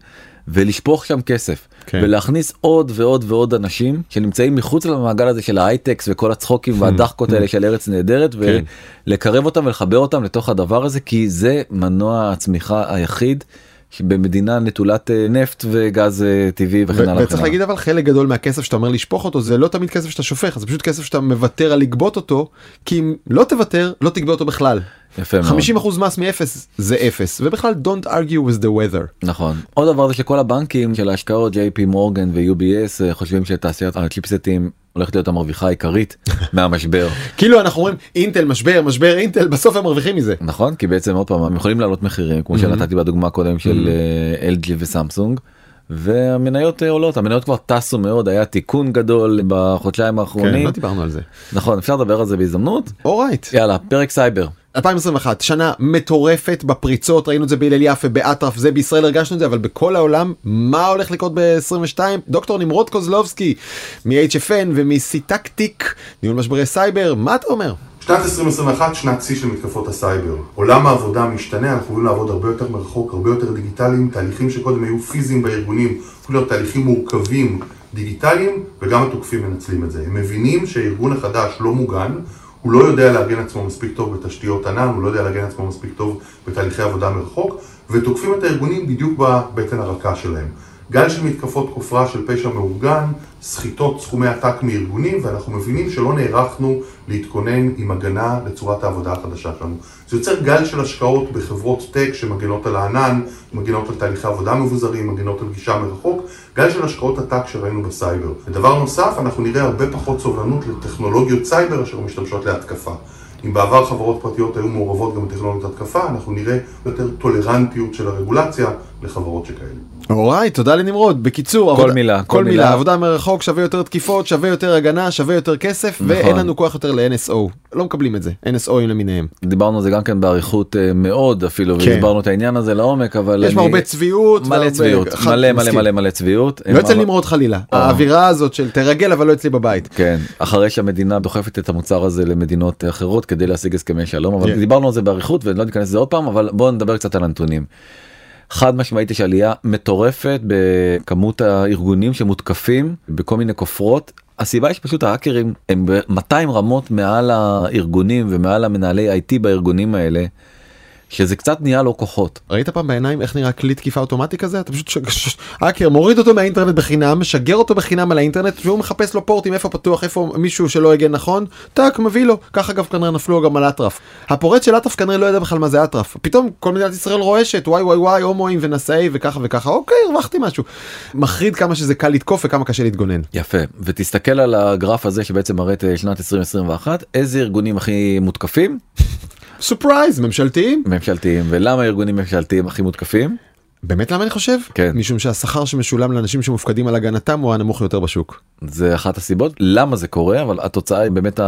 ולשפוך 0.48 1.06
שם 1.06 1.20
כסף 1.20 1.68
כן. 1.86 2.00
ולהכניס 2.02 2.52
עוד 2.60 2.92
ועוד 2.94 3.24
ועוד 3.28 3.54
אנשים 3.54 4.02
שנמצאים 4.08 4.54
מחוץ 4.54 4.86
למעגל 4.86 5.28
הזה 5.28 5.42
של 5.42 5.58
ההייטק 5.58 6.08
וכל 6.12 6.32
הצחוקים 6.32 6.74
והדחקות 6.82 7.32
האלה 7.32 7.48
של 7.48 7.64
ארץ 7.64 7.88
נהדרת 7.88 8.34
כן. 8.34 8.64
ולקרב 9.06 9.44
אותם 9.44 9.66
ולחבר 9.66 9.98
אותם 9.98 10.24
לתוך 10.24 10.48
הדבר 10.48 10.84
הזה 10.84 11.00
כי 11.00 11.28
זה 11.28 11.62
מנוע 11.70 12.30
הצמיחה 12.32 12.94
היחיד 12.94 13.44
במדינה 14.00 14.58
נטולת 14.58 15.10
אה, 15.10 15.26
נפט 15.30 15.64
וגז 15.70 16.22
אה, 16.22 16.50
טבעי 16.54 16.84
וכן 16.88 17.08
הלאה. 17.08 17.24
וצריך. 17.24 17.42
להגיד 17.42 17.60
אבל 17.60 17.76
חלק 17.76 18.04
גדול 18.04 18.26
מהכסף 18.26 18.62
שאתה 18.62 18.76
אומר 18.76 18.88
לשפוך 18.88 19.24
אותו 19.24 19.40
זה 19.40 19.58
לא 19.58 19.68
תמיד 19.68 19.90
כסף 19.90 20.10
שאתה 20.10 20.22
שופך 20.22 20.58
זה 20.58 20.66
פשוט 20.66 20.82
כסף 20.82 21.04
שאתה 21.04 21.20
מוותר 21.20 21.72
על 21.72 21.78
לגבות 21.78 22.16
אותו 22.16 22.50
כי 22.84 22.98
אם 22.98 23.14
לא 23.30 23.44
תוותר 23.44 23.92
לא 24.00 24.10
תגבה 24.10 24.32
אותו 24.32 24.44
בכלל. 24.44 24.80
יפה 25.18 25.40
מאוד. 25.40 25.60
50% 25.60 25.98
מס 25.98 26.18
מאפס 26.18 26.68
זה 26.78 26.96
אפס 27.08 27.40
ובכלל 27.40 27.74
don't 27.84 28.06
argue 28.06 28.50
with 28.50 28.62
the 28.62 28.66
weather. 28.66 29.26
נכון. 29.26 29.56
עוד 29.74 29.92
דבר 29.92 30.08
זה 30.08 30.14
שכל 30.14 30.38
הבנקים 30.38 30.94
של 30.94 31.08
ההשקעות 31.08 31.54
JP 31.54 31.86
מורגן 31.86 32.30
ו-UBS 32.34 33.04
אה, 33.04 33.14
חושבים 33.14 33.44
שתעשיית 33.44 33.96
הצ'יפסטים 33.96 34.70
הולכת 34.92 35.14
להיות 35.14 35.28
המרוויחה 35.28 35.66
העיקרית 35.66 36.16
מהמשבר. 36.52 37.08
כאילו 37.36 37.60
אנחנו 37.60 37.80
אומרים 37.80 37.96
אינטל 38.16 38.44
משבר 38.44 38.82
משבר 38.82 39.18
אינטל 39.18 39.48
בסוף 39.48 39.76
הם 39.76 39.84
מרוויחים 39.84 40.16
מזה. 40.16 40.34
נכון 40.40 40.74
כי 40.74 40.86
בעצם 40.86 41.14
עוד 41.14 41.26
פעם 41.26 41.42
הם 41.42 41.56
יכולים 41.56 41.80
לעלות 41.80 42.02
מחירים 42.02 42.42
כמו 42.42 42.58
שנתתי 42.58 42.94
בדוגמה 42.94 43.30
קודם 43.30 43.58
של 43.58 43.88
אה, 44.42 44.50
LG 44.50 44.70
וסמסונג. 44.78 45.40
והמניות 45.90 46.82
אה, 46.82 46.90
עולות 46.90 47.16
המניות 47.16 47.44
כבר 47.44 47.56
טסו 47.56 47.98
מאוד 47.98 48.28
היה 48.28 48.44
תיקון 48.44 48.92
גדול 48.92 49.40
בחודשיים 49.46 50.14
כן, 50.14 50.18
האחרונים 50.18 50.64
לא 50.64 50.70
דיברנו 50.70 51.02
על 51.02 51.10
זה. 51.10 51.20
נכון 51.52 51.78
אפשר 51.78 51.96
לדבר 51.96 52.20
על 52.20 52.26
זה 52.26 52.36
בהזדמנות 52.36 52.92
alright. 53.04 53.46
יאללה 53.52 53.78
פרק 53.78 54.10
סייבר 54.10 54.46
2021 54.76 55.40
שנה 55.40 55.72
מטורפת 55.78 56.64
בפריצות 56.64 57.28
ראינו 57.28 57.44
את 57.44 57.48
זה 57.48 57.56
בהלל 57.56 57.82
יפה 57.82 58.08
באטרף 58.08 58.56
זה 58.56 58.70
בישראל 58.70 59.04
הרגשנו 59.04 59.34
את 59.34 59.38
זה 59.40 59.46
אבל 59.46 59.58
בכל 59.58 59.96
העולם 59.96 60.32
מה 60.44 60.86
הולך 60.86 61.10
לקרות 61.10 61.32
ב-22 61.34 62.00
דוקטור 62.28 62.58
נמרוד 62.58 62.90
קוזלובסקי 62.90 63.54
מ-HFN 64.04 64.68
ומסיטקטיק 64.74 65.94
ניהול 66.22 66.38
משברי 66.38 66.66
סייבר 66.66 67.14
מה 67.14 67.34
אתה 67.34 67.46
אומר? 67.46 67.74
שנת 68.00 68.20
2021, 68.20 68.94
שנת 68.94 69.22
שיא 69.22 69.36
של 69.36 69.46
מתקפות 69.46 69.88
הסייבר. 69.88 70.36
עולם 70.54 70.86
העבודה 70.86 71.26
משתנה, 71.26 71.72
אנחנו 71.72 71.84
יכולים 71.84 72.04
לעבוד 72.04 72.30
הרבה 72.30 72.48
יותר 72.48 72.68
מרחוק, 72.68 73.12
הרבה 73.12 73.30
יותר 73.30 73.52
דיגיטליים, 73.52 74.10
תהליכים 74.12 74.50
שקודם 74.50 74.84
היו 74.84 74.98
פיזיים 74.98 75.42
בארגונים, 75.42 76.00
להיות 76.28 76.48
תהליכים 76.48 76.82
מורכבים 76.82 77.60
דיגיטליים, 77.94 78.64
וגם 78.82 79.02
התוקפים 79.02 79.50
מנצלים 79.50 79.84
את 79.84 79.90
זה. 79.90 80.02
הם 80.06 80.14
מבינים 80.14 80.66
שהארגון 80.66 81.12
החדש 81.12 81.52
לא 81.60 81.72
מוגן, 81.72 82.12
הוא 82.64 82.72
לא 82.72 82.78
יודע 82.78 83.12
לארגן 83.12 83.38
עצמו 83.38 83.64
מספיק 83.64 83.96
טוב 83.96 84.16
בתשתיות 84.16 84.66
ענן, 84.66 84.88
הוא 84.88 85.02
לא 85.02 85.08
יודע 85.08 85.22
לארגן 85.22 85.44
עצמו 85.44 85.66
מספיק 85.66 85.90
טוב 85.96 86.20
בתהליכי 86.48 86.82
עבודה 86.82 87.10
מרחוק, 87.10 87.60
ותוקפים 87.90 88.34
את 88.38 88.42
הארגונים 88.42 88.86
בדיוק 88.86 89.18
בבטן 89.18 89.78
הרכה 89.78 90.16
שלהם. 90.16 90.48
גל 90.90 91.08
של 91.08 91.24
מתקפות 91.24 91.70
כופרה 91.74 92.08
של 92.08 92.26
פשע 92.26 92.48
מאורגן, 92.48 93.04
סחיטות 93.42 94.00
סכומי 94.00 94.26
עתק 94.26 94.62
מארגונים, 94.62 95.20
ואנחנו 95.22 95.52
מבינים 95.52 95.90
שלא 95.90 96.14
נערכנו 96.14 96.80
להתכונן 97.08 97.68
עם 97.76 97.90
הגנה 97.90 98.38
לצורת 98.46 98.84
העבודה 98.84 99.12
החדשה 99.12 99.50
שלנו. 99.58 99.74
זה 100.08 100.16
יוצר 100.16 100.40
גל 100.40 100.64
של 100.64 100.80
השקעות 100.80 101.32
בחברות 101.32 101.88
טק 101.92 102.10
שמגנות 102.12 102.66
על 102.66 102.76
הענן, 102.76 103.22
מגנות 103.52 103.88
על 103.88 103.94
תהליכי 103.94 104.26
עבודה 104.26 104.54
מבוזרים, 104.54 105.14
מגנות 105.14 105.40
על 105.40 105.46
גישה 105.54 105.78
מרחוק, 105.78 106.22
גל 106.56 106.70
של 106.70 106.84
השקעות 106.84 107.18
עתק 107.18 107.46
שראינו 107.46 107.82
בסייבר. 107.82 108.32
ודבר 108.46 108.78
נוסף, 108.78 109.14
אנחנו 109.18 109.42
נראה 109.42 109.62
הרבה 109.62 109.92
פחות 109.92 110.20
סובלנות 110.20 110.64
לטכנולוגיות 110.66 111.44
סייבר 111.44 111.82
אשר 111.82 112.00
משתמשות 112.00 112.44
להתקפה. 112.44 112.94
אם 113.44 113.54
בעבר 113.54 113.86
חברות 113.86 114.18
פרטיות 114.22 114.56
היו 114.56 114.68
מעורבות 114.68 115.14
גם 115.14 115.28
בטכנולוגיות 115.28 115.72
התקפה, 115.72 116.08
אנחנו 116.08 116.32
נראה 116.32 116.58
יותר 116.86 117.08
טולרנטיות 117.18 117.94
של 117.94 118.08
הרגולציה 118.08 118.70
לחברות 119.02 119.46
שכאלה. 119.46 119.93
אוריי, 120.10 120.50
תודה 120.50 120.74
לנמרוד. 120.76 121.22
בקיצור, 121.22 121.70
כל 121.76 121.80
עבודה, 121.80 121.94
מילה, 121.94 122.22
כל 122.22 122.36
כל 122.38 122.44
מילה, 122.44 122.56
מילה. 122.62 122.72
עבודה 122.72 122.96
מרחוק 122.96 123.42
שווה 123.42 123.62
יותר 123.62 123.82
תקיפות, 123.82 124.26
שווה 124.26 124.48
יותר 124.48 124.74
הגנה, 124.74 125.10
שווה 125.10 125.34
יותר 125.34 125.56
כסף, 125.56 125.88
נכון. 126.00 126.06
ואין 126.08 126.36
לנו 126.36 126.56
כוח 126.56 126.74
יותר 126.74 126.92
ל-NSO. 126.92 127.34
לא 127.74 127.84
מקבלים 127.84 128.16
את 128.16 128.22
זה, 128.22 128.30
NSOים 128.46 128.86
למיניהם. 128.88 129.26
דיברנו 129.44 129.76
על 129.76 129.82
זה 129.82 129.90
גם 129.90 130.02
כן 130.02 130.20
באריכות 130.20 130.76
אה, 130.76 130.92
מאוד 130.94 131.44
אפילו 131.44 131.76
כן. 131.80 131.90
והסברנו 131.90 132.20
את 132.20 132.26
העניין 132.26 132.56
הזה 132.56 132.74
לעומק 132.74 133.16
אבל 133.16 133.44
יש 133.44 133.52
אני- 133.54 133.62
הרבה 133.62 133.80
צביעות. 133.80 134.42
מלא 134.46 134.54
והרבה- 134.56 134.70
צביעות 134.70 135.14
אחד- 135.14 135.30
מלא 135.30 135.52
מלא. 135.52 135.70
מלא 135.72 135.90
מלא 135.90 136.10
צביעות. 136.10 136.60
לא 136.72 136.80
אצל 136.80 136.94
נמרוד 136.94 137.24
חלילה. 137.24 137.60
או. 137.72 137.78
האווירה 137.78 138.26
הזאת 138.26 138.54
של 138.54 138.70
תרגל 138.70 139.12
אבל 139.12 139.26
לא 139.26 139.32
אצלי 139.32 139.50
בבית. 139.50 139.88
כן 139.94 140.16
אחרי 140.38 140.70
שהמדינה 140.70 141.18
דוחפת 141.18 141.58
את 141.58 141.68
המוצר 141.68 142.04
הזה 142.04 142.24
למדינות 142.24 142.84
אחרות 142.88 143.24
כדי 143.26 143.46
להשיג 143.46 143.74
הסכמי 143.74 144.06
שלום 144.06 144.34
אבל 144.34 144.52
כן. 144.52 144.58
דיברנו 144.58 144.86
על 144.86 144.92
זה 144.92 145.02
באריכות 145.02 145.40
ולא 145.44 145.64
ניכנס 145.64 145.88
לזה 145.88 145.98
עוד 145.98 146.08
פעם 146.08 146.26
אבל 146.26 146.48
בואו 146.52 146.70
נדבר 146.70 146.96
קצת 146.96 147.14
על 147.14 147.24
הנתונים. 147.24 147.64
חד 148.54 148.76
משמעית 148.76 149.10
יש 149.10 149.20
עלייה 149.20 149.52
מטורפת 149.64 150.40
בכמות 150.46 151.40
הארגונים 151.40 152.12
שמותקפים 152.12 152.94
בכל 153.08 153.36
מיני 153.36 153.54
כופרות. 153.54 154.12
הסיבה 154.38 154.68
היא 154.68 154.74
שפשוט 154.74 155.02
ההאקרים 155.02 155.52
הם 155.68 155.86
ב-200 155.86 156.50
רמות 156.50 156.90
מעל 156.90 157.30
הארגונים 157.30 158.26
ומעל 158.30 158.64
המנהלי 158.64 159.18
IT 159.18 159.38
בארגונים 159.40 159.94
האלה. 159.94 160.24
שזה 161.14 161.36
קצת 161.36 161.60
נהיה 161.60 161.82
לו 161.82 161.96
כוחות. 161.96 162.40
ראית 162.50 162.68
פעם 162.68 162.86
בעיניים 162.86 163.22
איך 163.22 163.36
נראה 163.36 163.52
כלי 163.52 163.74
תקיפה 163.74 164.00
אוטומטי 164.00 164.36
כזה? 164.36 164.60
אתה 164.60 164.72
פשוט 164.72 165.04
האקר 165.60 165.88
מוריד 165.88 166.18
אותו 166.18 166.34
מהאינטרנט 166.34 166.74
בחינם, 166.74 167.20
משגר 167.20 167.56
אותו 167.56 167.74
בחינם 167.74 168.12
על 168.12 168.18
האינטרנט, 168.18 168.54
והוא 168.64 168.78
מחפש 168.78 169.14
לו 169.14 169.26
פורטים 169.26 169.54
איפה 169.54 169.68
פתוח, 169.68 170.04
איפה 170.04 170.32
מישהו 170.36 170.68
שלא 170.68 170.92
הגן 170.92 171.12
נכון, 171.12 171.46
טאק, 171.74 171.98
מביא 171.98 172.24
לו. 172.24 172.38
ככה 172.52 172.72
אגב 172.72 172.84
כנראה 172.84 173.10
נפלו 173.10 173.42
גם 173.42 173.56
על 173.56 173.64
אטרף. 173.64 174.00
הפורץ 174.28 174.64
של 174.64 174.76
אטרף 174.76 174.94
כנראה 174.94 175.18
לא 175.18 175.26
ידע 175.26 175.38
בכלל 175.38 175.58
מה 175.58 175.68
זה 175.68 175.84
אטרף. 175.84 176.16
פתאום 176.22 176.50
כל 176.60 176.72
מדינת 176.72 176.92
ישראל 176.92 177.20
רועשת, 177.20 177.68
וואי 177.68 177.82
וואי 177.82 177.96
וואי, 177.96 178.22
הומואים 178.22 178.58
ונשאי 178.62 179.08
וככה 179.12 179.40
וככה, 179.42 179.70
אוקיי, 179.70 179.96
הרווחתי 180.08 180.38
משהו. 180.40 180.64
מחריד 181.14 181.56
כמה 181.56 181.74
שזה 181.74 181.94
קל 181.94 182.08
לתקוף 182.08 182.44
וכמה 182.44 182.64
קשה 182.64 182.82
להתגונן. 182.82 183.20
יפה 183.34 183.58
ותסתכל 183.80 184.40
על 184.40 184.54
הגרף 184.54 185.06
הזה 185.06 185.24
שבעצם 185.24 185.56
מראה 185.56 185.72
את 185.72 185.84
אה, 185.84 185.96
שנת 185.96 186.18
2021 186.18 187.04
איזה 187.14 187.38
ארגונים 187.38 187.76
הכי 187.76 188.18
מותקפים 188.18 188.78
surprise, 189.60 190.20
ממשלתיים. 190.20 190.84
ממשלתיים 190.86 191.44
ולמה 191.48 191.84
ארגונים 191.84 192.16
ממשלתיים 192.16 192.66
הכי 192.66 192.82
מותקפים 192.82 193.36
באמת 193.86 194.10
למה 194.10 194.22
אני 194.22 194.30
חושב? 194.30 194.58
כן. 194.74 194.92
משום 194.94 195.18
שהשכר 195.18 195.64
שמשולם 195.64 196.12
לאנשים 196.12 196.42
שמופקדים 196.42 196.86
על 196.86 196.94
הגנתם 196.94 197.40
הוא 197.40 197.54
הנמוך 197.54 197.80
יותר 197.80 198.00
בשוק. 198.00 198.42
זה 198.68 198.94
אחת 198.94 199.16
הסיבות 199.16 199.52
למה 199.60 199.96
זה 199.96 200.08
קורה 200.08 200.42
אבל 200.42 200.58
התוצאה 200.62 201.00
היא 201.00 201.10
באמת 201.10 201.40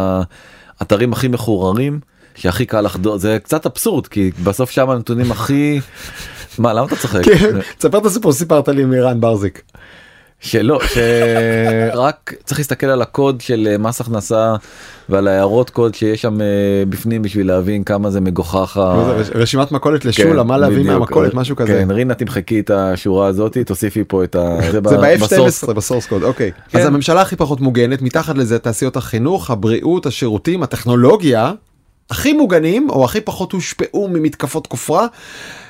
האתרים 0.81 1.12
הכי 1.12 1.29
מחוררים 1.29 2.01
שהכי 2.35 2.66
קל 2.66 2.81
לחדור 2.81 3.19
זה 3.19 3.38
קצת 3.42 3.66
אבסורד 3.66 4.07
כי 4.07 4.31
בסוף 4.45 4.71
שם 4.71 4.90
הנתונים 4.90 5.33
הכי 5.33 5.81
מה 6.59 6.73
למה 6.73 6.87
אתה 6.87 6.97
צוחק 6.97 7.25
כן, 7.25 7.61
תספר 7.79 7.99
את 7.99 8.07
הסיפור 8.07 8.33
שסיפרת 8.33 8.69
לי 8.69 8.85
מרן 8.85 9.21
ברזיק. 9.21 9.62
שלא 10.40 10.81
שרק 11.92 12.35
צריך 12.44 12.61
להסתכל 12.61 12.87
על 12.87 13.03
הקוד 13.03 13.40
של 13.40 13.68
אה, 13.70 13.79
מס 13.79 14.01
הכנסה 14.01 14.55
ועל 15.09 15.29
הערות 15.29 15.70
קוד 15.70 15.94
שיש 15.94 16.22
שם 16.22 16.40
אה, 16.40 16.46
בפנים 16.88 17.22
בשביל 17.22 17.46
להבין 17.46 17.85
כמה 17.85 18.11
זה 18.11 18.20
מגוחך. 18.20 18.81
רשימת 19.35 19.72
מכולת 19.72 20.03
כן, 20.03 20.09
לשולה, 20.09 20.42
מה 20.42 20.59
להביא. 20.59 20.85
מהמכולת, 20.85 21.35
משהו 21.35 21.57
כזה. 21.57 21.72
כן, 21.72 21.90
רינה 21.90 22.14
תמחקי 22.14 22.61
את 22.61 22.70
השורה 22.70 23.27
הזאתי 23.27 23.64
תוסיפי 23.64 24.05
פה 24.09 24.25
את 24.25 24.35
ה... 24.37 24.59
זה 24.70 24.81
ב- 24.81 24.88
ב 25.23 25.28
source. 25.28 25.64
ב-F12 25.64 25.72
ב 25.73 25.77
source 25.77 26.07
code 26.07 26.23
אוקיי 26.31 26.51
כן. 26.68 26.79
אז 26.79 26.87
הממשלה 26.87 27.22
הכי 27.22 27.37
פחות 27.37 27.61
מוגנת 27.61 28.03
מתחת 28.03 28.38
לזה 28.38 28.59
תעשיות 28.59 28.96
החינוך 28.96 29.51
הבריאות 29.51 30.07
השירותים 30.07 30.62
הטכנולוגיה 30.62 31.53
הכי 32.11 32.33
מוגנים 32.33 32.90
או 32.90 33.05
הכי 33.05 33.20
פחות 33.20 33.53
הושפעו 33.53 34.09
ממתקפות 34.09 34.66
כופרה. 34.66 35.07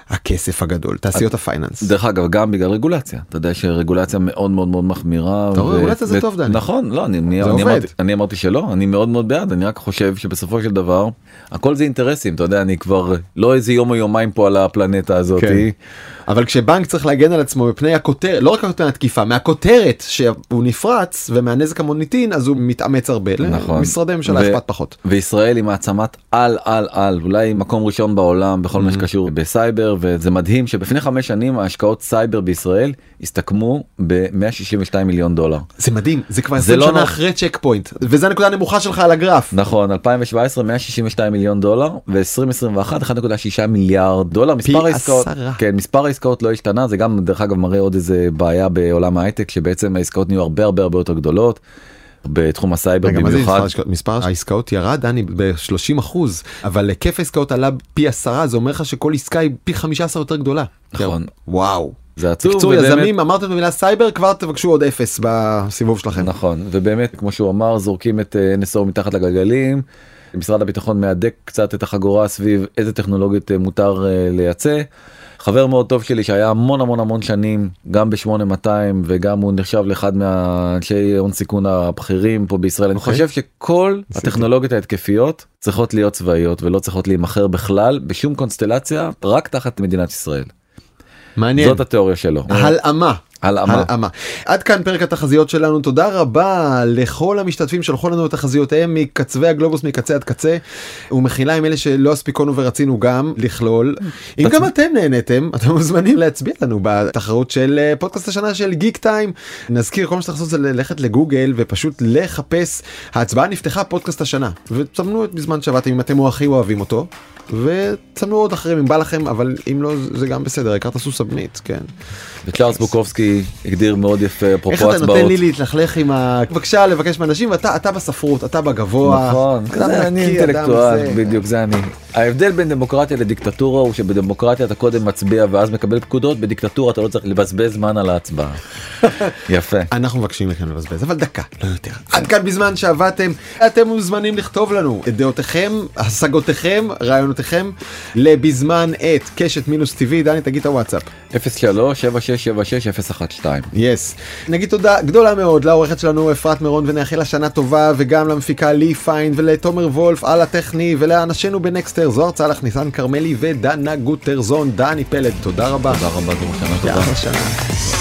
הכסף 0.09 0.63
הגדול 0.63 0.99
תעשיות 0.99 1.35
ה 1.35 1.40
finance. 1.40 1.83
דרך 1.83 2.05
אגב 2.05 2.31
גם 2.31 2.51
בגלל 2.51 2.71
רגולציה 2.71 3.21
אתה 3.29 3.37
יודע 3.37 3.55
שרגולציה 3.55 4.19
מאוד 4.19 4.51
מאוד 4.51 4.69
מאוד 4.69 4.85
מחמירה. 4.85 5.51
אתה 5.53 5.61
רואה, 5.61 5.77
רגולציה 5.77 6.07
זה 6.07 6.21
טוב, 6.21 6.37
דני. 6.37 6.55
נכון 6.55 6.91
לא 6.91 7.05
אני, 7.07 7.19
אני, 7.19 7.43
אני. 7.43 7.63
אמרתי, 7.63 7.87
אני 7.99 8.13
אמרתי 8.15 8.37
שלא 8.37 8.73
אני 8.73 8.87
מאוד 8.87 9.09
מאוד 9.09 9.29
בעד 9.29 9.53
אני 9.53 9.65
רק 9.65 9.77
חושב 9.77 10.17
שבסופו 10.17 10.63
של 10.63 10.71
דבר 10.71 11.09
הכל 11.51 11.75
זה 11.75 11.85
אינטרסים 11.85 12.35
אתה 12.35 12.43
יודע 12.43 12.63
אני 12.63 12.79
כבר 12.79 13.15
לא 13.37 13.55
איזה 13.55 13.73
יום 13.73 13.91
או 13.91 13.97
יומיים 13.97 14.33
פה 14.33 14.47
על 14.47 14.57
הפלנטה 14.57 15.17
הזאת. 15.17 15.41
כן. 15.41 15.69
אבל 16.29 16.45
כשבנק 16.45 16.87
צריך 16.87 17.07
להגן 17.07 17.33
על 17.33 17.41
עצמו 17.41 17.67
מפני 17.67 17.95
הכותרת 17.95 18.43
לא 18.43 18.51
רק 18.51 18.65
מפני 18.65 18.87
התקיפה 18.87 19.25
מהכותרת 19.25 20.05
שהוא 20.07 20.65
נפרץ 20.65 21.31
ומהנזק 21.35 21.81
המוניטין 21.81 22.33
אז 22.33 22.47
הוא 22.47 22.57
מתאמץ 22.61 23.11
הרבה 23.11 23.33
נכון. 23.51 23.79
למשרדי 23.79 24.17
ממשלה 24.17 24.41
ו- 24.41 24.51
אכפת 24.51 24.63
פחות. 24.67 24.97
וישראל 25.05 25.57
היא 25.57 25.65
מעצמת 25.65 26.17
על 26.31 26.59
על 26.65 26.89
על 26.91 27.21
אולי 27.25 27.55
מקום 27.55 27.85
ראשון 27.85 28.15
בעולם 28.15 28.63
בכל 28.63 28.83
מה 28.83 28.93
שקשור 28.93 29.31
בסייבר 29.31 29.96
וזה 30.01 30.31
מדהים 30.31 30.67
שלפני 30.67 31.01
חמש 31.01 31.27
שנים 31.27 31.59
ההשקעות 31.59 32.03
סייבר 32.03 32.41
בישראל 32.41 32.93
הסתכמו 33.23 33.85
ב-162 34.07 35.05
מיליון 35.05 35.35
דולר. 35.35 35.59
זה 35.79 35.91
מדהים 35.91 36.23
זה 36.29 36.43
כבר 36.43 36.57
זה 36.59 36.63
20 36.63 36.79
לא 36.79 36.87
שנה. 36.87 37.03
אחרי 37.03 37.33
Check 37.33 37.59
Point 37.61 37.89
וזה 38.01 38.27
הנקודה 38.27 38.47
הנמוכה 38.47 38.81
שלך 38.81 38.99
על 38.99 39.11
הגרף. 39.11 39.53
נכון 39.53 39.93
2017 39.93 40.65
162 40.65 41.33
מיליון 41.33 41.61
דולר 41.61 41.91
ו-2021 42.09 42.93
1.6 43.03 43.67
מיליארד 43.67 44.31
דולר 44.31 44.55
מספר 44.55 44.87
העסקאות. 44.87 45.27
כן 45.59 45.77
מספר 45.77 46.07
העסקאות 46.07 46.43
לא 46.43 46.53
השתנה 46.53 46.89
זה 46.89 46.97
גם 46.97 47.19
דרך 47.25 47.41
אגב 47.41 47.57
מראה 47.57 47.81
עוד 47.81 47.95
איזה 47.95 48.29
בעיה 48.33 48.69
בעולם 48.69 49.19
ההייטק 49.19 49.51
שבעצם 49.51 49.97
העסקאות 49.97 50.29
נהיו 50.29 50.41
הרבה 50.41 50.65
הרבה 50.65 50.83
הרבה 50.83 50.99
יותר 50.99 51.13
גדולות. 51.13 51.61
בתחום 52.33 52.73
הסייבר 52.73 53.09
מספר 53.09 53.23
במיוחד 53.31 53.61
העסקאות? 53.61 53.87
מספר 53.87 54.25
העסקאות 54.25 54.73
ירד 54.73 55.01
דני 55.01 55.23
ב-30 55.23 55.99
אחוז 55.99 56.43
אבל 56.65 56.89
היקף 56.89 57.19
העסקאות 57.19 57.53
עלה 57.53 57.69
פי 57.95 58.09
עשרה 58.09 58.47
זה 58.47 58.57
אומר 58.57 58.71
לך 58.71 58.85
שכל 58.85 59.15
עסקה 59.15 59.39
היא 59.39 59.51
פי 59.65 59.75
15 59.75 60.21
יותר 60.21 60.37
גדולה. 60.37 60.65
נכון. 60.93 61.25
וואו. 61.49 61.93
זה 62.17 62.33
עצוב 62.33 62.53
בקיצור 62.53 62.71
ובאמת- 62.73 62.87
יזמים 62.89 63.21
אמרתם 63.21 63.51
במילה 63.51 63.71
סייבר 63.71 64.11
כבר 64.11 64.33
תבקשו 64.33 64.71
עוד 64.71 64.83
אפס 64.83 65.21
בסיבוב 65.23 65.99
שלכם. 65.99 66.23
נכון 66.25 66.67
ובאמת 66.71 67.17
כמו 67.19 67.33
שהוא 67.33 67.51
אמר 67.51 67.79
זורקים 67.79 68.21
את 68.21 68.37
אה, 68.37 68.55
NSO 68.63 68.85
מתחת 68.85 69.15
לגלגלים. 69.15 69.83
משרד 70.35 70.63
הביטחון 70.63 71.01
מהדק 71.01 71.35
קצת 71.45 71.75
את 71.75 71.83
החגורה 71.83 72.29
סביב 72.29 72.67
איזה 72.79 72.93
טכנולוגיות 72.93 73.51
אה, 73.51 73.59
מותר 73.59 74.07
אה, 74.07 74.29
לייצא. 74.31 74.83
חבר 75.39 75.67
מאוד 75.67 75.89
טוב 75.89 76.03
שלי 76.03 76.23
שהיה 76.23 76.51
המון 76.51 76.81
המון 76.81 77.01
המון 77.01 77.23
שנים 77.23 77.69
גם 77.91 78.11
ב-8200 78.11 78.69
וגם 79.05 79.41
הוא 79.41 79.53
נחשב 79.57 79.83
לאחד 79.87 80.17
מהאנשי 80.17 81.17
הון 81.17 81.33
סיכון 81.33 81.67
הבכירים 81.67 82.47
פה 82.47 82.59
בישראל 82.59 82.91
אני 82.91 82.99
אוקיי. 82.99 83.13
חושב 83.13 83.29
שכל 83.29 84.01
הטכנולוגיות 84.15 84.73
ההתקפיות 84.73 85.45
צריכות 85.61 85.95
להיות 85.95 86.13
צבאיות 86.13 86.63
ולא 86.63 86.79
צריכות 86.79 87.09
להימכר 87.09 87.47
בכלל 87.47 87.99
בשום 87.99 88.35
קונסטלציה 88.35 89.11
רק 89.25 89.49
תחת 89.49 89.81
מדינת 89.81 90.11
ישראל. 90.11 90.45
מעניין. 91.37 91.69
זאת 91.69 91.81
התיאוריה 91.81 92.17
שלו. 92.17 92.45
הלאמה. 92.49 93.15
הלאמה. 93.43 94.09
עד 94.47 94.63
כאן 94.63 94.83
פרק 94.83 95.03
התחזיות 95.03 95.51
שלנו 95.51 95.81
תודה 95.81 96.09
רבה 96.09 96.83
לכל 96.87 97.39
המשתתפים 97.39 97.83
שלחו 97.83 98.09
לנו 98.09 98.27
את 98.27 98.31
תחזיותיהם 98.31 98.95
מקצווי 98.95 99.49
הגלובוס 99.49 99.85
מקצה 99.85 100.15
עד 100.15 100.25
קצה 100.25 100.57
ומחילה 101.13 101.55
עם 101.55 101.65
אלה 101.65 101.77
שלא 101.77 102.13
הספקנו 102.13 102.57
ורצינו 102.57 103.01
גם 103.01 103.33
לכלול. 103.37 103.97
אם 104.39 104.49
גם 104.49 104.67
אתם 104.67 104.91
נהנתם 104.95 105.51
אתם 105.57 105.71
מוזמנים 105.71 106.17
להצביע 106.17 106.55
לנו 106.63 106.81
בתחרות 106.83 107.51
של 107.51 107.79
אה, 107.83 107.97
פודקאסט 107.97 108.29
השנה 108.29 108.55
של 108.55 108.75
Geektime. 108.75 109.33
נזכיר 109.69 110.07
כל 110.07 110.15
מה 110.17 110.23
שצריך 110.23 110.39
לעשות 110.39 110.51
זה 110.51 110.59
ללכת 110.59 111.01
לגוגל 111.01 111.53
ופשוט 111.57 111.95
לחפש 112.01 112.83
ההצבעה 113.15 113.49
נפתחה 113.49 113.85
פודקאסט 113.85 114.21
השנה 114.21 114.51
ותסמנו 114.71 115.25
את 115.25 115.35
בזמן 115.35 115.63
שעבדתם 115.63 115.91
אם 115.91 116.01
אתם 116.01 116.27
הכי 116.27 116.47
אוהבים 116.47 116.81
אותו. 116.81 117.07
ותסמנו 117.51 118.37
עוד 118.37 118.53
אחרים 118.53 118.79
אם 118.79 118.85
בא 118.85 118.97
לכם 118.97 119.29
אבל 119.29 119.57
אם 119.73 119.83
לא 119.83 119.95
זה 120.15 120.27
גם 120.27 120.45
בסדר 120.45 120.71
העיקר 120.71 120.91
תעשו 120.91 121.13
submit 121.13 121.59
כן. 121.65 121.81
וצ'ארלס 122.47 122.79
בוקובסקי 122.79 123.26
ברסקי 123.27 123.43
הגדיר 123.65 123.97
מאוד 123.97 124.23
יפה 124.23 124.47
איך 124.47 124.55
אפרופו 124.55 124.77
אתה 124.77 124.85
נותן 124.85 125.03
הצבעות. 125.03 125.29
לי 125.29 125.37
להתלכלך 125.37 125.97
עם 125.97 126.11
ה... 126.11 126.43
בבקשה 126.51 126.87
לבקש 126.87 127.19
מאנשים 127.19 127.53
אתה 127.53 127.93
בספרות 127.93 128.45
אתה 128.45 128.61
בגבוה. 128.61 129.29
נכון, 129.29 129.65
זה 129.67 130.07
אני 130.07 130.27
אינטלקטואל. 130.27 131.07
בדיוק 131.15 131.45
זה 131.45 131.63
אני. 131.63 131.77
ההבדל 132.15 132.53
בין 132.53 132.69
דמוקרטיה 132.69 133.17
לדיקטטורה 133.17 133.81
הוא 133.81 133.93
שבדמוקרטיה 133.93 134.67
אתה 134.67 134.75
קודם 134.75 135.05
מצביע 135.05 135.47
ואז 135.51 135.71
מקבל 135.71 136.01
פקודות, 136.01 136.41
בדיקטטורה 136.41 136.93
אתה 136.93 137.01
לא 137.01 137.09
צריך 137.09 137.25
לבזבז 137.25 137.73
זמן 137.73 137.97
על 137.97 138.11
ההצבעה. 138.11 138.53
יפה. 139.49 139.77
אנחנו 139.93 140.19
מבקשים 140.19 140.49
מכם 140.49 140.69
לבזבז 140.69 141.03
אבל 141.03 141.15
דקה 141.15 141.43
לא 141.63 141.69
יותר 141.69 141.91
עד 142.13 142.27
כאן 142.27 142.45
בזמן 142.45 142.77
שעבדתם 142.77 143.33
אתם 143.67 143.89
מוזמנים 143.89 144.39
לכתוב 144.39 144.73
לנו 144.73 145.03
את 145.09 145.17
דעותיכם 145.17 145.73
השגותיכם 145.97 146.89
רעיונותיכם 147.03 147.71
לבזמן 148.15 148.93
את 148.95 149.31
קשת 149.37 149.69
מינוס 149.69 149.95
טבעי 149.95 150.23
דני 150.23 150.41
תגיד 150.41 150.61
את 150.61 150.67
הוואטסאפ 150.67 151.03
03-7676-012. 153.23 153.47
yes 153.73 154.15
נגיד 154.49 154.69
תודה 154.69 155.03
גדולה 155.03 155.35
מאוד 155.35 155.65
לעורכת 155.65 155.99
שלנו 155.99 156.33
אפרת 156.33 156.61
מירון 156.61 156.85
ונאחל 156.87 157.17
לה 157.17 157.25
שנה 157.25 157.49
טובה 157.49 157.93
וגם 157.97 158.29
למפיקה 158.29 158.73
לי 158.73 158.95
פיין 158.95 159.33
ולתומר 159.37 159.89
וולף 159.89 160.25
על 160.25 160.41
הטכני 160.41 160.97
ולאנשינו 160.99 161.61
ב 161.61 161.68
Nexter 161.68 162.11
זוהר 162.11 162.31
צלח 162.31 162.63
ניסן 162.63 162.91
כרמלי 162.91 163.37
ודנה 163.39 163.97
גוטרזון 163.97 164.71
דני 164.75 165.05
פלד 165.05 165.33
תודה 165.43 165.69
רבה. 165.69 165.93
תודה 165.93 166.09
רבה, 166.09 166.33
ושנה 166.35 167.33
טובה. 167.39 167.96